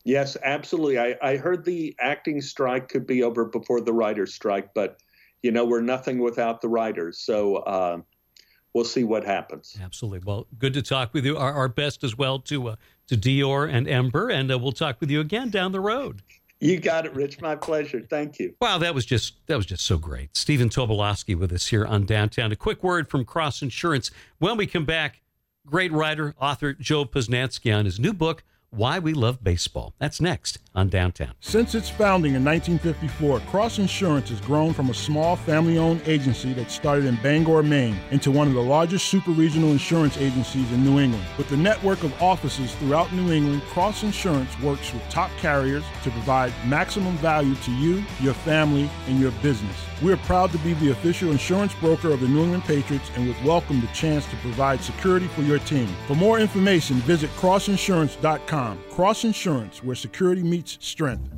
Yes, 0.04 0.36
absolutely. 0.42 0.98
I, 0.98 1.14
I 1.22 1.36
heard 1.36 1.64
the 1.64 1.94
acting 2.00 2.40
strike 2.40 2.88
could 2.88 3.06
be 3.06 3.22
over 3.22 3.44
before 3.44 3.80
the 3.80 3.92
writers' 3.92 4.34
strike, 4.34 4.74
but 4.74 4.98
you 5.42 5.52
know 5.52 5.64
we're 5.64 5.82
nothing 5.82 6.18
without 6.18 6.60
the 6.60 6.68
writers. 6.68 7.18
So 7.18 7.56
uh, 7.56 7.98
we'll 8.72 8.84
see 8.84 9.04
what 9.04 9.24
happens. 9.24 9.76
Absolutely. 9.80 10.20
Well, 10.24 10.48
good 10.58 10.74
to 10.74 10.82
talk 10.82 11.14
with 11.14 11.24
you. 11.24 11.36
Our, 11.36 11.52
our 11.52 11.68
best 11.68 12.02
as 12.02 12.16
well 12.16 12.38
to 12.40 12.68
uh, 12.70 12.76
to 13.08 13.16
Dior 13.16 13.72
and 13.72 13.86
Ember, 13.86 14.30
and 14.30 14.50
uh, 14.50 14.58
we'll 14.58 14.72
talk 14.72 15.00
with 15.00 15.10
you 15.10 15.20
again 15.20 15.50
down 15.50 15.72
the 15.72 15.80
road. 15.80 16.22
You 16.62 16.78
got 16.78 17.06
it, 17.06 17.14
Rich. 17.16 17.40
My 17.40 17.56
pleasure. 17.56 18.00
Thank 18.08 18.38
you. 18.38 18.54
Wow, 18.60 18.78
that 18.78 18.94
was 18.94 19.04
just 19.04 19.44
that 19.48 19.56
was 19.56 19.66
just 19.66 19.84
so 19.84 19.98
great. 19.98 20.36
Stephen 20.36 20.68
Tobolowsky 20.68 21.36
with 21.36 21.50
us 21.50 21.66
here 21.66 21.84
on 21.84 22.06
Downtown. 22.06 22.52
A 22.52 22.56
quick 22.56 22.84
word 22.84 23.10
from 23.10 23.24
Cross 23.24 23.62
Insurance. 23.62 24.12
When 24.38 24.56
we 24.56 24.68
come 24.68 24.84
back, 24.84 25.22
great 25.66 25.90
writer, 25.90 26.36
author 26.40 26.72
Joe 26.72 27.04
Posnanski 27.04 27.76
on 27.76 27.84
his 27.84 27.98
new 27.98 28.12
book, 28.12 28.44
why 28.74 28.98
We 28.98 29.12
Love 29.12 29.44
Baseball. 29.44 29.94
That's 29.98 30.20
next 30.20 30.58
on 30.74 30.88
Downtown. 30.88 31.34
Since 31.40 31.74
its 31.74 31.90
founding 31.90 32.34
in 32.34 32.42
1954, 32.42 33.40
Cross 33.50 33.78
Insurance 33.78 34.30
has 34.30 34.40
grown 34.40 34.72
from 34.72 34.88
a 34.88 34.94
small 34.94 35.36
family 35.36 35.76
owned 35.76 36.00
agency 36.06 36.54
that 36.54 36.70
started 36.70 37.04
in 37.04 37.16
Bangor, 37.16 37.62
Maine, 37.62 37.98
into 38.10 38.30
one 38.30 38.48
of 38.48 38.54
the 38.54 38.62
largest 38.62 39.08
super 39.08 39.30
regional 39.30 39.70
insurance 39.72 40.16
agencies 40.16 40.72
in 40.72 40.82
New 40.84 40.98
England. 40.98 41.24
With 41.36 41.52
a 41.52 41.56
network 41.56 42.02
of 42.02 42.22
offices 42.22 42.74
throughout 42.76 43.12
New 43.12 43.30
England, 43.30 43.62
Cross 43.64 44.04
Insurance 44.04 44.58
works 44.60 44.92
with 44.92 45.06
top 45.10 45.30
carriers 45.36 45.84
to 46.04 46.10
provide 46.10 46.52
maximum 46.66 47.14
value 47.18 47.54
to 47.56 47.72
you, 47.72 48.02
your 48.20 48.34
family, 48.34 48.88
and 49.06 49.20
your 49.20 49.32
business. 49.42 49.76
We 50.02 50.12
are 50.12 50.16
proud 50.18 50.50
to 50.50 50.58
be 50.58 50.74
the 50.74 50.90
official 50.90 51.30
insurance 51.30 51.72
broker 51.74 52.10
of 52.10 52.20
the 52.20 52.26
New 52.26 52.42
England 52.42 52.64
Patriots 52.64 53.08
and 53.14 53.28
would 53.28 53.44
welcome 53.44 53.80
the 53.80 53.86
chance 53.88 54.26
to 54.26 54.36
provide 54.36 54.80
security 54.80 55.28
for 55.28 55.42
your 55.42 55.60
team. 55.60 55.86
For 56.08 56.16
more 56.16 56.40
information, 56.40 56.96
visit 56.96 57.30
crossinsurance.com. 57.36 58.80
Cross 58.90 59.24
Insurance, 59.24 59.84
where 59.84 59.94
security 59.94 60.42
meets 60.42 60.76
strength. 60.80 61.31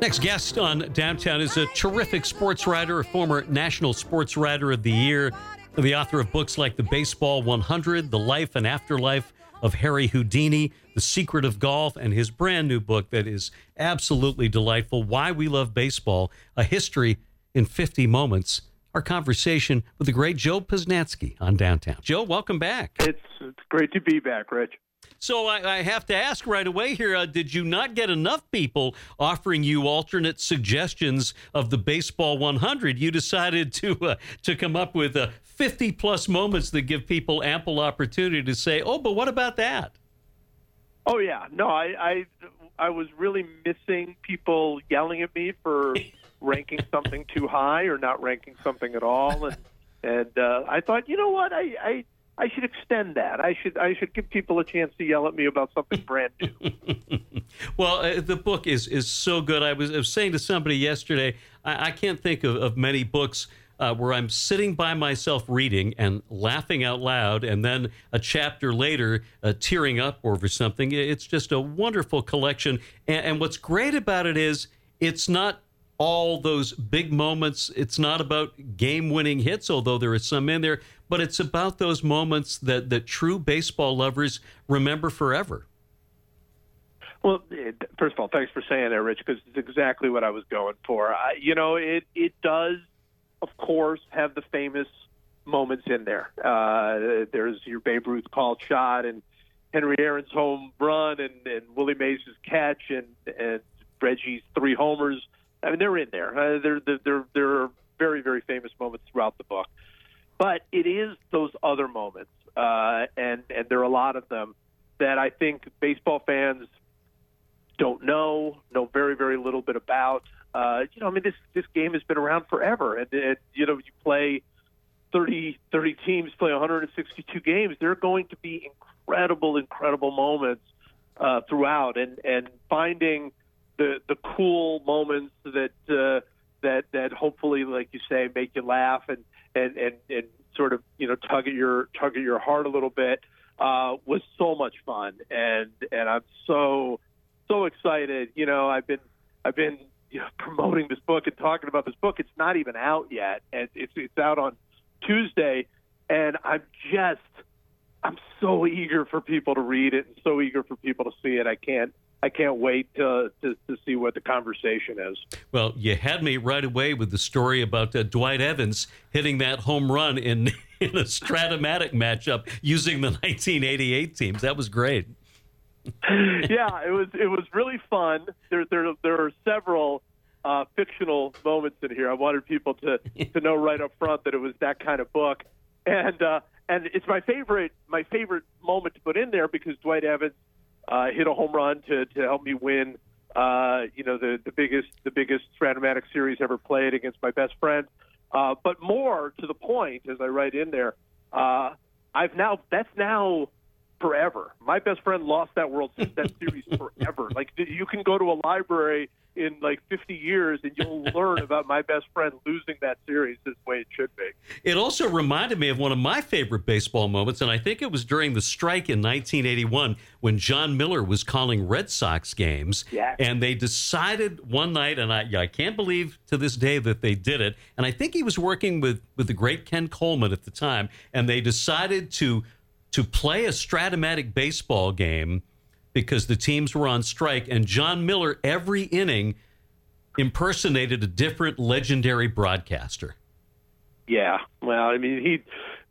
Next 0.00 0.22
guest 0.22 0.56
on 0.56 0.78
Downtown 0.94 1.42
is 1.42 1.58
a 1.58 1.66
terrific 1.66 2.24
sports 2.24 2.66
writer, 2.66 3.00
a 3.00 3.04
former 3.04 3.44
National 3.50 3.92
Sports 3.92 4.34
Writer 4.34 4.72
of 4.72 4.82
the 4.82 4.90
Year, 4.90 5.30
the 5.76 5.94
author 5.94 6.20
of 6.20 6.32
books 6.32 6.56
like 6.56 6.76
The 6.76 6.84
Baseball 6.84 7.42
100, 7.42 8.10
The 8.10 8.18
Life 8.18 8.56
and 8.56 8.66
Afterlife 8.66 9.30
of 9.60 9.74
Harry 9.74 10.06
Houdini, 10.06 10.72
The 10.94 11.02
Secret 11.02 11.44
of 11.44 11.58
Golf, 11.58 11.96
and 11.96 12.14
his 12.14 12.30
brand 12.30 12.66
new 12.66 12.80
book 12.80 13.10
that 13.10 13.26
is 13.26 13.50
absolutely 13.78 14.48
delightful 14.48 15.02
Why 15.02 15.32
We 15.32 15.48
Love 15.48 15.74
Baseball 15.74 16.32
A 16.56 16.64
History 16.64 17.18
in 17.52 17.66
50 17.66 18.06
Moments. 18.06 18.62
Our 18.94 19.02
conversation 19.02 19.82
with 19.98 20.06
the 20.06 20.12
great 20.12 20.38
Joe 20.38 20.62
Posnanski 20.62 21.36
on 21.40 21.56
Downtown. 21.56 21.98
Joe, 22.00 22.22
welcome 22.22 22.58
back. 22.58 22.92
It's 23.00 23.20
great 23.68 23.92
to 23.92 24.00
be 24.00 24.18
back, 24.18 24.50
Rich. 24.50 24.72
So 25.22 25.48
I, 25.48 25.80
I, 25.80 25.82
have 25.82 26.06
to 26.06 26.16
ask 26.16 26.46
right 26.46 26.66
away 26.66 26.94
here: 26.94 27.14
uh, 27.14 27.26
Did 27.26 27.52
you 27.52 27.62
not 27.62 27.94
get 27.94 28.08
enough 28.08 28.50
people 28.50 28.94
offering 29.18 29.62
you 29.62 29.86
alternate 29.86 30.40
suggestions 30.40 31.34
of 31.52 31.68
the 31.68 31.76
baseball 31.76 32.38
100? 32.38 32.98
You 32.98 33.10
decided 33.10 33.70
to 33.74 33.98
uh, 34.00 34.14
to 34.44 34.56
come 34.56 34.76
up 34.76 34.94
with 34.94 35.14
uh, 35.16 35.28
50 35.42 35.92
plus 35.92 36.26
moments 36.26 36.70
that 36.70 36.82
give 36.82 37.06
people 37.06 37.42
ample 37.42 37.80
opportunity 37.80 38.42
to 38.42 38.54
say, 38.54 38.80
"Oh, 38.80 38.98
but 38.98 39.12
what 39.12 39.28
about 39.28 39.56
that?" 39.56 39.92
Oh 41.04 41.18
yeah, 41.18 41.48
no, 41.52 41.68
I 41.68 41.94
I, 41.98 42.26
I 42.78 42.88
was 42.88 43.06
really 43.18 43.46
missing 43.66 44.16
people 44.22 44.80
yelling 44.88 45.20
at 45.20 45.34
me 45.34 45.52
for 45.62 45.96
ranking 46.40 46.80
something 46.90 47.26
too 47.26 47.46
high 47.46 47.82
or 47.82 47.98
not 47.98 48.22
ranking 48.22 48.54
something 48.64 48.94
at 48.94 49.02
all, 49.02 49.44
and 49.44 49.58
and 50.02 50.38
uh, 50.38 50.62
I 50.66 50.80
thought, 50.80 51.10
you 51.10 51.18
know 51.18 51.28
what, 51.28 51.52
I. 51.52 51.74
I 51.78 52.04
I 52.38 52.48
should 52.48 52.64
extend 52.64 53.16
that. 53.16 53.44
I 53.44 53.56
should 53.62 53.76
I 53.76 53.94
should 53.94 54.14
give 54.14 54.30
people 54.30 54.58
a 54.58 54.64
chance 54.64 54.92
to 54.98 55.04
yell 55.04 55.26
at 55.26 55.34
me 55.34 55.46
about 55.46 55.70
something 55.74 56.00
brand 56.00 56.32
new. 56.40 56.72
well, 57.76 57.98
uh, 57.98 58.20
the 58.20 58.36
book 58.36 58.66
is 58.66 58.86
is 58.88 59.10
so 59.10 59.40
good. 59.42 59.62
I 59.62 59.74
was, 59.74 59.90
I 59.90 59.98
was 59.98 60.12
saying 60.12 60.32
to 60.32 60.38
somebody 60.38 60.76
yesterday, 60.76 61.36
I, 61.64 61.88
I 61.88 61.90
can't 61.90 62.20
think 62.20 62.44
of, 62.44 62.56
of 62.56 62.76
many 62.76 63.04
books 63.04 63.46
uh, 63.80 63.94
where 63.94 64.12
I'm 64.12 64.28
sitting 64.28 64.74
by 64.74 64.94
myself 64.94 65.44
reading 65.48 65.94
and 65.96 66.22
laughing 66.28 66.84
out 66.84 67.00
loud, 67.00 67.44
and 67.44 67.64
then 67.64 67.90
a 68.12 68.18
chapter 68.18 68.74
later 68.74 69.24
uh, 69.42 69.54
tearing 69.58 69.98
up 69.98 70.20
over 70.22 70.46
something. 70.48 70.92
It's 70.92 71.26
just 71.26 71.50
a 71.50 71.58
wonderful 71.58 72.22
collection. 72.22 72.78
And, 73.08 73.24
and 73.24 73.40
what's 73.40 73.56
great 73.56 73.94
about 73.94 74.26
it 74.26 74.36
is 74.36 74.68
it's 75.00 75.28
not 75.28 75.62
all 75.96 76.40
those 76.40 76.72
big 76.72 77.12
moments. 77.12 77.70
It's 77.74 77.98
not 77.98 78.20
about 78.20 78.52
game 78.76 79.10
winning 79.10 79.40
hits, 79.40 79.70
although 79.70 79.98
there 79.98 80.14
is 80.14 80.26
some 80.26 80.48
in 80.50 80.60
there, 80.60 80.80
but 81.10 81.20
it's 81.20 81.40
about 81.40 81.78
those 81.78 82.02
moments 82.02 82.56
that, 82.56 82.88
that 82.88 83.06
true 83.06 83.38
baseball 83.38 83.96
lovers 83.96 84.40
remember 84.68 85.10
forever. 85.10 85.66
Well, 87.22 87.42
first 87.98 88.14
of 88.14 88.20
all, 88.20 88.28
thanks 88.28 88.50
for 88.52 88.62
saying 88.66 88.90
that, 88.90 89.02
Rich, 89.02 89.18
because 89.18 89.42
it's 89.46 89.58
exactly 89.58 90.08
what 90.08 90.24
I 90.24 90.30
was 90.30 90.44
going 90.48 90.76
for. 90.86 91.12
I, 91.12 91.34
you 91.38 91.54
know, 91.54 91.76
it 91.76 92.04
it 92.14 92.32
does, 92.42 92.76
of 93.42 93.54
course, 93.58 94.00
have 94.08 94.34
the 94.34 94.42
famous 94.52 94.86
moments 95.44 95.84
in 95.86 96.04
there. 96.04 96.30
Uh, 96.42 97.26
there's 97.30 97.58
your 97.66 97.80
Babe 97.80 98.06
Ruth 98.06 98.30
called 98.30 98.62
shot 98.66 99.04
and 99.04 99.20
Henry 99.74 99.96
Aaron's 99.98 100.30
home 100.30 100.72
run 100.78 101.20
and, 101.20 101.46
and 101.46 101.62
Willie 101.76 101.94
Mays' 101.94 102.20
catch 102.42 102.88
and 102.88 103.06
and 103.38 103.60
Reggie's 104.00 104.42
three 104.54 104.74
homers. 104.74 105.20
I 105.62 105.68
mean, 105.70 105.78
they're 105.78 105.98
in 105.98 106.08
there. 106.10 106.38
Uh, 106.38 106.58
they're, 106.58 106.80
they're, 107.04 107.24
they're 107.34 107.68
very, 107.98 108.22
very 108.22 108.40
famous 108.40 108.72
moments 108.80 109.04
throughout 109.12 109.36
the 109.36 109.44
book. 109.44 109.66
But 110.40 110.62
it 110.72 110.86
is 110.86 111.16
those 111.30 111.50
other 111.62 111.86
moments, 111.86 112.30
uh, 112.56 113.06
and, 113.16 113.42
and 113.54 113.68
there 113.68 113.80
are 113.80 113.84
a 113.84 113.90
lot 113.90 114.16
of 114.16 114.26
them 114.30 114.54
that 114.98 115.18
I 115.18 115.28
think 115.28 115.68
baseball 115.80 116.22
fans 116.26 116.66
don't 117.78 118.02
know, 118.02 118.56
know 118.74 118.86
very, 118.86 119.14
very 119.16 119.36
little 119.36 119.60
bit 119.60 119.76
about. 119.76 120.24
Uh, 120.54 120.84
you 120.94 121.00
know, 121.00 121.08
I 121.08 121.10
mean, 121.10 121.22
this, 121.22 121.34
this 121.52 121.66
game 121.74 121.92
has 121.92 122.02
been 122.04 122.16
around 122.16 122.46
forever. 122.48 122.96
And, 122.96 123.12
and 123.12 123.36
you 123.54 123.66
know, 123.66 123.76
you 123.76 123.92
play 124.02 124.42
30, 125.12 125.58
30 125.72 125.96
teams, 126.06 126.32
play 126.38 126.52
162 126.52 127.40
games. 127.40 127.76
There 127.78 127.90
are 127.90 127.94
going 127.94 128.26
to 128.28 128.36
be 128.36 128.66
incredible, 129.06 129.58
incredible 129.58 130.10
moments 130.10 130.64
uh, 131.18 131.42
throughout. 131.48 131.98
And, 131.98 132.18
and 132.24 132.48
finding– 132.68 133.32
the 133.80 134.00
the 134.08 134.16
cool 134.36 134.80
moments 134.80 135.32
that 135.44 135.72
uh, 135.88 136.20
that 136.60 136.84
that 136.92 137.12
hopefully, 137.12 137.64
like 137.64 137.88
you 137.92 138.00
say, 138.08 138.28
make 138.32 138.50
you 138.54 138.62
laugh 138.62 139.02
and 139.08 139.24
and 139.54 139.76
and 139.76 139.94
and 140.08 140.24
sort 140.56 140.72
of 140.72 140.82
you 140.98 141.08
know 141.08 141.16
tug 141.16 141.48
at 141.48 141.54
your 141.54 141.88
tug 141.98 142.16
at 142.16 142.22
your 142.22 142.38
heart 142.38 142.66
a 142.66 142.68
little 142.68 142.90
bit 142.90 143.20
uh, 143.58 143.96
was 144.06 144.22
so 144.38 144.54
much 144.54 144.74
fun, 144.86 145.14
and 145.30 145.70
and 145.92 146.08
I'm 146.08 146.24
so 146.46 147.00
so 147.46 147.66
excited. 147.66 148.30
You 148.34 148.46
know, 148.46 148.68
I've 148.70 148.86
been 148.86 149.00
I've 149.44 149.56
been 149.56 149.78
you 150.10 150.20
know, 150.20 150.26
promoting 150.38 150.88
this 150.88 150.98
book 151.00 151.26
and 151.26 151.36
talking 151.36 151.68
about 151.68 151.84
this 151.84 151.94
book. 152.00 152.18
It's 152.18 152.36
not 152.36 152.56
even 152.56 152.74
out 152.76 153.08
yet, 153.10 153.42
and 153.52 153.68
it's 153.74 153.92
it's 153.96 154.18
out 154.18 154.38
on 154.38 154.56
Tuesday, 155.06 155.66
and 156.08 156.38
I'm 156.42 156.62
just 156.90 157.20
I'm 158.02 158.16
so 158.40 158.66
eager 158.66 159.04
for 159.04 159.20
people 159.20 159.54
to 159.54 159.60
read 159.60 159.94
it 159.94 160.06
and 160.06 160.16
so 160.24 160.40
eager 160.40 160.62
for 160.62 160.76
people 160.76 161.04
to 161.04 161.12
see 161.22 161.36
it. 161.36 161.46
I 161.46 161.56
can't 161.56 161.94
I 162.22 162.28
can't 162.28 162.56
wait 162.56 162.92
to, 162.96 163.32
to, 163.42 163.56
to, 163.66 163.76
see 163.86 163.96
what 163.96 164.14
the 164.14 164.20
conversation 164.20 164.98
is. 164.98 165.16
Well, 165.52 165.72
you 165.76 165.96
had 165.96 166.22
me 166.22 166.36
right 166.36 166.64
away 166.64 166.92
with 166.92 167.10
the 167.10 167.18
story 167.18 167.62
about 167.62 167.96
uh, 167.96 168.02
Dwight 168.02 168.42
Evans 168.42 168.88
hitting 169.10 169.38
that 169.38 169.60
home 169.60 169.90
run 169.90 170.18
in, 170.18 170.48
in 170.80 170.96
a 170.96 171.04
Strat-O-Matic 171.04 171.92
matchup 171.92 172.46
using 172.60 173.00
the 173.00 173.08
1988 173.22 174.16
teams. 174.16 174.42
That 174.42 174.56
was 174.56 174.68
great. 174.68 175.08
yeah, 176.10 176.82
it 176.86 176.92
was 176.92 177.08
it 177.14 177.26
was 177.26 177.44
really 177.54 177.80
fun. 177.88 178.26
There 178.50 178.66
there 178.66 178.92
there 179.02 179.18
are 179.18 179.32
several 179.46 180.02
uh, 180.44 180.66
fictional 180.76 181.34
moments 181.42 181.78
in 181.82 181.94
here. 181.94 182.10
I 182.10 182.12
wanted 182.12 182.44
people 182.44 182.74
to 182.74 182.98
to 182.98 183.40
know 183.40 183.54
right 183.54 183.80
up 183.80 183.92
front 183.98 184.24
that 184.24 184.34
it 184.34 184.40
was 184.40 184.52
that 184.60 184.78
kind 184.84 185.00
of 185.00 185.10
book, 185.14 185.42
and 185.86 186.20
uh, 186.20 186.40
and 186.68 186.90
it's 186.92 187.06
my 187.06 187.20
favorite 187.20 187.72
my 187.88 188.02
favorite 188.04 188.44
moment 188.62 188.94
to 188.94 189.00
put 189.00 189.16
in 189.16 189.30
there 189.30 189.48
because 189.48 189.74
Dwight 189.78 190.04
Evans 190.04 190.34
uh, 190.88 191.06
hit 191.14 191.26
a 191.26 191.34
home 191.34 191.52
run 191.52 191.82
to 191.88 192.06
to 192.06 192.20
help 192.22 192.42
me 192.42 192.54
win. 192.54 192.96
Uh, 193.34 193.82
you 193.94 194.04
know 194.04 194.18
the 194.18 194.38
the 194.44 194.52
biggest 194.52 194.88
the 195.04 195.10
biggest 195.10 195.44
Strat-O-Matic 195.60 196.02
series 196.12 196.38
ever 196.40 196.58
played 196.58 196.94
against 196.94 197.18
my 197.22 197.30
best 197.30 197.54
friend. 197.60 197.86
Uh, 198.32 198.54
but 198.62 198.80
more 198.80 199.32
to 199.40 199.46
the 199.46 199.54
point, 199.54 200.02
as 200.08 200.18
I 200.20 200.26
write 200.26 200.54
in 200.54 200.70
there, 200.70 200.94
uh, 201.32 201.74
I've 202.14 202.34
now 202.36 202.60
that's 202.70 202.88
now 202.96 203.48
forever. 204.00 204.52
My 204.60 204.78
best 204.78 205.00
friend 205.02 205.24
lost 205.24 205.52
that 205.54 205.70
World 205.70 205.92
that 205.96 206.32
series 206.38 206.64
forever. 206.78 207.30
Like 207.34 207.50
you 207.56 207.86
can 207.86 208.02
go 208.02 208.18
to 208.18 208.32
a 208.32 208.36
library 208.44 209.10
in 209.36 209.56
like 209.60 209.80
50 209.88 210.14
years 210.14 210.60
and 210.62 210.72
you'll 210.76 211.02
learn 211.14 211.38
about 211.38 211.66
my 211.66 211.82
best 211.82 212.06
friend 212.12 212.32
losing 212.46 212.74
that 212.80 212.98
series 213.06 213.38
this 213.44 213.54
way 213.66 213.78
it 213.78 213.86
should 213.90 214.14
be. 214.16 214.28
It 214.64 214.76
also 214.76 215.08
reminded 215.08 215.58
me 215.58 215.68
of 215.68 215.78
one 215.78 215.92
of 215.92 215.98
my 215.98 216.20
favorite 216.20 216.66
baseball 216.66 217.08
moments, 217.08 217.40
and 217.40 217.50
I 217.50 217.58
think 217.58 217.82
it 217.82 217.90
was 217.90 218.04
during 218.04 218.34
the 218.34 218.40
strike 218.40 218.88
in 218.88 219.00
1981 219.00 219.96
when 220.20 220.38
Jon 220.38 220.76
Miller 220.76 221.02
was 221.02 221.24
calling 221.24 221.66
Red 221.66 221.90
Sox 221.90 222.34
games. 222.34 222.84
Yeah. 222.90 223.16
And 223.18 223.42
they 223.42 223.54
decided 223.54 224.50
one 224.50 224.72
night, 224.72 224.98
and 224.98 225.12
I, 225.12 225.26
I 225.36 225.46
can't 225.46 225.76
believe 225.76 226.18
to 226.26 226.36
this 226.36 226.56
day 226.56 226.78
that 226.78 227.00
they 227.00 227.14
did 227.14 227.40
it. 227.40 227.56
And 227.76 227.86
I 227.86 227.90
think 227.90 228.14
he 228.14 228.22
was 228.22 228.38
working 228.38 228.80
with, 228.80 229.00
with 229.16 229.26
the 229.26 229.34
great 229.34 229.64
Ken 229.64 229.88
Coleman 229.88 230.32
at 230.32 230.44
the 230.44 230.50
time, 230.50 230.88
and 231.12 231.28
they 231.28 231.40
decided 231.40 232.10
to 232.12 232.42
to 232.92 233.04
play 233.04 233.44
a 233.44 233.50
Strat-O-Matic 233.50 234.34
baseball 234.34 234.90
game 234.92 235.42
because 235.92 236.26
the 236.26 236.36
teams 236.36 236.74
were 236.74 236.86
on 236.86 237.02
strike, 237.02 237.46
and 237.48 237.66
Jon 237.66 238.06
Miller 238.06 238.38
every 238.44 238.84
inning 238.84 239.34
impersonated 240.18 241.02
a 241.02 241.06
different 241.06 241.58
legendary 241.58 242.26
broadcaster. 242.26 243.16
Yeah, 244.06 244.38
well, 244.60 244.84
I 244.84 244.98
mean, 244.98 245.22
he 245.22 245.42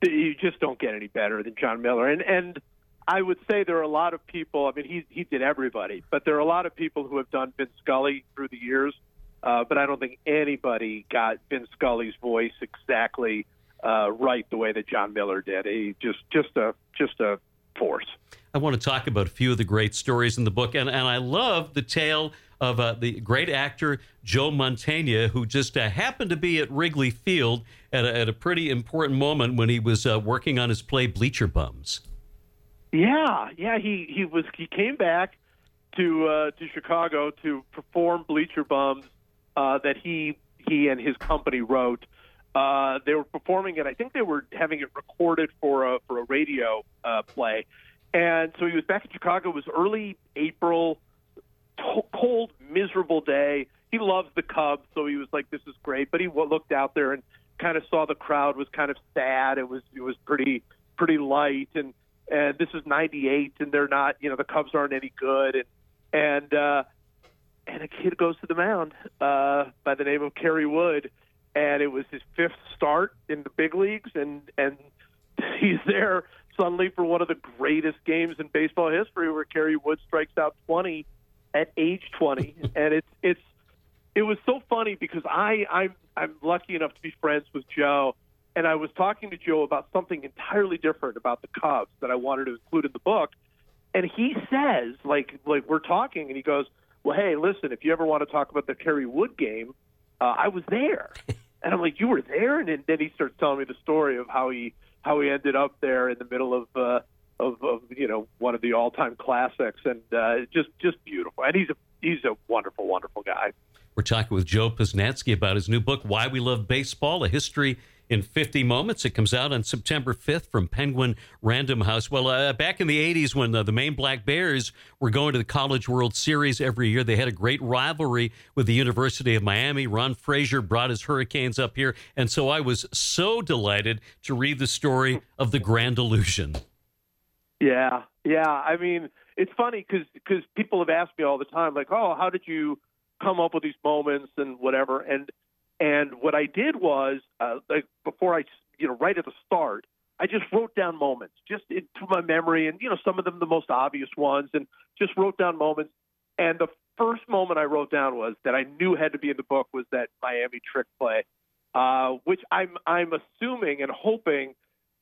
you 0.10 0.36
just 0.36 0.60
don't 0.60 0.80
get 0.80 0.93
any 0.93 1.08
better 1.08 1.41
than 1.43 1.56
Jon 1.60 1.82
Miller, 1.82 2.08
and 2.10 2.22
and 2.22 2.60
I 3.08 3.22
would 3.22 3.39
say 3.50 3.64
there 3.64 3.78
are 3.78 3.82
a 3.82 3.88
lot 3.88 4.14
of 4.14 4.26
people. 4.28 4.68
I 4.68 4.72
mean, 4.76 4.86
he 4.86 5.06
he 5.10 5.24
did 5.24 5.41
everybody, 5.41 6.04
but 6.10 6.26
there 6.26 6.36
are 6.36 6.39
a 6.39 6.45
lot 6.45 6.66
of 6.66 6.76
people 6.76 7.08
who 7.08 7.18
have 7.18 7.30
done 7.32 7.54
Vin 7.58 7.68
Scully 7.82 8.24
through 8.36 8.50
the 8.50 8.58
years. 8.58 8.93
Uh, 9.41 9.64
but 9.64 9.78
I 9.78 9.86
don't 9.86 10.00
think 10.00 10.20
anybody 10.26 11.06
got 11.10 11.38
Vin 11.50 11.66
Scully's 11.74 12.14
voice 12.22 12.52
exactly 12.62 13.45
uh, 13.84 14.12
right 14.12 14.45
the 14.50 14.58
way 14.58 14.74
that 14.74 14.86
John 14.88 15.14
Miller 15.14 15.41
did. 15.41 15.66
He 15.66 15.95
just 16.02 16.20
just 16.32 16.56
a 16.58 16.76
just 16.97 17.20
a 17.20 17.39
force. 17.78 18.06
I 18.54 18.58
want 18.58 18.74
to 18.74 18.80
talk 18.80 19.06
about 19.06 19.28
a 19.28 19.30
few 19.30 19.52
of 19.52 19.58
the 19.58 19.64
great 19.64 19.93
stories 19.93 20.38
in 20.38 20.43
the 20.43 20.52
book, 20.52 20.74
and, 20.74 20.89
and 20.89 21.08
I 21.08 21.18
love 21.18 21.74
the 21.76 21.84
tale 21.84 22.34
of 22.60 22.80
uh, 22.80 22.93
the 22.93 23.20
great 23.22 23.50
actor 23.50 24.00
Joe 24.24 24.52
Mantegna, 24.52 25.30
who 25.30 25.45
just 25.45 25.78
uh, 25.78 25.89
happened 25.89 26.32
to 26.32 26.36
be 26.36 26.60
at 26.60 26.70
Wrigley 26.72 27.12
Field 27.12 27.64
at 27.93 28.06
a, 28.06 28.18
at 28.18 28.28
a 28.28 28.34
pretty 28.34 28.70
important 28.70 29.20
moment 29.20 29.56
when 29.56 29.70
he 29.70 29.80
was 29.80 30.06
uh, 30.06 30.20
working 30.20 30.58
on 30.58 30.70
his 30.70 30.82
play 30.82 31.08
Bleacher 31.08 31.47
Bums. 31.47 32.02
Yeah, 32.91 33.50
yeah, 33.56 33.78
he 33.78 34.12
he 34.14 34.26
was 34.26 34.45
he 34.58 34.66
came 34.66 34.95
back 34.95 35.38
to 35.95 36.28
uh, 36.28 36.52
to 36.52 36.68
Chicago 36.74 37.32
to 37.43 37.64
perform 37.72 38.26
Bleacher 38.28 38.64
Bums 38.64 39.06
uh, 39.56 39.78
that 39.84 39.97
he 39.97 40.38
he 40.68 40.88
and 40.88 41.00
his 41.00 41.16
company 41.18 41.62
wrote. 41.62 42.06
Uh, 42.56 42.97
they 43.06 43.14
were 43.14 43.24
performing 43.24 43.78
it. 43.78 43.86
I 43.86 43.93
think 43.93 44.14
they 44.14 44.24
were 44.24 44.47
having 44.52 44.80
it 44.80 44.89
recorded 44.95 45.52
for 45.62 45.95
a 45.95 46.00
for 46.08 46.18
a 46.18 46.24
radio 46.24 46.84
play, 47.28 47.68
and 48.14 48.51
so 48.60 48.66
he 48.66 48.76
was 48.76 48.86
back 48.86 49.05
in 49.05 49.12
Chicago. 49.12 49.49
It 49.49 49.55
was 49.55 49.66
early 49.76 50.18
April, 50.36 50.97
cold, 52.14 52.51
miserable 52.70 53.22
day. 53.22 53.68
He 53.91 53.99
loves 53.99 54.30
the 54.36 54.41
Cubs, 54.41 54.86
so 54.93 55.05
he 55.05 55.16
was 55.16 55.28
like, 55.32 55.49
"This 55.49 55.62
is 55.68 55.76
great." 55.84 56.12
But 56.12 56.22
he 56.22 56.28
looked 56.28 56.72
out 56.72 56.93
there 56.93 57.14
and 57.14 57.24
kind 57.57 57.78
of 57.78 57.84
saw 57.89 58.05
the 58.05 58.16
crowd 58.16 58.55
was 58.55 58.68
kind 58.70 58.89
of 58.89 58.97
sad. 59.14 59.57
It 59.57 59.68
was 59.68 59.84
it 59.95 60.01
was 60.01 60.16
pretty 60.26 60.64
pretty 60.97 61.18
light, 61.18 61.70
and 61.76 61.93
and 62.32 62.57
this 62.57 62.70
is 62.74 62.86
'98, 62.86 63.53
and 63.60 63.72
they're 63.72 63.88
not, 63.88 64.16
you 64.20 64.30
know, 64.30 64.36
the 64.36 64.43
Cubs 64.43 64.72
aren't 64.74 64.93
any 64.93 65.12
good, 65.20 65.55
and 65.55 65.66
and 66.14 66.53
uh, 66.53 66.84
and 67.68 67.84
a 67.84 67.88
kid 67.88 68.18
goes 68.18 68.39
to 68.39 68.47
the 68.47 68.55
mound 68.55 68.93
uh, 69.22 69.66
by 69.84 69.95
the 69.95 70.03
name 70.03 70.24
of 70.24 70.34
Kerry 70.36 70.66
Wood, 70.66 71.12
and 71.55 71.82
it 71.82 71.88
was 71.88 72.05
his 72.12 72.22
fifth 72.36 72.57
start 72.76 73.14
in 73.28 73.43
the 73.43 73.49
big 73.49 73.76
leagues, 73.76 74.12
and 74.16 74.41
and 74.57 74.78
he's 75.60 75.80
there 75.86 76.26
suddenly 76.60 76.89
for 76.89 77.03
one 77.03 77.22
of 77.22 77.28
the 77.28 77.38
greatest 77.57 77.97
games 78.05 78.36
in 78.39 78.47
baseball 78.47 78.91
history, 78.91 79.32
where 79.32 79.45
Kerry 79.45 79.78
Wood 79.78 79.99
strikes 80.05 80.38
out 80.38 80.55
20 80.68 81.05
at 81.53 81.72
age 81.78 82.03
20, 82.18 82.55
and 82.76 82.93
it's 82.93 83.07
it's 83.24 83.39
it 84.16 84.24
was 84.24 84.38
so 84.45 84.62
funny 84.70 84.95
because 84.95 85.24
I 85.26 85.66
I'm 85.72 85.95
I'm 86.18 86.36
lucky 86.41 86.76
enough 86.76 86.93
to 86.93 87.01
be 87.01 87.14
friends 87.22 87.45
with 87.53 87.64
Joe, 87.76 88.16
and 88.55 88.68
I 88.68 88.76
was 88.76 88.89
talking 88.95 89.30
to 89.32 89.38
Joe 89.38 89.64
about 89.64 89.88
something 89.93 90.24
entirely 90.24 90.78
different 90.78 91.18
about 91.18 91.41
the 91.41 91.47
Cubs 91.60 91.91
that 92.01 92.12
I 92.12 92.16
wanted 92.16 92.45
to 92.45 92.51
include 92.51 92.86
in 92.86 92.91
the 92.91 92.99
book, 92.99 93.32
and 93.93 94.10
he 94.16 94.36
says 94.49 94.95
like 95.03 95.39
like 95.45 95.68
we're 95.68 95.80
talking, 95.80 96.28
and 96.28 96.36
he 96.36 96.43
goes, 96.43 96.66
"Well, 97.03 97.16
hey, 97.16 97.36
listen, 97.36 97.72
if 97.72 97.84
you 97.86 97.93
ever 97.93 98.05
want 98.05 98.22
to 98.22 98.32
talk 98.32 98.51
about 98.51 98.68
the 98.68 98.76
Kerry 98.76 99.05
Wood 99.05 99.38
game, 99.38 99.74
uh, 100.20 100.36
I 100.38 100.49
was 100.49 100.64
there." 100.70 101.12
And 101.62 101.74
I'm 101.74 101.82
like, 101.82 101.99
you 101.99 102.07
were 102.07 102.22
there? 102.22 102.62
And 102.62 102.70
then 102.88 102.99
he 102.99 103.12
starts 103.16 103.36
telling 103.38 103.60
me 103.60 103.66
the 103.66 103.76
story 103.84 104.18
of 104.18 104.30
how 104.30 104.49
he 104.49 104.74
how 105.02 105.20
he 105.22 105.30
ended 105.30 105.56
up 105.56 105.76
there 105.82 106.10
in 106.10 106.18
the 106.18 106.28
middle 106.30 106.54
of 106.54 106.68
uh, 106.76 107.00
of, 107.39 107.64
of 107.64 107.82
you 107.89 108.08
know 108.08 108.28
one 108.38 108.56
of 108.56 108.62
the 108.62 108.74
all 108.74 108.91
time 108.91 109.16
classics, 109.16 109.82
and 109.86 110.02
uh, 110.14 110.45
just 110.54 110.70
just 110.80 111.04
beautiful. 111.06 111.43
And 111.43 111.56
he's 111.56 111.70
a 111.70 111.76
he's 112.02 112.24
a 112.26 112.36
wonderful, 112.47 112.88
wonderful 112.88 113.24
guy. 113.24 113.54
We're 113.95 114.04
talking 114.04 114.36
with 114.36 114.45
Joe 114.45 114.70
Posnanski 114.70 115.34
about 115.34 115.56
his 115.56 115.68
new 115.68 115.80
book, 115.80 116.02
Why 116.04 116.28
We 116.28 116.39
Love 116.39 116.68
Baseball: 116.68 117.24
A 117.24 117.30
History 117.30 117.78
in 118.10 118.24
50 118.24 118.64
moments. 118.64 119.05
It 119.05 119.12
comes 119.12 119.34
out 119.34 119.53
on 119.53 119.64
September 119.64 120.14
5th 120.14 120.47
from 120.47 120.68
Penguin 120.68 121.16
Random 121.41 121.82
House. 121.82 122.10
Well, 122.10 122.28
uh, 122.28 122.51
back 122.53 122.82
in 122.82 122.88
the 122.88 123.14
80s, 123.14 123.36
when 123.36 123.53
uh, 123.55 123.64
the 123.64 123.72
Maine 123.72 123.93
Black 123.93 124.26
Bears 124.26 124.72
were 124.99 125.12
going 125.12 125.34
to 125.34 125.38
the 125.38 125.45
College 125.45 125.88
World 125.88 126.16
Series 126.16 126.60
every 126.60 126.89
year, 126.89 127.03
they 127.03 127.16
had 127.16 127.28
a 127.28 127.32
great 127.32 127.62
rivalry 127.62 128.32
with 128.55 128.66
the 128.66 128.74
University 128.74 129.36
of 129.36 129.43
Miami. 129.43 129.88
Ron 129.88 130.16
Fraser 130.16 130.62
brought 130.62 130.89
his 130.89 131.03
Hurricanes 131.03 131.60
up 131.60 131.76
here. 131.76 131.95
And 132.18 132.30
so 132.30 132.49
I 132.49 132.60
was 132.60 132.86
so 132.91 133.41
delighted 133.41 134.01
to 134.24 134.34
read 134.34 134.60
the 134.60 134.68
story 134.68 135.22
of 135.38 135.51
the 135.51 135.60
Grand 135.60 135.97
Illusion. 135.99 136.55
Yeah, 137.60 138.03
yeah. 138.26 138.49
I 138.49 138.78
mean, 138.78 139.10
it's 139.38 139.51
funny 139.55 139.86
because 139.88 140.07
because 140.14 140.43
people 140.55 140.80
have 140.80 140.89
asked 140.89 141.12
me 141.18 141.26
all 141.26 141.38
the 141.38 141.45
time, 141.45 141.74
like, 141.74 141.91
"Oh, 141.91 142.16
how 142.18 142.30
did 142.30 142.43
you 142.45 142.80
come 143.22 143.39
up 143.39 143.53
with 143.53 143.64
these 143.64 143.76
moments 143.84 144.32
and 144.38 144.60
whatever?" 144.60 145.01
And 145.01 145.30
and 145.80 146.16
what 146.22 146.36
I 146.36 146.46
did 146.46 146.76
was, 146.76 147.22
uh, 147.40 147.60
like 147.70 147.86
before 148.04 148.38
I, 148.38 148.44
you 148.78 148.88
know, 148.88 148.98
right 148.98 149.18
at 149.18 149.26
the 149.26 149.32
start, 149.46 149.86
I 150.20 150.28
just 150.28 150.44
wrote 150.52 150.76
down 150.76 150.98
moments 150.98 151.36
just 151.48 151.64
into 151.70 152.06
my 152.10 152.22
memory, 152.22 152.68
and 152.68 152.80
you 152.82 152.90
know, 152.90 152.98
some 153.06 153.20
of 153.20 153.26
them 153.26 153.40
the 153.40 153.46
most 153.46 153.70
obvious 153.70 154.10
ones, 154.18 154.50
and 154.54 154.68
just 154.98 155.14
wrote 155.18 155.38
down 155.38 155.58
moments. 155.58 155.92
And 156.38 156.60
the 156.60 156.68
first 156.98 157.22
moment 157.30 157.58
I 157.58 157.64
wrote 157.64 157.92
down 157.92 158.18
was 158.18 158.36
that 158.44 158.56
I 158.56 158.64
knew 158.80 158.96
had 158.96 159.14
to 159.14 159.18
be 159.18 159.30
in 159.30 159.38
the 159.38 159.44
book 159.44 159.68
was 159.74 159.86
that 159.92 160.10
Miami 160.22 160.60
trick 160.72 160.88
play, 161.00 161.24
uh, 161.74 162.18
which 162.26 162.42
I'm 162.52 162.78
I'm 162.86 163.12
assuming 163.14 163.82
and 163.82 163.92
hoping. 163.92 164.56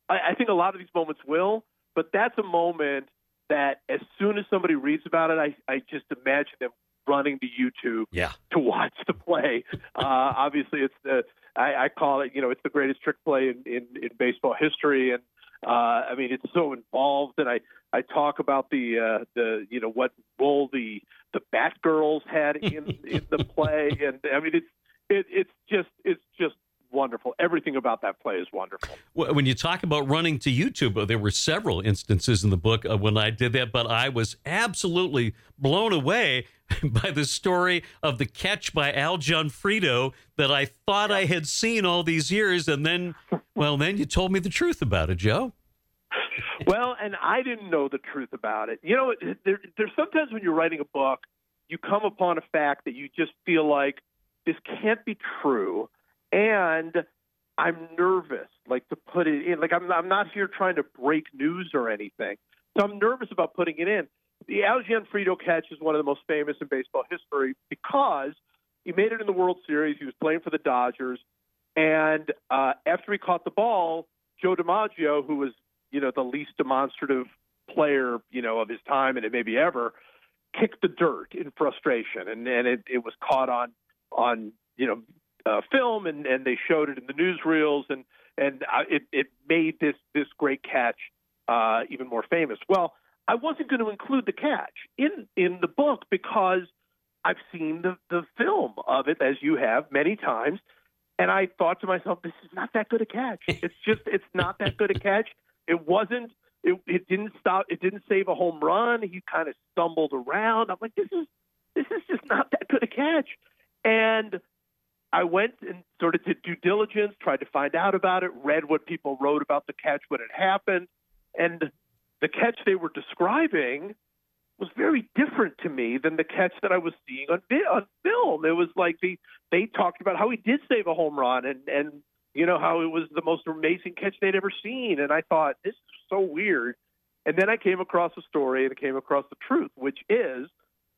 I, 0.09 0.32
I 0.32 0.36
think 0.36 0.49
a 0.49 0.53
lot 0.53 0.75
of 0.75 0.80
these 0.80 0.93
moments 0.93 1.21
will, 1.28 1.65
but 1.95 2.09
that's 2.13 2.38
a 2.38 2.43
moment 2.43 3.09
that 3.49 3.82
as 3.89 3.99
soon 4.19 4.38
as 4.38 4.45
somebody 4.49 4.75
reads 4.75 5.03
about 5.05 5.32
it, 5.32 5.39
I, 5.39 5.55
I 5.71 5.80
just 5.89 6.05
imagine 6.11 6.53
them 6.59 6.71
running 7.07 7.39
to 7.39 7.47
YouTube 7.47 8.05
yeah. 8.11 8.31
to 8.51 8.59
watch 8.59 8.93
the 9.05 9.13
play. 9.13 9.63
Uh, 9.73 9.77
obviously, 9.95 10.81
it's 10.81 10.93
the 11.03 11.23
I, 11.55 11.85
I 11.85 11.89
call 11.89 12.21
it 12.21 12.31
you 12.33 12.41
know 12.41 12.49
it's 12.49 12.61
the 12.63 12.69
greatest 12.69 13.01
trick 13.01 13.17
play 13.25 13.49
in, 13.49 13.63
in, 13.65 13.87
in 14.01 14.09
baseball 14.17 14.55
history, 14.59 15.11
and 15.11 15.23
uh, 15.65 15.69
I 16.11 16.15
mean 16.15 16.29
it's 16.31 16.53
so 16.53 16.73
involved. 16.73 17.35
And 17.37 17.49
I 17.49 17.59
I 17.93 18.01
talk 18.01 18.39
about 18.39 18.69
the 18.69 18.99
uh, 18.99 19.25
the 19.35 19.65
you 19.69 19.79
know 19.79 19.89
what 19.89 20.11
role 20.39 20.69
the 20.71 21.01
the 21.33 21.41
Batgirls 21.53 22.21
had 22.27 22.57
in 22.57 22.97
in 23.07 23.25
the 23.29 23.43
play, 23.43 23.89
and 24.05 24.19
I 24.33 24.39
mean 24.39 24.51
it's 24.53 24.67
it, 25.09 25.25
it's 25.29 25.51
just 25.69 25.89
it's 26.03 26.23
just 26.39 26.55
wonderful. 26.97 27.35
Everything 27.39 27.75
about 27.75 28.01
that 28.01 28.19
play 28.19 28.37
is 28.37 28.47
wonderful. 28.51 28.97
When 29.13 29.45
you 29.45 29.53
talk 29.53 29.83
about 29.83 30.09
running 30.09 30.39
to 30.39 30.49
YouTube, 30.49 30.97
uh, 30.97 31.05
there 31.05 31.19
were 31.19 31.31
several 31.31 31.79
instances 31.79 32.43
in 32.43 32.49
the 32.49 32.57
book 32.57 32.85
uh, 32.89 32.97
when 32.97 33.17
I 33.17 33.29
did 33.29 33.53
that, 33.53 33.71
but 33.71 33.85
I 33.85 34.09
was 34.09 34.35
absolutely 34.45 35.35
blown 35.59 35.93
away 35.93 36.47
by 36.83 37.11
the 37.11 37.23
story 37.23 37.83
of 38.01 38.17
the 38.17 38.25
catch 38.25 38.73
by 38.73 38.91
Al 38.91 39.19
Gionfriddo 39.19 40.11
that 40.37 40.51
I 40.51 40.65
thought 40.65 41.11
I 41.11 41.25
had 41.25 41.47
seen 41.47 41.85
all 41.85 42.03
these 42.03 42.31
years, 42.31 42.67
and 42.67 42.83
then, 42.83 43.13
well, 43.55 43.77
then 43.77 43.97
you 43.97 44.05
told 44.05 44.31
me 44.31 44.39
the 44.39 44.49
truth 44.49 44.81
about 44.81 45.11
it, 45.11 45.19
Joe. 45.19 45.53
well, 46.65 46.97
and 46.99 47.15
I 47.21 47.43
didn't 47.43 47.69
know 47.69 47.87
the 47.87 47.99
truth 47.99 48.33
about 48.33 48.69
it. 48.69 48.79
You 48.81 48.95
know, 48.95 49.13
there, 49.45 49.61
there's 49.77 49.91
sometimes 49.95 50.33
when 50.33 50.41
you're 50.41 50.55
writing 50.55 50.79
a 50.79 50.85
book, 50.85 51.19
you 51.69 51.77
come 51.77 52.03
upon 52.05 52.39
a 52.39 52.43
fact 52.51 52.85
that 52.85 52.95
you 52.95 53.07
just 53.15 53.33
feel 53.45 53.69
like 53.69 53.99
this 54.47 54.55
can't 54.81 55.05
be 55.05 55.15
true 55.41 55.89
and 56.32 56.93
I'm 57.57 57.89
nervous, 57.97 58.47
like 58.67 58.88
to 58.89 58.95
put 58.95 59.28
it 59.28 59.47
in. 59.47 59.59
Like 59.59 59.73
I'm, 59.73 59.91
I'm 59.91 60.07
not 60.07 60.28
here 60.34 60.47
trying 60.47 60.75
to 60.75 60.84
break 60.84 61.25
news 61.34 61.71
or 61.73 61.89
anything, 61.89 62.38
so 62.78 62.84
I'm 62.84 62.99
nervous 62.99 63.30
about 63.32 63.53
putting 63.55 63.75
it 63.78 63.88
in. 63.88 64.07
The 64.47 64.63
Al 64.63 64.82
Gionfriddo 64.82 65.38
catch 65.43 65.65
is 65.71 65.80
one 65.80 65.95
of 65.95 65.99
the 65.99 66.03
most 66.03 66.21
famous 66.28 66.55
in 66.61 66.67
baseball 66.67 67.03
history 67.09 67.55
because 67.69 68.34
he 68.86 68.91
made 68.91 69.11
it 69.11 69.19
in 69.19 69.28
the 69.28 69.34
World 69.34 69.57
Series. 69.65 69.97
He 69.99 70.05
was 70.05 70.13
playing 70.21 70.41
for 70.41 70.51
the 70.51 70.59
Dodgers, 70.59 71.19
and 71.75 72.32
uh, 72.49 72.73
after 72.86 73.11
he 73.11 73.17
caught 73.17 73.43
the 73.43 73.51
ball, 73.51 74.07
Joe 74.41 74.55
DiMaggio, 74.55 75.25
who 75.25 75.38
was 75.38 75.51
you 75.91 75.99
know 75.99 76.11
the 76.15 76.21
least 76.21 76.51
demonstrative 76.57 77.25
player 77.73 78.19
you 78.30 78.41
know 78.41 78.59
of 78.59 78.69
his 78.69 78.80
time 78.88 79.17
and 79.17 79.25
it 79.25 79.32
maybe 79.32 79.57
ever, 79.57 79.93
kicked 80.59 80.82
the 80.82 80.88
dirt 80.88 81.34
in 81.34 81.51
frustration, 81.57 82.28
and 82.28 82.47
and 82.47 82.67
it, 82.67 82.84
it 82.91 83.03
was 83.03 83.13
caught 83.28 83.49
on 83.49 83.71
on 84.11 84.51
you 84.78 84.86
know 84.86 85.01
uh, 85.45 85.61
film, 85.71 86.07
and, 86.07 86.25
and 86.25 86.45
they 86.45 86.57
showed 86.67 86.89
it 86.89 86.97
in 86.97 87.07
the 87.07 87.13
newsreels, 87.13 87.83
and 87.89 88.03
and 88.38 88.63
uh, 88.63 88.83
it 88.89 89.03
it 89.11 89.27
made 89.47 89.79
this 89.79 89.95
this 90.13 90.27
great 90.38 90.61
catch 90.63 90.97
uh, 91.47 91.81
even 91.89 92.07
more 92.07 92.23
famous. 92.29 92.59
Well, 92.67 92.93
I 93.27 93.35
wasn't 93.35 93.69
going 93.69 93.79
to 93.79 93.89
include 93.89 94.25
the 94.25 94.31
catch 94.31 94.73
in 94.97 95.27
in 95.35 95.59
the 95.61 95.67
book 95.67 96.05
because 96.09 96.61
I've 97.23 97.38
seen 97.51 97.81
the 97.81 97.97
the 98.09 98.23
film 98.38 98.73
of 98.88 99.07
it 99.07 99.21
as 99.21 99.35
you 99.41 99.57
have 99.57 99.91
many 99.91 100.15
times, 100.15 100.59
and 101.19 101.31
I 101.31 101.47
thought 101.57 101.81
to 101.81 101.88
myself, 101.88 102.21
this 102.21 102.33
is 102.43 102.49
not 102.53 102.69
that 102.73 102.89
good 102.89 103.01
a 103.01 103.05
catch. 103.05 103.41
It's 103.47 103.75
just 103.85 104.01
it's 104.05 104.31
not 104.33 104.59
that 104.59 104.77
good 104.77 104.91
a 104.91 104.99
catch. 104.99 105.29
It 105.67 105.88
wasn't. 105.88 106.31
It, 106.63 106.79
it 106.85 107.07
didn't 107.07 107.33
stop. 107.39 107.65
It 107.69 107.79
didn't 107.81 108.03
save 108.09 108.27
a 108.27 108.35
home 108.35 108.59
run. 108.59 109.01
He 109.01 109.21
kind 109.31 109.47
of 109.47 109.55
stumbled 109.71 110.11
around. 110.13 110.71
I'm 110.71 110.77
like, 110.81 110.95
this 110.95 111.07
is 111.11 111.27
this 111.75 111.85
is 111.91 112.01
just 112.09 112.25
not 112.25 112.51
that 112.51 112.67
good 112.67 112.83
a 112.83 112.88
catch. 112.88 113.29
And 113.83 114.39
I 115.13 115.23
went 115.23 115.55
and 115.61 115.83
sort 115.99 116.15
of 116.15 116.23
did 116.25 116.41
due 116.41 116.55
diligence, 116.55 117.13
tried 117.21 117.39
to 117.39 117.45
find 117.45 117.75
out 117.75 117.95
about 117.95 118.23
it, 118.23 118.31
read 118.43 118.65
what 118.65 118.85
people 118.85 119.17
wrote 119.21 119.41
about 119.41 119.65
the 119.67 119.73
catch 119.73 120.01
when 120.09 120.21
it 120.21 120.27
happened, 120.33 120.87
and 121.37 121.71
the 122.21 122.27
catch 122.27 122.59
they 122.65 122.75
were 122.75 122.91
describing 122.93 123.95
was 124.59 124.69
very 124.75 125.07
different 125.15 125.53
to 125.59 125.69
me 125.69 125.97
than 125.97 126.17
the 126.17 126.23
catch 126.23 126.53
that 126.61 126.71
I 126.71 126.77
was 126.77 126.93
seeing 127.07 127.27
on 127.29 127.41
on 127.71 127.85
film. 128.03 128.43
It 128.45 128.55
was 128.55 128.69
like 128.75 128.97
they 129.01 129.17
they 129.51 129.65
talked 129.65 130.01
about 130.01 130.17
how 130.17 130.29
he 130.29 130.37
did 130.37 130.59
save 130.69 130.87
a 130.87 130.93
home 130.93 131.17
run 131.17 131.45
and 131.45 131.67
and 131.67 131.91
you 132.33 132.45
know 132.45 132.59
how 132.59 132.81
it 132.81 132.87
was 132.87 133.03
the 133.13 133.23
most 133.23 133.47
amazing 133.47 133.93
catch 133.93 134.15
they'd 134.19 134.35
ever 134.35 134.51
seen, 134.63 134.99
and 134.99 135.11
I 135.11 135.21
thought 135.21 135.55
this 135.63 135.73
is 135.73 135.99
so 136.09 136.19
weird. 136.19 136.75
And 137.25 137.37
then 137.37 137.49
I 137.49 137.57
came 137.57 137.81
across 137.81 138.13
a 138.17 138.21
story 138.21 138.63
and 138.63 138.71
I 138.71 138.79
came 138.79 138.95
across 138.95 139.25
the 139.29 139.35
truth, 139.45 139.71
which 139.75 139.99
is 140.09 140.47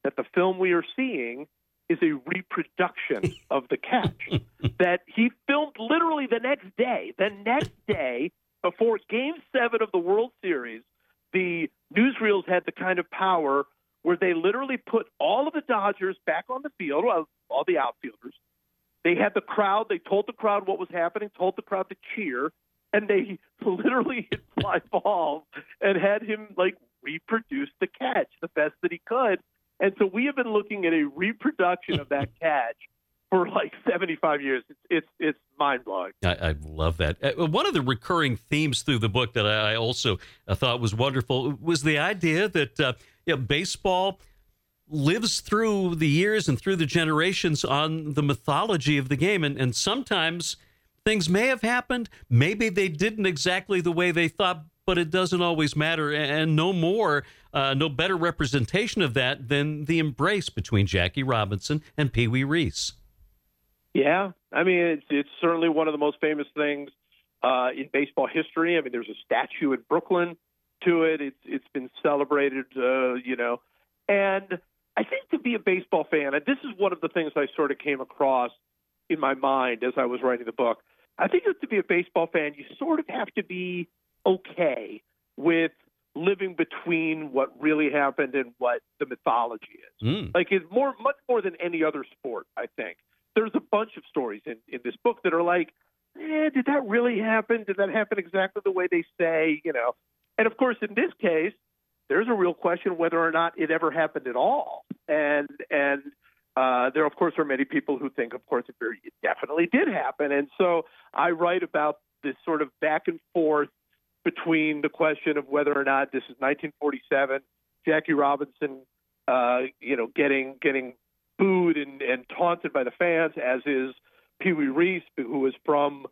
that 0.03 0.15
the 0.15 0.23
film 0.35 0.59
we 0.59 0.73
are 0.73 0.83
seeing 0.95 1.47
is 1.89 1.97
a 2.01 2.13
reproduction 2.25 3.35
of 3.49 3.63
the 3.69 3.77
catch 3.77 4.41
that 4.79 5.01
he 5.07 5.31
filmed 5.47 5.75
literally 5.79 6.27
the 6.27 6.39
next 6.39 6.67
day. 6.77 7.13
The 7.17 7.29
next 7.45 7.71
day, 7.87 8.31
before 8.61 8.99
Game 9.09 9.35
Seven 9.55 9.81
of 9.81 9.89
the 9.91 9.99
World 9.99 10.31
Series, 10.41 10.83
the 11.33 11.69
newsreels 11.95 12.47
had 12.47 12.63
the 12.65 12.71
kind 12.71 12.99
of 12.99 13.09
power 13.09 13.65
where 14.03 14.17
they 14.17 14.33
literally 14.33 14.77
put 14.77 15.07
all 15.19 15.47
of 15.47 15.53
the 15.53 15.61
Dodgers 15.61 16.17
back 16.25 16.45
on 16.49 16.61
the 16.63 16.71
field, 16.77 17.05
all 17.49 17.63
the 17.67 17.77
outfielders. 17.77 18.35
They 19.03 19.15
had 19.15 19.33
the 19.33 19.41
crowd. 19.41 19.87
They 19.89 19.97
told 19.97 20.25
the 20.27 20.33
crowd 20.33 20.67
what 20.67 20.79
was 20.79 20.89
happening, 20.91 21.29
told 21.37 21.55
the 21.55 21.61
crowd 21.61 21.87
to 21.89 21.95
cheer, 22.15 22.51
and 22.93 23.07
they 23.07 23.39
literally 23.65 24.27
hit 24.29 24.41
fly 24.59 24.81
balls 24.91 25.43
and 25.81 25.97
had 25.97 26.23
him 26.23 26.53
like 26.57 26.75
reproduce 27.01 27.69
the 27.79 27.87
catch 27.87 28.27
the 28.41 28.49
best 28.49 28.73
that 28.81 28.91
he 28.91 29.01
could. 29.05 29.39
And 29.79 29.93
so 29.97 30.09
we 30.11 30.25
have 30.25 30.35
been 30.35 30.51
looking 30.51 30.85
at 30.85 30.93
a 30.93 31.03
reproduction 31.15 31.99
of 31.99 32.09
that 32.09 32.29
catch 32.41 32.75
for 33.29 33.47
like 33.49 33.73
75 33.89 34.41
years. 34.41 34.63
It's 34.69 34.79
it's, 34.89 35.07
it's 35.19 35.39
mind 35.57 35.85
blowing. 35.85 36.11
I, 36.23 36.49
I, 36.49 36.55
love 36.61 36.97
that. 36.97 37.17
Uh, 37.23 37.47
one 37.47 37.67
of 37.67 37.73
the 37.73 37.81
recurring 37.81 38.37
themes 38.37 38.81
through 38.81 38.99
the 38.99 39.09
book 39.09 39.33
that 39.33 39.45
I 39.45 39.75
also 39.75 40.17
uh, 40.47 40.55
thought 40.55 40.79
was 40.79 40.95
wonderful 40.95 41.57
was 41.61 41.83
the 41.83 41.97
idea 41.97 42.47
that 42.49 42.79
uh, 42.79 42.93
you 43.25 43.35
know, 43.35 43.41
baseball 43.41 44.19
lives 44.89 45.41
through 45.41 45.95
the 45.95 46.07
years 46.07 46.49
and 46.49 46.59
through 46.59 46.75
the 46.75 46.85
generations 46.85 47.63
on 47.63 48.13
the 48.13 48.23
mythology 48.23 48.97
of 48.97 49.09
the 49.09 49.15
game, 49.15 49.43
and 49.43 49.59
and 49.59 49.75
sometimes 49.75 50.57
things 51.05 51.29
may 51.29 51.47
have 51.47 51.61
happened. 51.61 52.09
Maybe 52.29 52.69
they 52.69 52.89
didn't 52.89 53.25
exactly 53.25 53.81
the 53.81 53.91
way 53.91 54.11
they 54.11 54.27
thought, 54.27 54.65
but 54.89 54.97
it 54.97 55.11
doesn't 55.11 55.43
always 55.43 55.75
matter. 55.75 56.11
And 56.11 56.55
no 56.55 56.73
more, 56.73 57.23
uh, 57.53 57.75
no 57.75 57.89
better 57.89 58.17
representation 58.17 59.03
of 59.03 59.13
that 59.13 59.47
than 59.47 59.85
the 59.85 59.99
embrace 59.99 60.49
between 60.49 60.87
Jackie 60.87 61.21
Robinson 61.21 61.83
and 61.95 62.11
Pee 62.11 62.27
Wee 62.27 62.43
Reese. 62.43 62.93
Yeah, 63.93 64.31
I 64.51 64.63
mean 64.63 64.79
it's 64.79 65.05
it's 65.11 65.29
certainly 65.39 65.69
one 65.69 65.87
of 65.87 65.91
the 65.91 65.99
most 65.99 66.17
famous 66.19 66.47
things 66.57 66.89
uh, 67.43 67.69
in 67.77 67.87
baseball 67.93 68.27
history. 68.33 68.79
I 68.79 68.81
mean, 68.81 68.91
there's 68.91 69.09
a 69.09 69.19
statue 69.23 69.73
in 69.73 69.83
Brooklyn 69.87 70.35
to 70.85 71.03
it. 71.03 71.21
It's 71.21 71.37
it's 71.45 71.67
been 71.71 71.91
celebrated, 72.01 72.65
uh, 72.75 73.13
you 73.13 73.35
know, 73.35 73.61
and 74.07 74.57
I 74.97 75.03
think 75.03 75.29
to 75.29 75.37
be 75.37 75.53
a 75.53 75.59
baseball 75.59 76.07
fan, 76.09 76.33
and 76.33 76.43
this 76.47 76.57
is 76.63 76.71
one 76.79 76.93
of 76.93 77.01
the 77.01 77.09
things 77.09 77.33
I 77.35 77.45
sort 77.55 77.69
of 77.69 77.77
came 77.77 78.01
across 78.01 78.49
in 79.07 79.19
my 79.19 79.35
mind 79.35 79.83
as 79.83 79.93
I 79.97 80.05
was 80.05 80.21
writing 80.23 80.47
the 80.47 80.51
book. 80.51 80.79
I 81.19 81.27
think 81.27 81.43
that 81.43 81.61
to 81.61 81.67
be 81.67 81.77
a 81.77 81.83
baseball 81.87 82.25
fan, 82.25 82.53
you 82.57 82.65
sort 82.79 82.99
of 82.99 83.05
have 83.07 83.27
to 83.35 83.43
be 83.43 83.87
okay 84.29 85.01
with 85.37 85.71
living 86.15 86.55
between 86.55 87.31
what 87.31 87.49
really 87.61 87.89
happened 87.91 88.35
and 88.35 88.51
what 88.57 88.81
the 88.99 89.05
mythology 89.05 89.79
is. 89.79 90.07
Mm. 90.07 90.31
Like 90.33 90.47
it's 90.51 90.65
more, 90.71 90.93
much 91.01 91.15
more 91.27 91.41
than 91.41 91.53
any 91.63 91.83
other 91.83 92.05
sport. 92.17 92.45
I 92.57 92.65
think 92.75 92.97
there's 93.35 93.51
a 93.53 93.61
bunch 93.71 93.91
of 93.97 94.03
stories 94.09 94.41
in 94.45 94.57
in 94.67 94.81
this 94.83 94.95
book 95.03 95.17
that 95.23 95.33
are 95.33 95.43
like, 95.43 95.69
eh, 96.17 96.49
did 96.49 96.65
that 96.65 96.85
really 96.87 97.19
happen? 97.19 97.63
Did 97.65 97.77
that 97.77 97.89
happen 97.89 98.19
exactly 98.19 98.61
the 98.65 98.71
way 98.71 98.87
they 98.89 99.03
say? 99.19 99.61
You 99.63 99.73
know, 99.73 99.93
and 100.37 100.47
of 100.47 100.57
course, 100.57 100.77
in 100.81 100.95
this 100.95 101.11
case, 101.21 101.53
there's 102.09 102.27
a 102.27 102.33
real 102.33 102.53
question 102.53 102.97
whether 102.97 103.19
or 103.19 103.31
not 103.31 103.53
it 103.57 103.71
ever 103.71 103.91
happened 103.91 104.27
at 104.27 104.35
all. 104.35 104.85
And 105.07 105.49
and 105.69 106.01
uh, 106.57 106.89
there, 106.93 107.05
of 107.05 107.15
course, 107.15 107.33
are 107.37 107.45
many 107.45 107.65
people 107.65 107.97
who 107.97 108.09
think, 108.09 108.33
of 108.33 108.45
course, 108.45 108.65
it, 108.67 108.75
definitely 109.23 109.69
did 109.71 109.87
happen. 109.87 110.31
And 110.31 110.49
so 110.57 110.83
I 111.13 111.29
write 111.29 111.63
about 111.63 111.97
this 112.23 112.35
sort 112.43 112.61
of 112.61 112.69
back 112.81 113.03
and 113.07 113.19
forth 113.33 113.69
between 114.23 114.81
the 114.81 114.89
question 114.89 115.37
of 115.37 115.47
whether 115.47 115.73
or 115.73 115.83
not 115.83 116.11
this 116.11 116.23
is 116.23 116.35
1947, 116.39 117.41
Jackie 117.85 118.13
Robinson, 118.13 118.81
uh, 119.27 119.61
you 119.79 119.95
know, 119.95 120.07
getting 120.15 120.55
getting 120.61 120.93
booed 121.37 121.77
and, 121.77 122.01
and 122.01 122.25
taunted 122.37 122.73
by 122.73 122.83
the 122.83 122.91
fans, 122.91 123.33
as 123.43 123.61
is 123.65 123.95
Pee 124.41 124.53
Wee 124.53 124.67
Reese, 124.67 125.03
who 125.15 125.45
is 125.47 125.53
from 125.65 126.05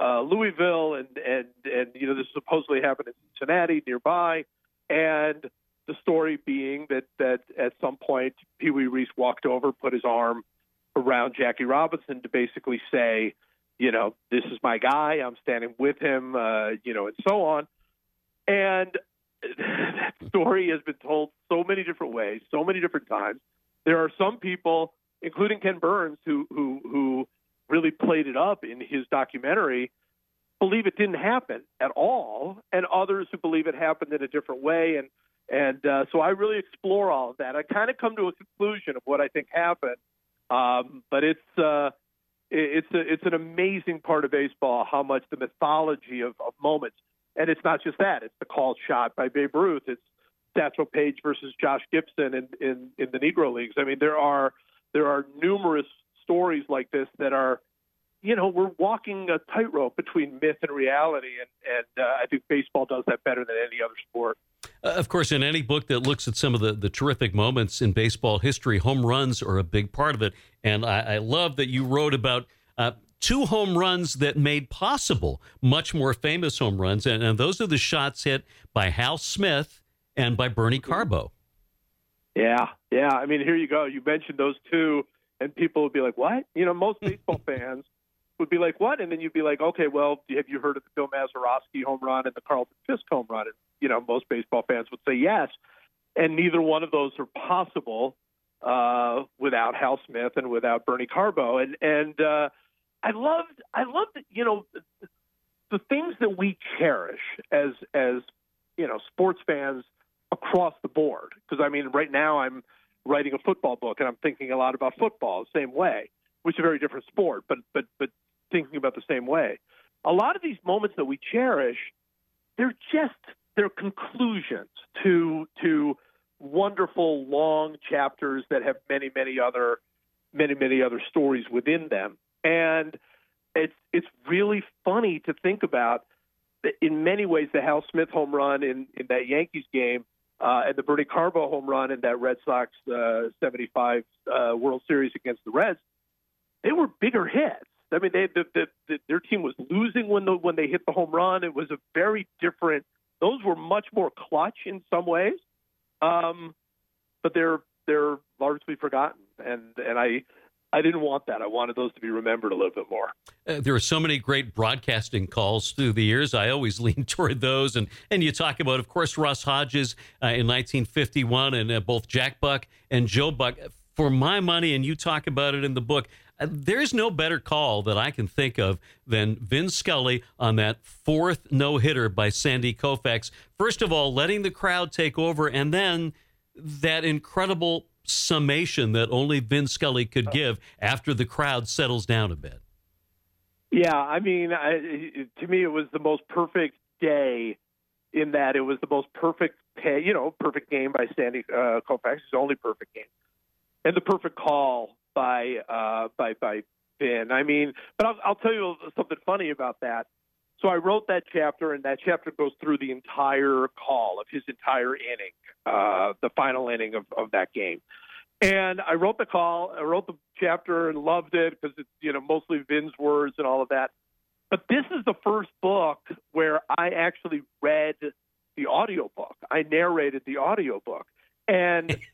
uh, 0.00 0.20
Louisville, 0.20 0.94
and 0.94 1.08
and 1.16 1.46
and 1.64 1.88
you 1.94 2.06
know 2.06 2.14
this 2.14 2.26
supposedly 2.34 2.80
happened 2.80 3.08
in 3.08 3.14
Cincinnati 3.38 3.82
nearby, 3.86 4.44
and 4.90 5.48
the 5.86 5.94
story 6.00 6.38
being 6.44 6.86
that 6.90 7.04
that 7.18 7.40
at 7.58 7.72
some 7.80 7.96
point 7.96 8.34
Pee 8.58 8.70
Wee 8.70 8.86
Reese 8.86 9.08
walked 9.16 9.46
over, 9.46 9.72
put 9.72 9.92
his 9.92 10.02
arm 10.04 10.42
around 10.96 11.34
Jackie 11.36 11.64
Robinson 11.64 12.22
to 12.22 12.28
basically 12.28 12.80
say, 12.92 13.34
you 13.78 13.92
know, 13.92 14.14
this 14.30 14.44
is 14.44 14.58
my 14.62 14.78
guy. 14.78 15.14
I'm 15.24 15.36
standing 15.42 15.74
with 15.78 16.00
him, 16.00 16.36
uh, 16.36 16.70
you 16.84 16.94
know, 16.94 17.06
and 17.06 17.16
so 17.26 17.44
on. 17.44 17.66
And 18.46 18.90
that 19.58 20.14
story 20.28 20.70
has 20.70 20.80
been 20.82 20.94
told 20.94 21.30
so 21.50 21.64
many 21.64 21.84
different 21.84 22.14
ways, 22.14 22.40
so 22.50 22.64
many 22.64 22.80
different 22.80 23.08
times. 23.08 23.40
There 23.84 23.98
are 23.98 24.10
some 24.16 24.38
people, 24.38 24.94
including 25.22 25.60
Ken 25.60 25.78
Burns, 25.78 26.18
who 26.24 26.46
who 26.50 26.80
who 26.82 27.28
really 27.68 27.90
played 27.90 28.26
it 28.26 28.36
up 28.36 28.64
in 28.64 28.80
his 28.80 29.06
documentary, 29.10 29.90
believe 30.60 30.86
it 30.86 30.96
didn't 30.96 31.14
happen 31.14 31.62
at 31.80 31.90
all, 31.90 32.58
and 32.72 32.86
others 32.86 33.26
who 33.30 33.38
believe 33.38 33.66
it 33.66 33.74
happened 33.74 34.12
in 34.12 34.22
a 34.22 34.28
different 34.28 34.62
way. 34.62 34.96
And 34.96 35.08
and 35.50 35.84
uh, 35.84 36.04
so 36.12 36.20
I 36.20 36.30
really 36.30 36.58
explore 36.58 37.10
all 37.10 37.30
of 37.30 37.36
that. 37.38 37.56
I 37.56 37.62
kind 37.62 37.90
of 37.90 37.98
come 37.98 38.16
to 38.16 38.28
a 38.28 38.32
conclusion 38.32 38.96
of 38.96 39.02
what 39.04 39.20
I 39.20 39.28
think 39.28 39.48
happened, 39.50 39.96
um, 40.48 41.02
but 41.10 41.24
it's 41.24 41.58
uh, 41.58 41.90
it's 42.56 42.86
a, 42.92 43.00
it's 43.00 43.22
an 43.24 43.34
amazing 43.34 44.00
part 44.00 44.24
of 44.24 44.30
baseball 44.30 44.86
how 44.90 45.02
much 45.02 45.24
the 45.30 45.36
mythology 45.36 46.20
of, 46.20 46.34
of 46.40 46.54
moments, 46.62 46.96
and 47.36 47.50
it's 47.50 47.60
not 47.64 47.82
just 47.82 47.98
that. 47.98 48.22
It's 48.22 48.34
the 48.38 48.46
called 48.46 48.78
shot 48.86 49.16
by 49.16 49.28
Babe 49.28 49.54
Ruth. 49.54 49.82
It's 49.86 50.00
Satchel 50.56 50.84
Paige 50.84 51.16
versus 51.22 51.52
Josh 51.60 51.82
Gibson 51.92 52.34
in, 52.34 52.48
in 52.60 52.90
in 52.98 53.08
the 53.12 53.18
Negro 53.18 53.52
Leagues. 53.52 53.74
I 53.76 53.84
mean, 53.84 53.98
there 53.98 54.16
are 54.16 54.52
there 54.92 55.06
are 55.08 55.26
numerous 55.40 55.86
stories 56.22 56.64
like 56.68 56.90
this 56.90 57.08
that 57.18 57.32
are 57.32 57.60
you 58.24 58.34
know, 58.34 58.48
we're 58.48 58.70
walking 58.78 59.28
a 59.28 59.38
tightrope 59.52 59.96
between 59.96 60.38
myth 60.40 60.56
and 60.62 60.74
reality, 60.74 61.28
and 61.38 61.76
and 61.76 62.04
uh, 62.04 62.22
I 62.22 62.26
think 62.26 62.42
baseball 62.48 62.86
does 62.86 63.04
that 63.06 63.22
better 63.22 63.44
than 63.44 63.54
any 63.56 63.82
other 63.84 63.94
sport. 64.08 64.38
Uh, 64.82 64.94
of 64.96 65.10
course, 65.10 65.30
in 65.30 65.42
any 65.42 65.60
book 65.60 65.88
that 65.88 66.00
looks 66.00 66.26
at 66.26 66.34
some 66.34 66.54
of 66.54 66.60
the, 66.60 66.72
the 66.72 66.88
terrific 66.88 67.34
moments 67.34 67.82
in 67.82 67.92
baseball 67.92 68.38
history, 68.38 68.78
home 68.78 69.04
runs 69.04 69.42
are 69.42 69.58
a 69.58 69.62
big 69.62 69.92
part 69.92 70.14
of 70.14 70.22
it. 70.22 70.32
And 70.64 70.84
I, 70.84 71.00
I 71.00 71.18
love 71.18 71.56
that 71.56 71.68
you 71.68 71.84
wrote 71.84 72.14
about 72.14 72.46
uh, 72.76 72.92
two 73.20 73.46
home 73.46 73.76
runs 73.76 74.14
that 74.14 74.36
made 74.36 74.70
possible 74.70 75.40
much 75.62 75.94
more 75.94 76.14
famous 76.14 76.58
home 76.58 76.80
runs. 76.80 77.06
And, 77.06 77.22
and, 77.22 77.38
those 77.38 77.60
are 77.60 77.66
the 77.66 77.78
shots 77.78 78.24
hit 78.24 78.44
by 78.72 78.88
Hal 78.88 79.18
Smith 79.18 79.80
and 80.16 80.36
by 80.36 80.48
Bernie 80.48 80.80
Carbo. 80.80 81.32
Yeah, 82.34 82.68
yeah. 82.90 83.10
I 83.10 83.26
mean, 83.26 83.40
here 83.40 83.56
you 83.56 83.68
go. 83.68 83.84
You 83.84 84.02
mentioned 84.04 84.38
those 84.38 84.56
two, 84.70 85.06
and 85.40 85.54
people 85.54 85.84
would 85.84 85.92
be 85.92 86.00
like, 86.00 86.18
what? 86.18 86.44
You 86.54 86.64
know, 86.64 86.74
most 86.74 87.00
baseball 87.00 87.40
fans 87.46 87.84
would 88.38 88.50
be 88.50 88.58
like, 88.58 88.80
what? 88.80 89.00
And 89.00 89.12
then 89.12 89.20
you'd 89.20 89.32
be 89.32 89.42
like, 89.42 89.60
okay, 89.60 89.86
well, 89.86 90.24
have 90.34 90.48
you 90.48 90.58
heard 90.58 90.76
of 90.76 90.82
the 90.82 90.90
Bill 90.96 91.08
Mazeroski 91.08 91.84
home 91.84 92.00
run 92.02 92.26
and 92.26 92.34
the 92.34 92.40
Carlton 92.40 92.74
Fisk 92.86 93.04
home 93.10 93.26
run? 93.28 93.46
And, 93.46 93.54
you 93.80 93.88
know, 93.88 94.02
most 94.06 94.24
baseball 94.28 94.64
fans 94.66 94.88
would 94.90 95.00
say 95.06 95.14
yes. 95.14 95.48
And 96.16 96.36
neither 96.36 96.60
one 96.60 96.82
of 96.82 96.90
those 96.90 97.12
are 97.18 97.26
possible 97.26 98.16
uh, 98.62 99.24
without 99.38 99.74
Hal 99.74 100.00
Smith 100.06 100.32
and 100.36 100.50
without 100.50 100.86
Bernie 100.86 101.06
Carbo. 101.06 101.58
And, 101.58 101.76
and, 101.80 102.20
uh, 102.20 102.48
I 103.02 103.10
loved, 103.10 103.60
I 103.74 103.84
loved, 103.84 104.18
you 104.30 104.44
know, 104.44 104.64
the 105.70 105.78
things 105.90 106.14
that 106.20 106.38
we 106.38 106.56
cherish 106.78 107.20
as, 107.52 107.72
as, 107.92 108.22
you 108.78 108.88
know, 108.88 108.98
sports 109.12 109.40
fans 109.46 109.84
across 110.32 110.74
the 110.82 110.88
board. 110.88 111.32
Because 111.48 111.62
I 111.64 111.68
mean, 111.68 111.88
right 111.88 112.10
now 112.10 112.38
I'm 112.38 112.62
writing 113.06 113.32
a 113.34 113.38
football 113.38 113.76
book 113.76 113.98
and 114.00 114.08
I'm 114.08 114.16
thinking 114.16 114.50
a 114.50 114.56
lot 114.56 114.74
about 114.74 114.94
football 114.98 115.44
the 115.44 115.58
same 115.58 115.74
way, 115.74 116.10
which 116.42 116.56
is 116.56 116.60
a 116.60 116.62
very 116.62 116.78
different 116.78 117.06
sport. 117.06 117.44
But 117.48 117.58
but 117.72 117.84
but 117.98 118.10
thinking 118.50 118.76
about 118.76 118.94
the 118.94 119.02
same 119.08 119.26
way. 119.26 119.58
A 120.04 120.12
lot 120.12 120.36
of 120.36 120.42
these 120.42 120.58
moments 120.64 120.96
that 120.96 121.06
we 121.06 121.18
cherish, 121.32 121.78
they're 122.58 122.74
just 122.92 123.14
they're 123.56 123.68
conclusions 123.68 124.70
to 125.02 125.46
to 125.62 125.96
wonderful 126.44 127.26
long 127.26 127.76
chapters 127.90 128.44
that 128.50 128.62
have 128.62 128.76
many 128.88 129.10
many 129.14 129.38
other 129.40 129.78
many 130.32 130.54
many 130.54 130.82
other 130.82 131.00
stories 131.08 131.44
within 131.50 131.88
them 131.88 132.18
and 132.42 132.98
it's 133.54 133.74
it's 133.92 134.06
really 134.28 134.62
funny 134.84 135.20
to 135.20 135.34
think 135.42 135.62
about 135.62 136.04
in 136.80 137.04
many 137.04 137.26
ways 137.26 137.48
the 137.52 137.60
Hal 137.60 137.84
Smith 137.90 138.10
home 138.10 138.34
run 138.34 138.62
in 138.62 138.86
in 138.94 139.06
that 139.08 139.26
Yankees 139.28 139.64
game 139.72 140.04
uh, 140.40 140.62
and 140.66 140.76
the 140.76 140.82
Bernie 140.82 141.04
Carbo 141.04 141.48
home 141.48 141.68
run 141.68 141.90
in 141.90 142.00
that 142.00 142.20
Red 142.20 142.36
Sox 142.44 142.72
uh, 142.92 143.28
75 143.40 144.04
uh, 144.26 144.56
World 144.56 144.82
Series 144.86 145.12
against 145.14 145.44
the 145.44 145.50
Reds 145.50 145.78
they 146.62 146.72
were 146.72 146.88
bigger 147.00 147.26
hits 147.26 147.64
I 147.94 147.98
mean, 147.98 148.10
they, 148.12 148.28
the, 148.34 148.44
the, 148.54 148.66
the, 148.88 148.98
their 149.08 149.20
team 149.20 149.42
was 149.42 149.54
losing 149.70 150.08
when 150.08 150.24
the 150.24 150.32
when 150.32 150.56
they 150.56 150.66
hit 150.66 150.84
the 150.86 150.92
home 150.92 151.10
run. 151.12 151.44
It 151.44 151.54
was 151.54 151.70
a 151.70 151.76
very 151.94 152.26
different. 152.40 152.84
Those 153.20 153.42
were 153.44 153.56
much 153.56 153.86
more 153.94 154.10
clutch 154.10 154.58
in 154.66 154.82
some 154.90 155.06
ways, 155.06 155.38
um, 156.04 156.54
but 157.22 157.34
they're 157.34 157.60
they're 157.86 158.18
largely 158.40 158.76
forgotten. 158.76 159.22
And 159.44 159.62
and 159.76 159.98
I 159.98 160.24
I 160.72 160.82
didn't 160.82 161.02
want 161.02 161.26
that. 161.26 161.40
I 161.40 161.46
wanted 161.46 161.76
those 161.76 161.92
to 161.94 162.00
be 162.00 162.10
remembered 162.10 162.52
a 162.52 162.54
little 162.56 162.72
bit 162.74 162.86
more. 162.90 163.12
Uh, 163.46 163.60
there 163.60 163.74
are 163.74 163.80
so 163.80 164.00
many 164.00 164.18
great 164.18 164.54
broadcasting 164.54 165.28
calls 165.28 165.70
through 165.70 165.92
the 165.92 166.02
years. 166.02 166.34
I 166.34 166.50
always 166.50 166.80
lean 166.86 167.04
toward 167.04 167.40
those. 167.40 167.76
And 167.76 167.88
and 168.10 168.22
you 168.22 168.32
talk 168.32 168.60
about, 168.60 168.80
of 168.80 168.88
course, 168.88 169.16
Russ 169.16 169.44
Hodges 169.44 169.96
uh, 170.22 170.26
in 170.26 170.46
1951, 170.46 171.54
and 171.54 171.70
uh, 171.70 171.80
both 171.80 172.06
Jack 172.06 172.40
Buck 172.40 172.66
and 172.90 173.06
Joe 173.06 173.30
Buck. 173.30 173.56
For 173.94 174.10
my 174.10 174.40
money, 174.40 174.74
and 174.74 174.84
you 174.84 174.96
talk 174.96 175.28
about 175.28 175.54
it 175.54 175.62
in 175.62 175.74
the 175.74 175.80
book, 175.80 176.08
there's 176.40 176.92
no 176.92 177.10
better 177.10 177.38
call 177.38 177.82
that 177.82 177.96
I 177.96 178.10
can 178.10 178.26
think 178.26 178.58
of 178.58 178.78
than 179.06 179.36
Vin 179.36 179.68
Scully 179.70 180.22
on 180.38 180.56
that 180.56 180.78
fourth 180.82 181.50
no 181.50 181.78
hitter 181.78 182.08
by 182.08 182.28
Sandy 182.28 182.74
Koufax. 182.74 183.30
First 183.58 183.82
of 183.82 183.92
all, 183.92 184.12
letting 184.12 184.42
the 184.42 184.50
crowd 184.50 184.92
take 184.92 185.18
over, 185.18 185.46
and 185.46 185.72
then 185.72 186.12
that 186.56 187.04
incredible 187.04 187.86
summation 188.04 188.92
that 188.92 189.10
only 189.10 189.40
Vin 189.40 189.66
Scully 189.66 190.04
could 190.04 190.30
give 190.30 190.58
after 190.80 191.14
the 191.14 191.24
crowd 191.24 191.68
settles 191.68 192.06
down 192.06 192.30
a 192.30 192.36
bit. 192.36 192.60
Yeah, 193.70 193.96
I 193.96 194.20
mean, 194.20 194.52
I, 194.52 195.26
to 195.40 195.46
me, 195.48 195.62
it 195.62 195.68
was 195.68 195.86
the 195.92 195.98
most 195.98 196.22
perfect 196.28 196.76
day 197.00 197.58
in 198.12 198.32
that 198.32 198.54
it 198.54 198.60
was 198.60 198.78
the 198.80 198.86
most 198.88 199.08
perfect 199.14 199.56
pay, 199.76 200.00
you 200.04 200.12
know, 200.12 200.32
perfect 200.38 200.70
game 200.70 200.92
by 200.92 201.06
Sandy 201.16 201.44
uh, 201.52 201.80
Koufax, 201.88 202.14
his 202.14 202.34
only 202.36 202.54
perfect 202.54 202.94
game, 202.94 203.04
and 203.84 203.96
the 203.96 204.00
perfect 204.00 204.36
call 204.36 204.90
by 205.14 205.56
uh, 205.68 206.08
by 206.16 206.34
by 206.40 206.62
Vin. 207.00 207.32
I 207.32 207.42
mean, 207.42 207.72
but 207.98 208.06
I'll, 208.06 208.18
I'll 208.24 208.34
tell 208.36 208.52
you 208.52 208.74
something 208.96 209.18
funny 209.26 209.50
about 209.50 209.80
that. 209.80 210.06
So 210.60 210.68
I 210.68 210.76
wrote 210.76 211.08
that 211.08 211.24
chapter, 211.32 211.72
and 211.72 211.82
that 211.84 211.98
chapter 212.04 212.30
goes 212.30 212.52
through 212.60 212.78
the 212.78 212.90
entire 212.90 213.66
call 213.76 214.20
of 214.20 214.26
his 214.30 214.42
entire 214.48 214.94
inning, 214.96 215.32
uh, 215.66 216.12
the 216.22 216.30
final 216.36 216.68
inning 216.68 216.94
of, 216.94 217.04
of 217.16 217.32
that 217.32 217.52
game. 217.52 217.80
And 218.40 218.80
I 218.80 218.94
wrote 218.94 219.18
the 219.18 219.26
call, 219.26 219.74
I 219.76 219.82
wrote 219.82 220.06
the 220.06 220.14
chapter, 220.38 220.88
and 220.88 220.98
loved 220.98 221.34
it 221.34 221.58
because 221.60 221.74
it's 221.78 221.88
you 222.00 222.12
know 222.12 222.20
mostly 222.20 222.62
Vin's 222.68 222.92
words 222.98 223.34
and 223.38 223.46
all 223.46 223.62
of 223.62 223.68
that. 223.70 223.90
But 224.50 224.64
this 224.68 224.84
is 224.96 225.04
the 225.04 225.14
first 225.24 225.50
book 225.62 225.98
where 226.32 226.60
I 226.68 226.90
actually 226.90 227.42
read 227.60 227.96
the 228.56 228.66
audio 228.66 229.10
book. 229.16 229.36
I 229.50 229.62
narrated 229.62 230.22
the 230.26 230.36
audio 230.36 230.80
book, 230.84 231.06
And 231.48 231.98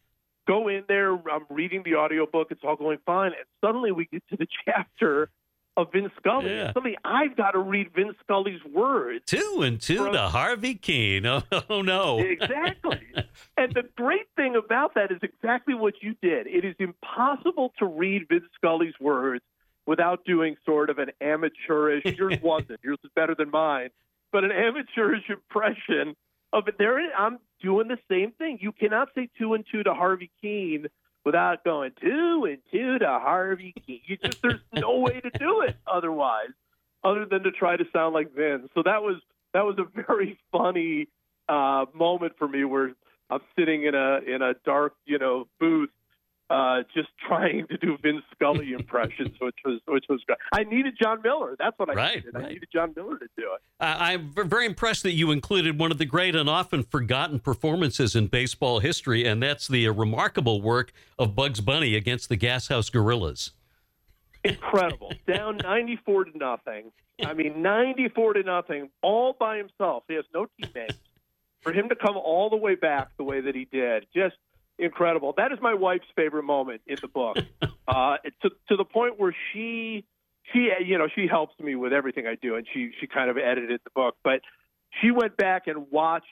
go 0.51 0.67
in 0.67 0.83
there, 0.89 1.13
I'm 1.13 1.47
reading 1.49 1.83
the 1.85 1.95
audiobook, 1.95 2.49
it's 2.51 2.63
all 2.65 2.77
going 2.77 2.99
fine. 3.07 3.29
And 3.29 3.47
suddenly 3.65 3.93
we 3.93 4.07
get 4.07 4.23
to 4.31 4.37
the 4.37 4.47
chapter 4.65 5.31
of 5.77 5.93
Vin 5.93 6.11
Scully. 6.19 6.51
Yeah. 6.51 6.73
Suddenly 6.73 6.99
I've 7.05 7.37
got 7.37 7.53
to 7.53 7.61
read 7.61 7.93
Vin 7.95 8.13
Scully's 8.25 8.61
words. 8.65 9.25
Two 9.27 9.63
and 9.63 9.81
two 9.81 9.99
from, 9.99 10.13
to 10.15 10.29
Harvey 10.29 10.75
Kuenn. 10.75 11.25
Oh, 11.53 11.63
oh 11.71 11.83
no. 11.83 12.19
exactly. 12.19 13.01
and 13.57 13.73
the 13.73 13.85
great 13.97 14.27
thing 14.35 14.57
about 14.57 14.95
that 14.97 15.13
is 15.13 15.19
exactly 15.23 15.75
what 15.75 15.95
you 16.03 16.17
did. 16.21 16.49
It 16.49 16.65
is 16.65 16.75
impossible 16.81 17.73
to 17.79 17.87
read 17.87 18.27
Vin 18.29 18.43
Scully's 18.57 18.99
words 19.01 19.45
without 19.87 20.25
doing 20.25 20.57
sort 20.67 20.91
of 20.91 20.99
an 20.99 21.11
amateurish, 21.21 22.05
yours 22.05 22.39
wasn't, 22.43 22.81
yours 22.83 22.99
is 23.05 23.11
better 23.15 23.35
than 23.35 23.51
mine, 23.51 23.91
but 24.33 24.45
an 24.45 24.53
amateurish 24.53 25.29
impression 25.29 26.15
of 26.53 26.69
it. 26.69 26.77
There, 26.79 26.99
I'm 27.17 27.39
doing 27.63 27.89
the 27.89 27.99
same 28.11 28.33
thing. 28.33 28.59
You 28.61 28.73
cannot 28.73 29.09
say 29.15 29.29
two 29.39 29.55
and 29.55 29.65
two 29.71 29.83
to 29.83 29.95
Harvey 29.95 30.31
Kuenn 30.43 30.87
without 31.25 31.65
going 31.65 31.93
two 32.01 32.47
and 32.49 32.59
two 32.71 32.99
to 32.99 33.07
Harvey 33.07 33.75
Kuenn. 33.87 34.01
You 34.07 34.17
just 34.17 34.43
there's 34.43 34.61
no 34.75 34.99
way 35.01 35.21
to 35.21 35.31
do 35.31 35.63
it 35.63 35.77
otherwise, 35.87 36.51
other 37.05 37.27
than 37.27 37.43
to 37.45 37.51
try 37.51 37.77
to 37.77 37.85
sound 37.93 38.15
like 38.15 38.35
Vin. 38.35 38.69
So 38.75 38.83
that 38.85 39.03
was 39.03 39.17
that 39.55 39.65
was 39.65 39.77
a 39.79 40.03
very 40.03 40.39
funny 40.53 41.09
uh, 41.49 41.87
moment 41.95 42.35
for 42.39 42.49
me 42.49 42.65
where 42.65 42.93
I'm 43.29 43.41
sitting 43.59 43.85
in 43.85 43.95
a 43.95 44.19
in 44.27 44.43
a 44.43 44.55
dark 44.65 44.95
you 45.07 45.19
know 45.19 45.47
booth 45.59 45.91
uh, 46.51 46.83
just 46.93 47.09
trying 47.27 47.67
to 47.69 47.77
do 47.79 47.97
Vin 48.03 48.23
Scully 48.35 48.73
impressions, 48.79 49.37
which 49.41 49.57
was 49.65 49.81
which 49.87 50.05
was 50.09 50.21
great. 50.27 50.39
I 50.53 50.65
needed 50.65 50.97
Jon 51.01 51.21
Miller. 51.23 51.57
That's 51.59 51.79
what 51.79 51.89
I 51.91 51.95
right, 51.95 52.17
needed. 52.17 52.35
Right. 52.35 52.45
I 52.45 52.49
needed 52.49 52.69
Jon 52.73 52.93
Miller 52.97 53.19
to 53.19 53.29
do 53.37 53.43
it. 53.55 53.61
Uh, 53.79 53.97
I'm 53.99 54.33
very 54.35 54.67
impressed 54.67 55.05
that 55.05 55.13
you 55.13 55.31
included 55.31 55.79
one 55.79 55.93
of 55.93 55.99
the 55.99 56.05
great 56.05 56.35
and 56.35 56.51
often 56.51 56.83
forgotten 56.83 57.39
performances 57.39 58.17
in 58.17 58.27
baseball 58.27 58.81
history, 58.81 59.25
and 59.25 59.41
that's 59.41 59.69
the 59.69 59.87
uh, 59.87 59.93
remarkable 59.93 60.61
work 60.61 60.93
of 61.19 61.37
Bugs 61.37 61.61
Bunny 61.61 61.95
against 61.95 62.29
the 62.29 62.37
Gashouse 62.37 62.91
Gorillas. 62.91 63.53
Incredible, 64.43 65.13
down 65.33 65.59
94 65.59 66.25
to 66.25 66.39
nothing. 66.39 66.91
I 67.25 67.35
mean, 67.35 67.63
94 67.63 68.35
to 68.35 68.43
nothing, 68.43 68.91
all 69.03 69.37
by 69.39 69.59
himself. 69.59 70.05
He 70.09 70.15
has 70.15 70.25
no 70.35 70.47
teammates. 70.61 70.99
For 71.63 71.75
him 71.75 71.91
to 71.91 71.95
come 71.95 72.17
all 72.17 72.49
the 72.49 72.57
way 72.57 72.75
back 72.75 73.11
the 73.19 73.25
way 73.25 73.43
that 73.43 73.55
he 73.55 73.67
did, 73.67 74.07
just 74.15 74.37
incredible. 74.81 75.35
That 75.37 75.53
is 75.53 75.59
my 75.61 75.75
wife's 75.75 76.07
favorite 76.17 76.45
moment 76.45 76.83
in 76.87 76.97
the 77.01 77.09
book, 77.09 77.37
uh, 77.89 78.17
to 78.43 78.51
to 78.69 78.77
the 78.77 78.85
point 78.85 79.19
where 79.19 79.35
she 79.53 80.05
she 80.53 80.71
you 80.85 80.99
know 80.99 81.09
she 81.15 81.27
helps 81.27 81.59
me 81.61 81.75
with 81.75 81.93
everything 81.93 82.27
I 82.27 82.37
do, 82.41 82.57
and 82.57 82.67
she 82.73 82.91
she 83.01 83.07
kind 83.07 83.31
of 83.31 83.37
edited 83.37 83.81
the 83.85 83.91
book, 83.95 84.17
but 84.25 84.41
she 85.01 85.11
went 85.11 85.37
back 85.37 85.67
and 85.67 85.91
watched 85.91 86.27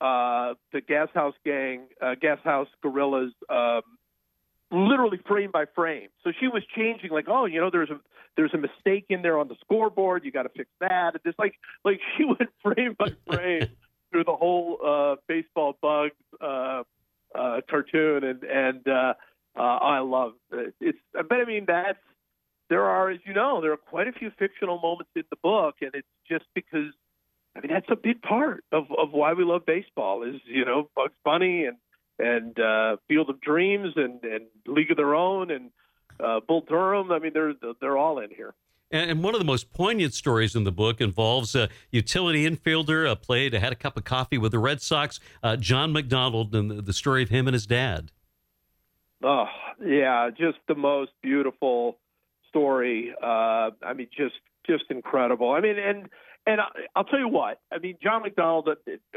uh, 0.00 0.54
the 0.72 0.80
Gashouse 0.80 1.34
Gang, 1.44 1.88
uh, 2.00 2.14
Gashouse 2.20 2.68
Gorillas. 2.82 3.32
Um, 3.48 3.82
literally 4.72 5.20
frame 5.26 5.50
by 5.52 5.66
frame. 5.74 6.08
So 6.24 6.32
she 6.40 6.48
was 6.48 6.62
changing, 6.74 7.10
like, 7.10 7.26
oh, 7.28 7.44
you 7.44 7.60
know, 7.60 7.70
there's 7.70 7.90
a 7.90 8.00
there's 8.36 8.54
a 8.54 8.58
mistake 8.58 9.06
in 9.10 9.22
there 9.22 9.38
on 9.38 9.48
the 9.48 9.56
scoreboard. 9.60 10.24
You 10.24 10.32
got 10.32 10.44
to 10.44 10.48
fix 10.48 10.70
that. 10.80 11.14
And 11.14 11.20
just 11.24 11.38
like 11.38 11.54
like 11.84 12.00
she 12.16 12.24
went 12.24 12.50
frame 12.62 12.96
by 12.98 13.08
frame 13.26 13.68
through 14.10 14.24
the 14.24 14.34
whole 14.34 14.78
uh, 14.84 15.16
baseball 15.28 15.76
bugs 15.80 16.14
uh, 16.40 16.82
uh, 17.34 17.60
cartoon, 17.68 18.24
and 18.24 18.42
and 18.44 18.88
uh, 18.88 19.14
uh, 19.56 19.60
I 19.60 19.98
love 20.00 20.32
it. 20.52 20.74
It's, 20.80 20.98
but 21.12 21.32
I 21.32 21.44
mean 21.44 21.64
that's 21.66 21.98
there 22.68 22.84
are, 22.84 23.10
as 23.10 23.18
you 23.26 23.34
know, 23.34 23.60
there 23.60 23.72
are 23.72 23.76
quite 23.76 24.08
a 24.08 24.12
few 24.12 24.30
fictional 24.38 24.80
moments 24.80 25.10
in 25.14 25.24
the 25.28 25.36
book, 25.42 25.76
and 25.82 25.90
it's 25.94 26.08
just 26.26 26.46
because 26.54 26.92
I 27.56 27.60
mean 27.60 27.70
that's 27.70 27.90
a 27.90 27.96
big 27.96 28.22
part 28.22 28.64
of 28.72 28.84
of 28.96 29.12
why 29.12 29.34
we 29.34 29.44
love 29.44 29.66
baseball 29.66 30.22
is 30.22 30.40
you 30.46 30.64
know 30.64 30.88
Bugs 30.96 31.14
Bunny 31.24 31.66
and 31.66 31.76
and 32.18 32.58
uh, 32.58 32.96
Field 33.08 33.28
of 33.30 33.40
Dreams 33.40 33.92
and 33.96 34.24
and 34.24 34.46
League 34.66 34.90
of 34.90 34.96
Their 34.96 35.14
Own 35.14 35.50
and 35.50 35.70
uh, 36.18 36.40
Bull 36.46 36.64
Durham. 36.66 37.12
I 37.12 37.18
mean 37.18 37.32
they're 37.34 37.54
they're 37.80 37.98
all 37.98 38.18
in 38.18 38.30
here. 38.30 38.54
And 38.92 39.24
one 39.24 39.34
of 39.34 39.40
the 39.40 39.46
most 39.46 39.72
poignant 39.72 40.12
stories 40.12 40.54
in 40.54 40.64
the 40.64 40.70
book 40.70 41.00
involves 41.00 41.54
a 41.54 41.70
utility 41.90 42.48
infielder, 42.48 43.10
a 43.10 43.16
played, 43.16 43.54
had 43.54 43.72
a 43.72 43.74
cup 43.74 43.96
of 43.96 44.04
coffee 44.04 44.36
with 44.36 44.52
the 44.52 44.58
Red 44.58 44.82
Sox, 44.82 45.18
uh, 45.42 45.56
John 45.56 45.92
McDonald, 45.92 46.54
and 46.54 46.70
the 46.70 46.92
story 46.92 47.22
of 47.22 47.30
him 47.30 47.48
and 47.48 47.54
his 47.54 47.66
dad. 47.66 48.10
Oh, 49.24 49.46
yeah, 49.82 50.28
just 50.28 50.58
the 50.68 50.74
most 50.74 51.12
beautiful 51.22 51.96
story. 52.50 53.14
Uh, 53.22 53.70
I 53.82 53.94
mean, 53.96 54.08
just 54.14 54.34
just 54.66 54.84
incredible. 54.90 55.52
I 55.52 55.60
mean, 55.60 55.78
and 55.78 56.08
and 56.46 56.60
I'll 56.94 57.04
tell 57.04 57.18
you 57.18 57.28
what. 57.28 57.60
I 57.72 57.78
mean, 57.78 57.96
John 58.02 58.22
McDonald. 58.22 58.68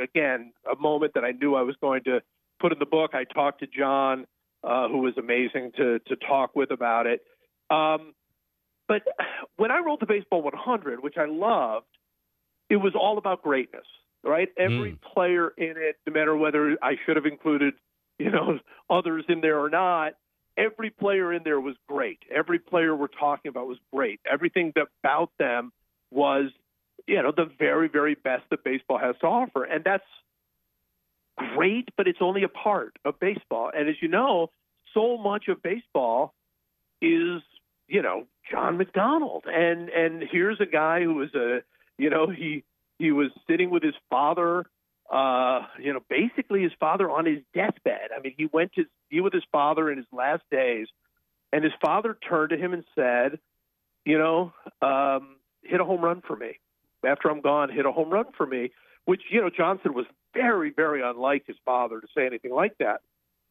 Again, 0.01 0.53
a 0.71 0.79
moment 0.79 1.15
that 1.15 1.25
I 1.25 1.31
knew 1.31 1.55
I 1.55 1.63
was 1.63 1.75
going 1.81 2.03
to 2.05 2.21
put 2.61 2.71
in 2.71 2.79
the 2.79 2.85
book. 2.85 3.11
I 3.13 3.25
talked 3.25 3.59
to 3.59 3.67
John, 3.67 4.25
uh, 4.63 4.87
who 4.87 4.99
was 4.99 5.17
amazing 5.17 5.73
to 5.75 5.99
to 5.99 6.15
talk 6.15 6.55
with 6.55 6.71
about 6.71 7.07
it. 7.07 7.23
Um, 7.69 8.13
but 8.87 9.03
when 9.57 9.71
I 9.71 9.79
wrote 9.79 9.99
the 9.99 10.05
Baseball 10.05 10.41
100, 10.41 11.01
which 11.01 11.17
I 11.17 11.25
loved, 11.25 11.85
it 12.69 12.77
was 12.77 12.93
all 12.95 13.17
about 13.17 13.43
greatness, 13.43 13.85
right? 14.23 14.49
Every 14.57 14.93
mm. 14.93 15.01
player 15.13 15.49
in 15.57 15.73
it, 15.77 15.97
no 16.07 16.13
matter 16.13 16.35
whether 16.35 16.77
I 16.81 16.95
should 17.05 17.15
have 17.15 17.25
included, 17.25 17.73
you 18.19 18.31
know, 18.31 18.59
others 18.89 19.25
in 19.29 19.41
there 19.41 19.59
or 19.59 19.69
not, 19.69 20.13
every 20.57 20.89
player 20.89 21.33
in 21.33 21.43
there 21.43 21.59
was 21.59 21.75
great. 21.87 22.19
Every 22.33 22.59
player 22.59 22.95
we're 22.95 23.07
talking 23.07 23.49
about 23.49 23.67
was 23.67 23.77
great. 23.93 24.19
Everything 24.31 24.73
about 25.03 25.31
them 25.37 25.71
was, 26.11 26.51
you 27.07 27.21
know, 27.21 27.31
the 27.35 27.49
very, 27.59 27.87
very 27.87 28.15
best 28.15 28.43
that 28.51 28.63
baseball 28.63 28.97
has 28.97 29.15
to 29.21 29.27
offer. 29.27 29.63
And 29.63 29.83
that's 29.83 30.05
great, 31.37 31.89
but 31.97 32.07
it's 32.07 32.19
only 32.21 32.43
a 32.43 32.49
part 32.49 32.97
of 33.03 33.19
baseball. 33.19 33.71
And 33.75 33.89
as 33.89 33.95
you 34.01 34.07
know, 34.07 34.51
so 34.93 35.17
much 35.17 35.47
of 35.49 35.61
baseball 35.61 36.33
is 37.01 37.41
you 37.87 38.01
know 38.01 38.25
John 38.49 38.77
McDonald, 38.77 39.45
and 39.47 39.89
and 39.89 40.23
here's 40.31 40.59
a 40.59 40.65
guy 40.65 41.01
who 41.01 41.15
was 41.15 41.33
a 41.35 41.59
you 41.97 42.09
know 42.09 42.27
he 42.29 42.63
he 42.99 43.11
was 43.11 43.29
sitting 43.47 43.69
with 43.69 43.83
his 43.83 43.95
father, 44.09 44.65
uh, 45.11 45.61
you 45.79 45.93
know, 45.93 45.99
basically 46.09 46.63
his 46.63 46.71
father 46.79 47.09
on 47.09 47.25
his 47.25 47.39
deathbed. 47.53 48.09
I 48.15 48.21
mean, 48.21 48.33
he 48.37 48.47
went 48.51 48.73
to 48.73 48.85
be 49.09 49.19
with 49.19 49.33
his 49.33 49.43
father 49.51 49.91
in 49.91 49.97
his 49.97 50.07
last 50.11 50.43
days, 50.49 50.87
and 51.51 51.63
his 51.63 51.73
father 51.83 52.17
turned 52.27 52.51
to 52.51 52.57
him 52.57 52.73
and 52.73 52.83
said, 52.95 53.39
you 54.05 54.17
know, 54.17 54.53
um, 54.81 55.37
hit 55.63 55.81
a 55.81 55.85
home 55.85 56.01
run 56.01 56.21
for 56.25 56.35
me 56.35 56.59
after 57.05 57.29
I'm 57.29 57.41
gone. 57.41 57.69
Hit 57.69 57.85
a 57.85 57.91
home 57.91 58.09
run 58.09 58.25
for 58.37 58.45
me, 58.45 58.71
which 59.05 59.21
you 59.29 59.41
know 59.41 59.49
Johnson 59.49 59.93
was 59.93 60.05
very 60.33 60.71
very 60.71 61.01
unlike 61.01 61.45
his 61.47 61.57
father 61.65 61.99
to 61.99 62.07
say 62.15 62.25
anything 62.25 62.53
like 62.53 62.77
that. 62.79 63.01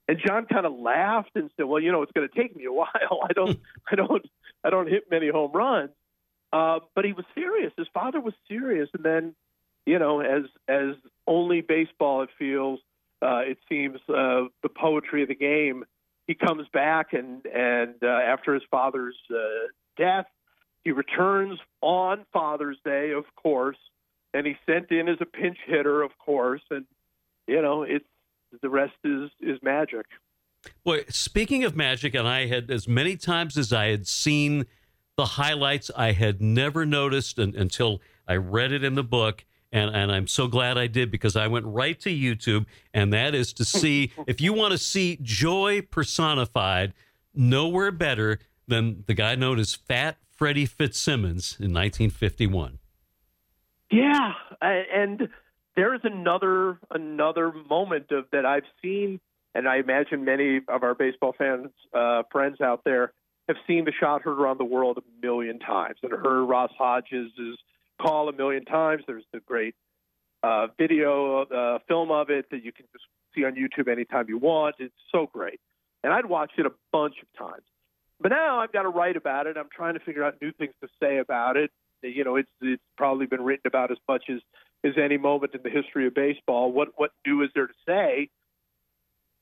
And 0.06 0.18
John 0.24 0.46
kind 0.46 0.66
of 0.66 0.78
laughed 0.78 1.30
and 1.34 1.50
said, 1.56 1.64
"Well, 1.64 1.80
you 1.80 1.92
know, 1.92 2.02
it's 2.02 2.12
going 2.12 2.28
to 2.28 2.34
take 2.34 2.54
me 2.56 2.64
a 2.64 2.72
while. 2.72 3.20
I 3.28 3.32
don't, 3.34 3.58
I 3.90 3.94
don't, 3.94 4.24
I 4.62 4.70
don't 4.70 4.88
hit 4.88 5.04
many 5.10 5.28
home 5.28 5.52
runs." 5.52 5.90
Uh, 6.52 6.80
but 6.94 7.04
he 7.04 7.12
was 7.12 7.24
serious. 7.34 7.72
His 7.76 7.88
father 7.92 8.20
was 8.20 8.34
serious, 8.46 8.88
and 8.94 9.04
then, 9.04 9.34
you 9.86 9.98
know, 9.98 10.20
as 10.20 10.44
as 10.68 10.94
only 11.26 11.62
baseball 11.62 12.22
it 12.22 12.28
feels, 12.38 12.78
uh, 13.22 13.40
it 13.44 13.58
seems 13.68 13.98
uh, 14.08 14.44
the 14.62 14.68
poetry 14.68 15.22
of 15.22 15.28
the 15.28 15.34
game. 15.34 15.84
He 16.26 16.34
comes 16.34 16.68
back, 16.72 17.12
and 17.12 17.44
and 17.46 17.94
uh, 18.02 18.06
after 18.06 18.54
his 18.54 18.62
father's 18.70 19.16
uh, 19.30 19.66
death, 19.96 20.26
he 20.84 20.92
returns 20.92 21.58
on 21.80 22.24
Father's 22.32 22.78
Day, 22.84 23.10
of 23.10 23.24
course, 23.34 23.78
and 24.32 24.46
he's 24.46 24.56
sent 24.64 24.90
in 24.90 25.08
as 25.08 25.18
a 25.20 25.26
pinch 25.26 25.58
hitter, 25.66 26.02
of 26.02 26.12
course, 26.18 26.62
and 26.70 26.84
you 27.48 27.60
know, 27.60 27.82
it's 27.82 28.04
the 28.62 28.68
rest 28.68 28.94
is 29.04 29.30
is 29.40 29.58
magic. 29.62 30.06
Boy, 30.84 31.04
speaking 31.08 31.64
of 31.64 31.76
magic, 31.76 32.14
and 32.14 32.26
I 32.26 32.46
had 32.46 32.70
as 32.70 32.88
many 32.88 33.16
times 33.16 33.58
as 33.58 33.72
I 33.72 33.86
had 33.86 34.06
seen 34.06 34.66
the 35.16 35.26
highlights, 35.26 35.90
I 35.96 36.12
had 36.12 36.40
never 36.40 36.86
noticed 36.86 37.38
until 37.38 38.00
I 38.26 38.36
read 38.36 38.72
it 38.72 38.82
in 38.82 38.94
the 38.94 39.04
book. 39.04 39.44
and, 39.72 39.94
and 39.94 40.12
I'm 40.12 40.26
so 40.26 40.46
glad 40.46 40.78
I 40.78 40.86
did 40.86 41.10
because 41.10 41.36
I 41.36 41.48
went 41.48 41.66
right 41.66 41.98
to 42.00 42.10
YouTube, 42.10 42.66
and 42.92 43.12
that 43.12 43.34
is 43.34 43.52
to 43.54 43.64
see 43.64 44.12
if 44.26 44.40
you 44.40 44.52
want 44.52 44.72
to 44.72 44.78
see 44.78 45.18
joy 45.20 45.82
personified, 45.82 46.94
nowhere 47.34 47.90
better 47.90 48.38
than 48.66 49.04
the 49.06 49.14
guy 49.14 49.34
known 49.34 49.58
as 49.58 49.74
Fat 49.74 50.16
Freddie 50.30 50.66
Fitzsimmons 50.66 51.56
in 51.60 51.72
1951. 51.72 52.78
Yeah, 53.90 54.32
and 54.60 55.28
there's 55.76 56.00
another 56.04 56.78
another 56.90 57.52
moment 57.52 58.10
of 58.10 58.26
that 58.32 58.46
I've 58.46 58.64
seen, 58.82 59.20
and 59.54 59.68
I 59.68 59.76
imagine 59.76 60.24
many 60.24 60.60
of 60.68 60.82
our 60.82 60.94
baseball 60.94 61.34
fans 61.36 61.70
uh, 61.92 62.22
friends 62.30 62.60
out 62.60 62.82
there 62.84 63.12
have 63.48 63.56
seen 63.66 63.84
the 63.84 63.92
shot 63.92 64.22
heard 64.22 64.38
around 64.38 64.58
the 64.58 64.64
world 64.64 64.98
a 64.98 65.26
million 65.26 65.58
times 65.58 65.96
and 66.02 66.12
heard 66.12 66.44
Russ 66.44 66.70
Hodges' 66.78 67.58
call 68.00 68.28
a 68.28 68.32
million 68.32 68.64
times. 68.64 69.02
There's 69.06 69.24
the 69.32 69.40
great 69.40 69.74
uh, 70.42 70.68
video 70.78 71.42
uh, 71.42 71.78
film 71.88 72.10
of 72.10 72.30
it 72.30 72.46
that 72.50 72.64
you 72.64 72.72
can 72.72 72.86
just 72.92 73.04
see 73.34 73.44
on 73.44 73.54
YouTube 73.54 73.90
anytime 73.90 74.26
you 74.28 74.38
want. 74.38 74.76
It's 74.78 74.94
so 75.10 75.28
great, 75.32 75.60
and 76.02 76.12
I'd 76.12 76.26
watched 76.26 76.58
it 76.58 76.66
a 76.66 76.72
bunch 76.92 77.16
of 77.22 77.46
times. 77.46 77.64
But 78.20 78.28
now 78.30 78.60
I've 78.60 78.72
got 78.72 78.82
to 78.82 78.88
write 78.88 79.16
about 79.16 79.46
it. 79.48 79.56
I'm 79.56 79.68
trying 79.74 79.94
to 79.94 80.00
figure 80.00 80.22
out 80.22 80.36
new 80.40 80.52
things 80.52 80.72
to 80.82 80.88
say 81.02 81.18
about 81.18 81.56
it. 81.56 81.70
You 82.02 82.22
know, 82.22 82.36
it's 82.36 82.50
it's 82.60 82.82
probably 82.96 83.26
been 83.26 83.42
written 83.42 83.66
about 83.66 83.90
as 83.90 83.98
much 84.08 84.24
as 84.30 84.40
as 84.84 84.92
any 85.02 85.16
moment 85.16 85.54
in 85.54 85.62
the 85.62 85.70
history 85.70 86.06
of 86.06 86.14
baseball. 86.14 86.70
What 86.70 86.88
what 86.96 87.10
new 87.26 87.42
is 87.42 87.50
there 87.54 87.66
to 87.66 87.74
say? 87.86 88.28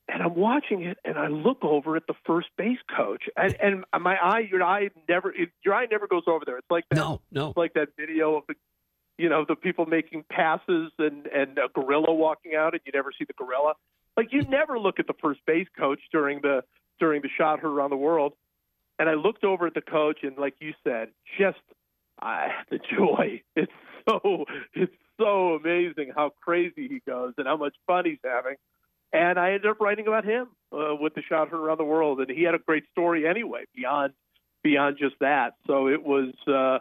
And 0.09 0.23
I'm 0.23 0.35
watching 0.35 0.83
it, 0.83 0.99
and 1.05 1.17
I 1.17 1.29
look 1.29 1.59
over 1.63 1.97
at 1.97 2.07
the 2.07 2.15
first 2.27 2.49
base 2.59 2.79
coach, 2.95 3.23
and, 3.37 3.57
and 3.61 3.85
my 4.03 4.17
eye, 4.17 4.41
your 4.51 4.63
eye 4.63 4.91
never, 5.09 5.33
your 5.65 5.75
eye 5.75 5.87
never 5.91 6.07
goes 6.07 6.25
over 6.27 6.45
there. 6.45 6.59
It's 6.59 6.71
like 6.71 6.85
that, 6.91 6.97
no, 6.97 7.21
no, 7.31 7.49
it's 7.49 7.57
like 7.57 7.75
that 7.75 7.91
video 7.97 8.37
of 8.37 8.43
the, 8.49 8.55
you 9.17 9.29
know, 9.29 9.45
the 9.49 9.55
people 9.55 9.87
making 9.87 10.25
passes 10.29 10.91
and 10.99 11.27
and 11.29 11.57
a 11.59 11.69
gorilla 11.75 12.13
walking 12.13 12.55
out, 12.57 12.75
and 12.75 12.81
you 12.85 12.93
never 12.93 13.13
see 13.17 13.25
the 13.25 13.33
gorilla. 13.33 13.75
Like 14.17 14.33
you 14.33 14.43
never 14.43 14.79
look 14.79 14.99
at 14.99 15.07
the 15.07 15.15
first 15.23 15.41
base 15.47 15.69
coach 15.79 16.01
during 16.11 16.41
the 16.43 16.65
during 16.99 17.23
the 17.23 17.31
shot 17.39 17.61
heard 17.61 17.73
around 17.73 17.91
the 17.91 17.97
world. 17.97 18.35
And 18.99 19.09
I 19.09 19.15
looked 19.15 19.45
over 19.45 19.67
at 19.67 19.75
the 19.75 19.81
coach, 19.81 20.19
and 20.23 20.37
like 20.37 20.55
you 20.61 20.75
said, 20.85 21.09
just 21.39 21.59
uh, 22.21 22.49
the 22.71 22.79
joy. 22.79 23.43
It's 23.57 23.73
so 24.09 24.45
it's 24.75 24.93
so 25.21 25.55
amazing 25.55 26.13
how 26.15 26.33
crazy 26.41 26.89
he 26.89 27.01
goes 27.07 27.35
and 27.39 27.47
how 27.47 27.57
much 27.57 27.75
fun 27.87 28.05
he's 28.05 28.19
having. 28.25 28.57
And 29.13 29.39
I 29.39 29.53
ended 29.53 29.67
up 29.67 29.81
writing 29.81 30.07
about 30.07 30.25
him 30.25 30.49
uh, 30.73 30.95
with 30.95 31.15
the 31.15 31.23
shot 31.23 31.51
heard 31.51 31.61
around 31.61 31.79
the 31.79 31.85
world, 31.85 32.21
and 32.21 32.31
he 32.31 32.45
had 32.45 32.55
a 32.55 32.59
great 32.59 32.85
story 32.91 33.27
anyway 33.27 33.65
beyond 33.75 34.15
beyond 34.63 34.97
just 34.99 35.17
that. 35.21 35.55
So 35.67 35.89
it 35.89 36.03
was 36.03 36.33
uh, 36.49 36.79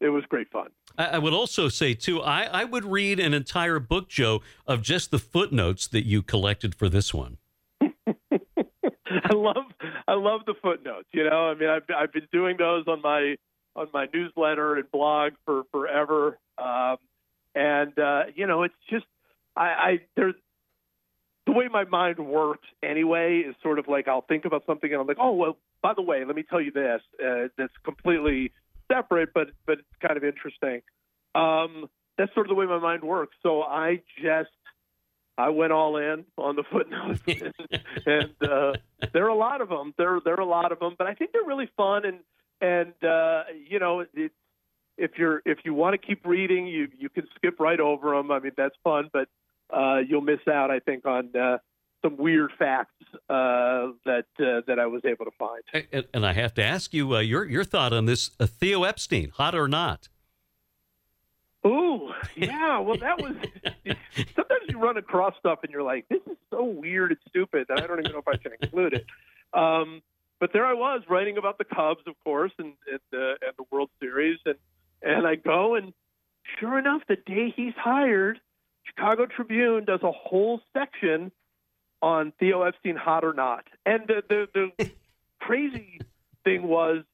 it 0.00 0.10
was 0.10 0.24
great 0.28 0.50
fun. 0.50 0.68
I 0.98 1.18
would 1.18 1.32
also 1.32 1.68
say 1.68 1.94
too, 1.94 2.20
I, 2.20 2.44
I 2.44 2.64
would 2.64 2.84
read 2.84 3.20
an 3.20 3.32
entire 3.32 3.78
book, 3.78 4.08
Joe, 4.08 4.42
of 4.66 4.82
just 4.82 5.10
the 5.10 5.18
footnotes 5.18 5.86
that 5.88 6.04
you 6.04 6.22
collected 6.22 6.74
for 6.74 6.88
this 6.88 7.14
one. 7.14 7.38
I 7.80 9.32
love 9.32 9.64
I 10.06 10.14
love 10.14 10.40
the 10.46 10.54
footnotes. 10.60 11.08
You 11.12 11.24
know, 11.28 11.48
I 11.48 11.54
mean, 11.54 11.68
I've 11.68 11.84
I've 11.96 12.12
been 12.12 12.28
doing 12.32 12.56
those 12.58 12.84
on 12.86 13.00
my 13.00 13.36
on 13.76 13.88
my 13.92 14.06
newsletter 14.12 14.76
and 14.76 14.90
blog 14.90 15.32
for 15.44 15.62
forever, 15.70 16.38
um, 16.58 16.96
and 17.54 17.98
uh, 17.98 18.22
you 18.34 18.46
know, 18.46 18.62
it's 18.62 18.74
just 18.88 19.06
I, 19.56 19.62
I 19.62 19.98
there's 20.16 20.34
the 21.46 21.52
way 21.52 21.68
my 21.68 21.84
mind 21.84 22.18
works 22.18 22.68
anyway 22.82 23.38
is 23.46 23.54
sort 23.62 23.78
of 23.78 23.88
like 23.88 24.08
I'll 24.08 24.24
think 24.26 24.44
about 24.44 24.64
something 24.66 24.90
and 24.92 25.00
I'm 25.00 25.06
like, 25.06 25.18
oh 25.20 25.32
well, 25.32 25.56
by 25.82 25.94
the 25.94 26.02
way, 26.02 26.24
let 26.24 26.36
me 26.36 26.44
tell 26.48 26.60
you 26.60 26.72
this 26.72 27.00
uh, 27.24 27.48
that's 27.56 27.72
completely 27.84 28.52
separate, 28.90 29.30
but 29.34 29.48
but 29.66 29.78
it's 29.78 30.06
kind 30.06 30.16
of 30.16 30.24
interesting. 30.24 30.82
Um, 31.34 31.88
that's 32.18 32.32
sort 32.34 32.46
of 32.46 32.48
the 32.48 32.54
way 32.54 32.66
my 32.66 32.78
mind 32.78 33.02
works. 33.02 33.36
So 33.42 33.62
I 33.62 34.02
just 34.22 34.50
I 35.38 35.48
went 35.48 35.72
all 35.72 35.96
in 35.96 36.24
on 36.36 36.56
the 36.56 36.64
footnotes, 36.70 37.22
and, 38.06 38.48
uh, 38.48 38.72
there 39.12 39.24
are 39.24 39.28
a 39.28 39.34
lot 39.34 39.60
of 39.60 39.68
them. 39.68 39.94
There 39.96 40.20
there 40.24 40.34
are 40.34 40.40
a 40.40 40.46
lot 40.46 40.72
of 40.72 40.78
them, 40.78 40.94
but 40.98 41.06
I 41.06 41.14
think 41.14 41.32
they're 41.32 41.44
really 41.44 41.70
fun 41.76 42.04
and 42.04 42.18
and 42.60 42.92
uh, 43.02 43.44
you 43.68 43.78
know 43.78 44.00
it, 44.00 44.32
if 45.00 45.12
you're 45.16 45.42
if 45.44 45.58
you 45.64 45.74
want 45.74 46.00
to 46.00 46.06
keep 46.06 46.26
reading, 46.26 46.66
you 46.66 46.88
you 46.98 47.08
can 47.08 47.26
skip 47.34 47.58
right 47.58 47.80
over 47.80 48.10
them. 48.14 48.30
I 48.30 48.38
mean 48.38 48.52
that's 48.56 48.76
fun, 48.84 49.10
but 49.12 49.28
uh, 49.72 49.98
you'll 50.06 50.20
miss 50.20 50.40
out, 50.48 50.70
I 50.70 50.80
think, 50.80 51.06
on 51.06 51.34
uh, 51.34 51.58
some 52.02 52.16
weird 52.16 52.50
facts 52.58 52.94
uh, 53.28 53.88
that 54.04 54.26
uh, 54.38 54.60
that 54.66 54.78
I 54.78 54.86
was 54.86 55.02
able 55.04 55.24
to 55.24 55.30
find. 55.38 55.62
And, 55.92 56.06
and 56.12 56.26
I 56.26 56.32
have 56.34 56.54
to 56.54 56.64
ask 56.64 56.92
you 56.92 57.16
uh, 57.16 57.20
your 57.20 57.44
your 57.44 57.64
thought 57.64 57.92
on 57.92 58.04
this: 58.04 58.30
uh, 58.38 58.46
Theo 58.46 58.84
Epstein, 58.84 59.30
hot 59.30 59.54
or 59.54 59.68
not? 59.68 60.08
Ooh, 61.66 62.10
yeah. 62.36 62.78
Well, 62.78 62.96
that 62.98 63.20
was. 63.20 63.34
sometimes 64.14 64.62
you 64.68 64.78
run 64.78 64.96
across 64.96 65.34
stuff 65.38 65.60
and 65.62 65.72
you're 65.72 65.82
like, 65.82 66.06
"This 66.08 66.20
is 66.30 66.36
so 66.50 66.64
weird 66.64 67.12
and 67.12 67.20
stupid 67.28 67.66
that 67.68 67.82
I 67.82 67.86
don't 67.86 68.00
even 68.00 68.12
know 68.12 68.18
if 68.18 68.28
I 68.28 68.38
should 68.42 68.52
include 68.60 68.94
it." 68.94 69.06
Um, 69.52 70.02
but 70.38 70.52
there 70.54 70.64
I 70.64 70.72
was 70.72 71.02
writing 71.08 71.36
about 71.36 71.58
the 71.58 71.64
Cubs, 71.64 72.00
of 72.06 72.14
course, 72.24 72.52
and, 72.58 72.72
and 72.90 73.00
the 73.10 73.34
and 73.42 73.52
the 73.58 73.64
World 73.70 73.90
Series, 74.00 74.38
and 74.46 74.56
and 75.02 75.26
I 75.26 75.36
go 75.36 75.74
and 75.74 75.92
sure 76.58 76.78
enough, 76.78 77.02
the 77.08 77.16
day 77.16 77.52
he's 77.54 77.74
hired, 77.76 78.40
Chicago 78.84 79.26
Tribune 79.26 79.84
does 79.84 80.00
a 80.02 80.12
whole 80.12 80.60
section 80.72 81.30
on 82.02 82.32
Theo 82.40 82.62
Epstein, 82.62 82.96
hot 82.96 83.24
or 83.24 83.32
not. 83.32 83.64
And 83.84 84.06
the 84.06 84.22
the, 84.28 84.72
the 84.78 84.90
crazy 85.40 86.00
thing 86.44 86.62
was, 86.62 87.04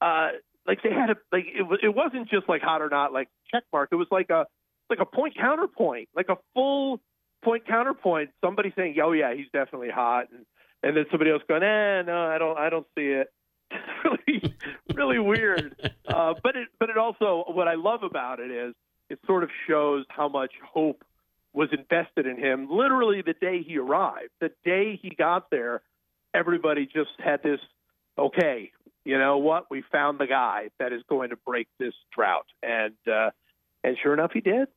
uh, 0.00 0.28
like 0.66 0.82
they 0.82 0.92
had 0.92 1.10
a 1.10 1.16
like 1.32 1.46
it 1.46 1.62
was 1.62 1.80
it 1.82 1.94
wasn't 1.94 2.28
just 2.28 2.48
like 2.48 2.62
hot 2.62 2.82
or 2.82 2.88
not 2.88 3.12
like 3.12 3.28
check 3.50 3.64
mark. 3.72 3.88
It 3.92 3.96
was 3.96 4.08
like 4.10 4.30
a 4.30 4.46
like 4.90 5.00
a 5.00 5.06
point 5.06 5.36
counterpoint, 5.36 6.08
like 6.14 6.28
a 6.28 6.38
full 6.54 7.00
point 7.42 7.66
counterpoint. 7.66 8.30
Somebody 8.44 8.72
saying, 8.76 8.96
"Oh 9.02 9.12
yeah, 9.12 9.34
he's 9.34 9.48
definitely 9.52 9.90
hot," 9.90 10.26
and 10.30 10.46
and 10.82 10.96
then 10.96 11.06
somebody 11.10 11.30
else 11.30 11.42
going, 11.48 11.62
"Eh, 11.62 12.02
no, 12.02 12.26
I 12.26 12.38
don't, 12.38 12.58
I 12.58 12.70
don't 12.70 12.86
see 12.96 13.06
it." 13.06 13.28
really, 14.04 14.54
really 14.94 15.18
weird. 15.18 15.74
Uh, 16.06 16.34
but 16.42 16.56
it, 16.56 16.68
but 16.78 16.90
it 16.90 16.96
also, 16.96 17.44
what 17.48 17.68
I 17.68 17.74
love 17.74 18.02
about 18.02 18.40
it 18.40 18.50
is, 18.50 18.74
it 19.10 19.18
sort 19.26 19.42
of 19.42 19.50
shows 19.66 20.04
how 20.08 20.28
much 20.28 20.52
hope 20.62 21.02
was 21.52 21.68
invested 21.72 22.26
in 22.26 22.36
him. 22.36 22.68
Literally, 22.70 23.22
the 23.22 23.34
day 23.34 23.62
he 23.66 23.78
arrived, 23.78 24.30
the 24.40 24.50
day 24.64 24.98
he 25.00 25.10
got 25.10 25.50
there, 25.50 25.82
everybody 26.34 26.86
just 26.86 27.10
had 27.18 27.42
this. 27.42 27.60
Okay, 28.18 28.72
you 29.04 29.18
know 29.18 29.38
what? 29.38 29.70
We 29.70 29.82
found 29.90 30.18
the 30.18 30.26
guy 30.26 30.68
that 30.78 30.92
is 30.92 31.02
going 31.08 31.30
to 31.30 31.36
break 31.36 31.68
this 31.78 31.94
drought, 32.14 32.46
and 32.62 32.94
uh, 33.10 33.30
and 33.82 33.96
sure 34.02 34.12
enough, 34.12 34.32
he 34.34 34.40
did. 34.40 34.68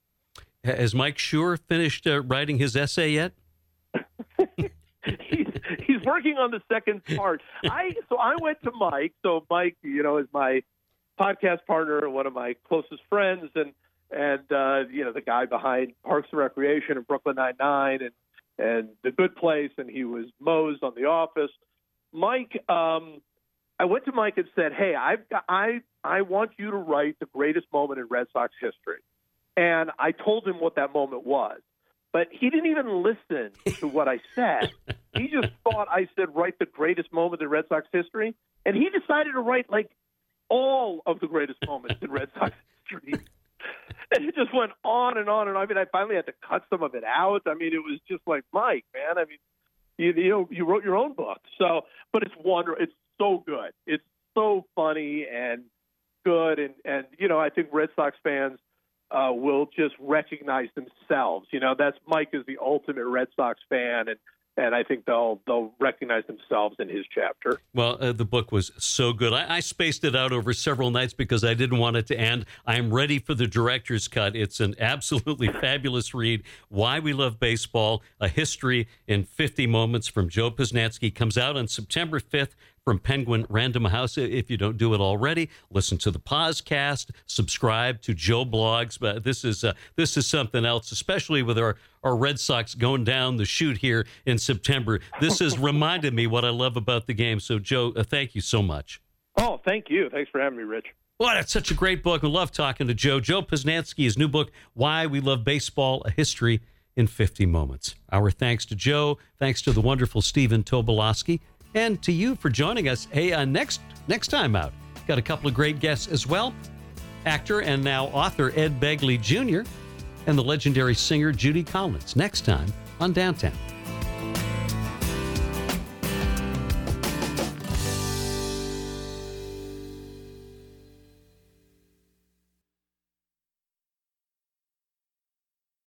Has 0.64 0.94
Mike 0.94 1.18
Schur 1.18 1.60
finished 1.60 2.06
uh, 2.06 2.22
writing 2.22 2.58
his 2.60 2.76
essay 2.76 3.12
yet? 3.12 3.34
he's, 5.20 5.41
he's 5.88 6.02
working 6.06 6.38
on 6.38 6.52
the 6.52 6.62
second 6.72 7.04
part. 7.06 7.42
I 7.64 7.94
so 8.10 8.18
I 8.18 8.36
went 8.42 8.62
to 8.64 8.72
Mike. 8.72 9.14
So 9.24 9.46
Mike, 9.50 9.78
you 9.82 10.04
know, 10.04 10.18
is 10.18 10.28
my 10.34 10.64
podcast 11.20 11.66
partner 11.66 12.00
and 12.00 12.14
one 12.14 12.26
of 12.28 12.34
my 12.34 12.56
closest 12.68 13.02
friends, 13.10 13.50
and 13.56 13.74
and 14.12 14.52
uh, 14.52 14.90
you 14.92 15.04
know 15.04 15.14
the 15.14 15.22
guy 15.22 15.46
behind 15.46 15.94
Parks 16.04 16.30
and 16.32 16.40
Recreation 16.40 16.98
and 16.98 17.08
Brooklyn 17.08 17.36
Nine 17.36 17.54
Nine 17.60 18.00
and 18.02 18.12
and 18.58 18.90
The 19.04 19.12
Good 19.12 19.36
Place, 19.36 19.72
and 19.78 19.90
he 19.90 20.04
was 20.04 20.26
Mose 20.40 20.80
on 20.82 20.94
The 20.96 21.06
Office. 21.06 21.52
Mike, 22.14 22.62
um, 22.70 23.22
I 23.80 23.86
went 23.86 24.06
to 24.06 24.12
Mike 24.12 24.38
and 24.38 24.48
said, 24.56 24.74
"Hey, 24.74 24.96
I've 24.96 25.28
got, 25.30 25.44
I 25.48 25.82
I 26.04 26.22
want 26.22 26.52
you 26.58 26.72
to 26.72 26.78
write 26.78 27.18
the 27.20 27.28
greatest 27.28 27.68
moment 27.72 28.00
in 28.00 28.08
Red 28.08 28.28
Sox 28.34 28.54
history." 28.60 29.02
And 29.58 29.92
I 30.00 30.12
told 30.12 30.48
him 30.48 30.60
what 30.60 30.76
that 30.76 30.94
moment 30.94 31.26
was, 31.26 31.60
but 32.14 32.28
he 32.32 32.50
didn't 32.50 32.72
even 32.72 33.04
listen 33.04 33.52
to 33.80 33.88
what 33.88 34.08
I 34.08 34.20
said. 34.34 34.72
he 35.14 35.28
just 35.28 35.50
thought 35.64 35.88
I 35.90 36.08
said 36.16 36.36
write 36.36 36.60
the 36.60 36.66
greatest 36.66 37.12
moment 37.12 37.42
in 37.42 37.48
Red 37.48 37.66
Sox 37.70 37.88
history, 37.92 38.36
and 38.66 38.76
he 38.76 38.90
decided 38.90 39.34
to 39.34 39.40
write 39.40 39.70
like 39.70 39.90
all 40.50 41.02
of 41.06 41.20
the 41.20 41.28
greatest 41.28 41.60
moments 41.66 42.02
in 42.02 42.12
Red 42.12 42.30
Sox 42.38 42.54
history. 42.90 43.14
and 44.16 44.26
it 44.26 44.36
just 44.36 44.54
went 44.54 44.72
on 44.84 45.18
and 45.18 45.30
on 45.30 45.48
and 45.48 45.58
on. 45.58 45.64
I 45.64 45.66
mean, 45.66 45.78
I 45.78 45.86
finally 45.86 46.16
had 46.16 46.26
to 46.28 46.34
cut 46.48 46.64
some 46.70 46.84
of 46.84 46.96
it 46.96 47.04
out. 47.04 47.42
I 47.46 47.54
mean, 47.54 47.74
it 47.74 47.80
was 47.80 48.00
just 48.08 48.22
like 48.28 48.44
Mike, 48.54 48.86
man. 48.94 49.18
I 49.18 49.26
mean, 49.26 49.38
you 49.98 50.14
you 50.22 50.30
know, 50.30 50.48
you 50.52 50.66
wrote 50.66 50.84
your 50.84 50.98
own 50.98 51.14
book, 51.14 51.40
so 51.58 51.82
but 52.12 52.24
it's 52.24 52.36
wonder. 52.44 52.74
It's 52.74 52.94
so 53.20 53.44
good. 53.46 53.72
It's 53.86 54.04
so 54.34 54.66
funny 54.76 55.26
and 55.32 55.64
good, 56.26 56.60
and 56.60 56.74
and 56.86 57.06
you 57.18 57.28
know 57.28 57.40
I 57.40 57.50
think 57.50 57.70
Red 57.72 57.90
Sox 57.96 58.16
fans 58.24 58.60
uh, 59.12 59.32
will 59.34 59.68
just 59.78 59.96
recognize 60.00 60.70
themselves. 60.76 61.48
You 61.52 61.60
know, 61.60 61.76
that's 61.78 61.98
Mike 62.08 62.30
is 62.34 62.46
the 62.48 62.58
ultimate 62.62 63.06
Red 63.06 63.28
Sox 63.36 63.60
fan, 63.70 64.08
and 64.08 64.18
and 64.58 64.76
I 64.76 64.84
think 64.84 65.06
they'll 65.06 65.40
they'll 65.48 65.72
recognize 65.80 66.24
themselves 66.28 66.76
in 66.80 66.90
his 66.90 67.06
chapter. 67.14 67.62
Well, 67.74 67.98
uh, 68.00 68.12
the 68.12 68.26
book 68.26 68.52
was 68.52 68.72
so 68.78 69.14
good. 69.14 69.34
I, 69.34 69.58
I, 69.58 69.60
spaced 69.60 70.04
it 70.04 70.16
out 70.16 70.34
over 70.34 70.54
several 70.54 70.92
nights 70.92 71.14
because 71.14 71.44
I 71.44 71.54
didn't 71.54 71.78
want 71.78 71.96
it 71.96 72.08
to 72.08 72.20
end. 72.20 72.46
I'm 72.66 72.94
ready 72.94 73.20
for 73.20 73.34
the 73.34 73.48
director's 73.48 74.08
cut. 74.08 74.36
It's 74.36 74.60
an 74.60 74.76
absolutely 74.80 75.48
fabulous 75.62 76.14
read. 76.14 76.44
Why 76.70 77.00
We 77.00 77.14
Love 77.14 77.40
Baseball: 77.40 78.04
A 78.20 78.28
History 78.28 78.88
in 79.08 79.24
50 79.24 79.68
Moments 79.68 80.08
from 80.08 80.30
Joe 80.30 80.52
Posnanski 80.52 81.14
comes 81.14 81.38
out 81.38 81.56
on 81.56 81.68
September 81.68 82.20
5th 82.20 82.56
from 82.86 83.00
Penguin 83.00 83.46
Random 83.50 83.86
House. 83.86 84.18
If 84.18 84.50
you 84.50 84.58
don't 84.58 84.78
do 84.78 84.94
it 84.94 85.02
already, 85.02 85.50
listen 85.70 85.98
to 86.00 86.12
the 86.12 86.20
podcast, 86.20 87.12
subscribe 87.26 88.02
to 88.02 88.14
Joe 88.14 88.46
Blogs. 88.46 89.00
But 89.00 89.24
this 89.24 89.44
is 89.44 89.64
uh, 89.64 89.74
this 89.96 90.18
is 90.18 90.28
something 90.28 90.66
else, 90.66 90.92
especially 90.92 91.44
with 91.44 91.58
our 91.58 91.78
our 92.04 92.16
Red 92.16 92.40
Sox 92.40 92.74
going 92.74 93.04
down 93.04 93.38
the 93.38 93.46
chute 93.46 93.78
here 93.78 94.06
in 94.26 94.38
September. 94.38 95.00
This 95.20 95.40
has 95.40 95.58
reminded 95.60 96.14
me 96.14 96.28
what 96.28 96.44
I 96.44 96.50
love 96.50 96.76
about 96.76 97.08
the 97.08 97.14
game. 97.14 97.40
So, 97.40 97.60
Joe, 97.60 97.94
uh, 97.96 98.04
thank 98.04 98.36
you 98.36 98.42
so 98.42 98.62
much. 98.62 99.02
Oh, 99.38 99.60
thank 99.66 99.86
you. 99.90 100.10
Thanks 100.10 100.30
for 100.32 100.42
having 100.42 100.58
me, 100.58 100.64
Rich. 100.64 100.88
Well, 101.20 101.36
that's 101.36 101.52
such 101.52 101.70
a 101.70 101.76
great 101.76 102.02
book. 102.02 102.24
We 102.24 102.30
love 102.30 102.52
talking 102.52 102.88
to 102.88 102.96
Joe. 102.96 103.20
Joe 103.20 103.44
Posnanski, 103.44 104.06
his 104.06 104.18
new 104.18 104.28
book, 104.28 104.52
Why 104.74 105.06
We 105.06 105.20
Love 105.20 105.44
Baseball, 105.44 106.02
A 106.06 106.10
History 106.10 106.62
in 106.96 107.06
50 107.06 107.46
Moments. 107.46 107.94
Our 108.12 108.32
thanks 108.32 108.66
to 108.66 108.76
Joe. 108.76 109.20
Thanks 109.38 109.62
to 109.62 109.72
the 109.72 109.82
wonderful 109.82 110.24
Stephen 110.24 110.64
Tobolowsky. 110.64 111.40
And 111.74 112.02
to 112.02 112.12
you 112.12 112.36
for 112.36 112.50
joining 112.50 112.90
us. 112.90 113.08
Hey, 113.12 113.34
uh, 113.34 113.46
next 113.46 113.82
next 114.08 114.28
time 114.28 114.56
out, 114.56 114.74
got 115.08 115.18
a 115.18 115.22
couple 115.22 115.48
of 115.48 115.54
great 115.54 115.80
guests 115.80 116.08
as 116.08 116.28
well. 116.28 116.54
Actor 117.26 117.62
and 117.62 117.84
now 117.84 118.06
author 118.08 118.52
Ed 118.56 118.80
Begley 118.80 119.22
Jr. 119.22 119.70
and 120.28 120.38
the 120.38 120.44
legendary 120.44 120.96
singer 120.96 121.32
Judy 121.32 121.64
Collins. 121.64 122.16
Next 122.16 122.42
time 122.42 122.72
on 123.00 123.14
Downtown. 123.14 123.54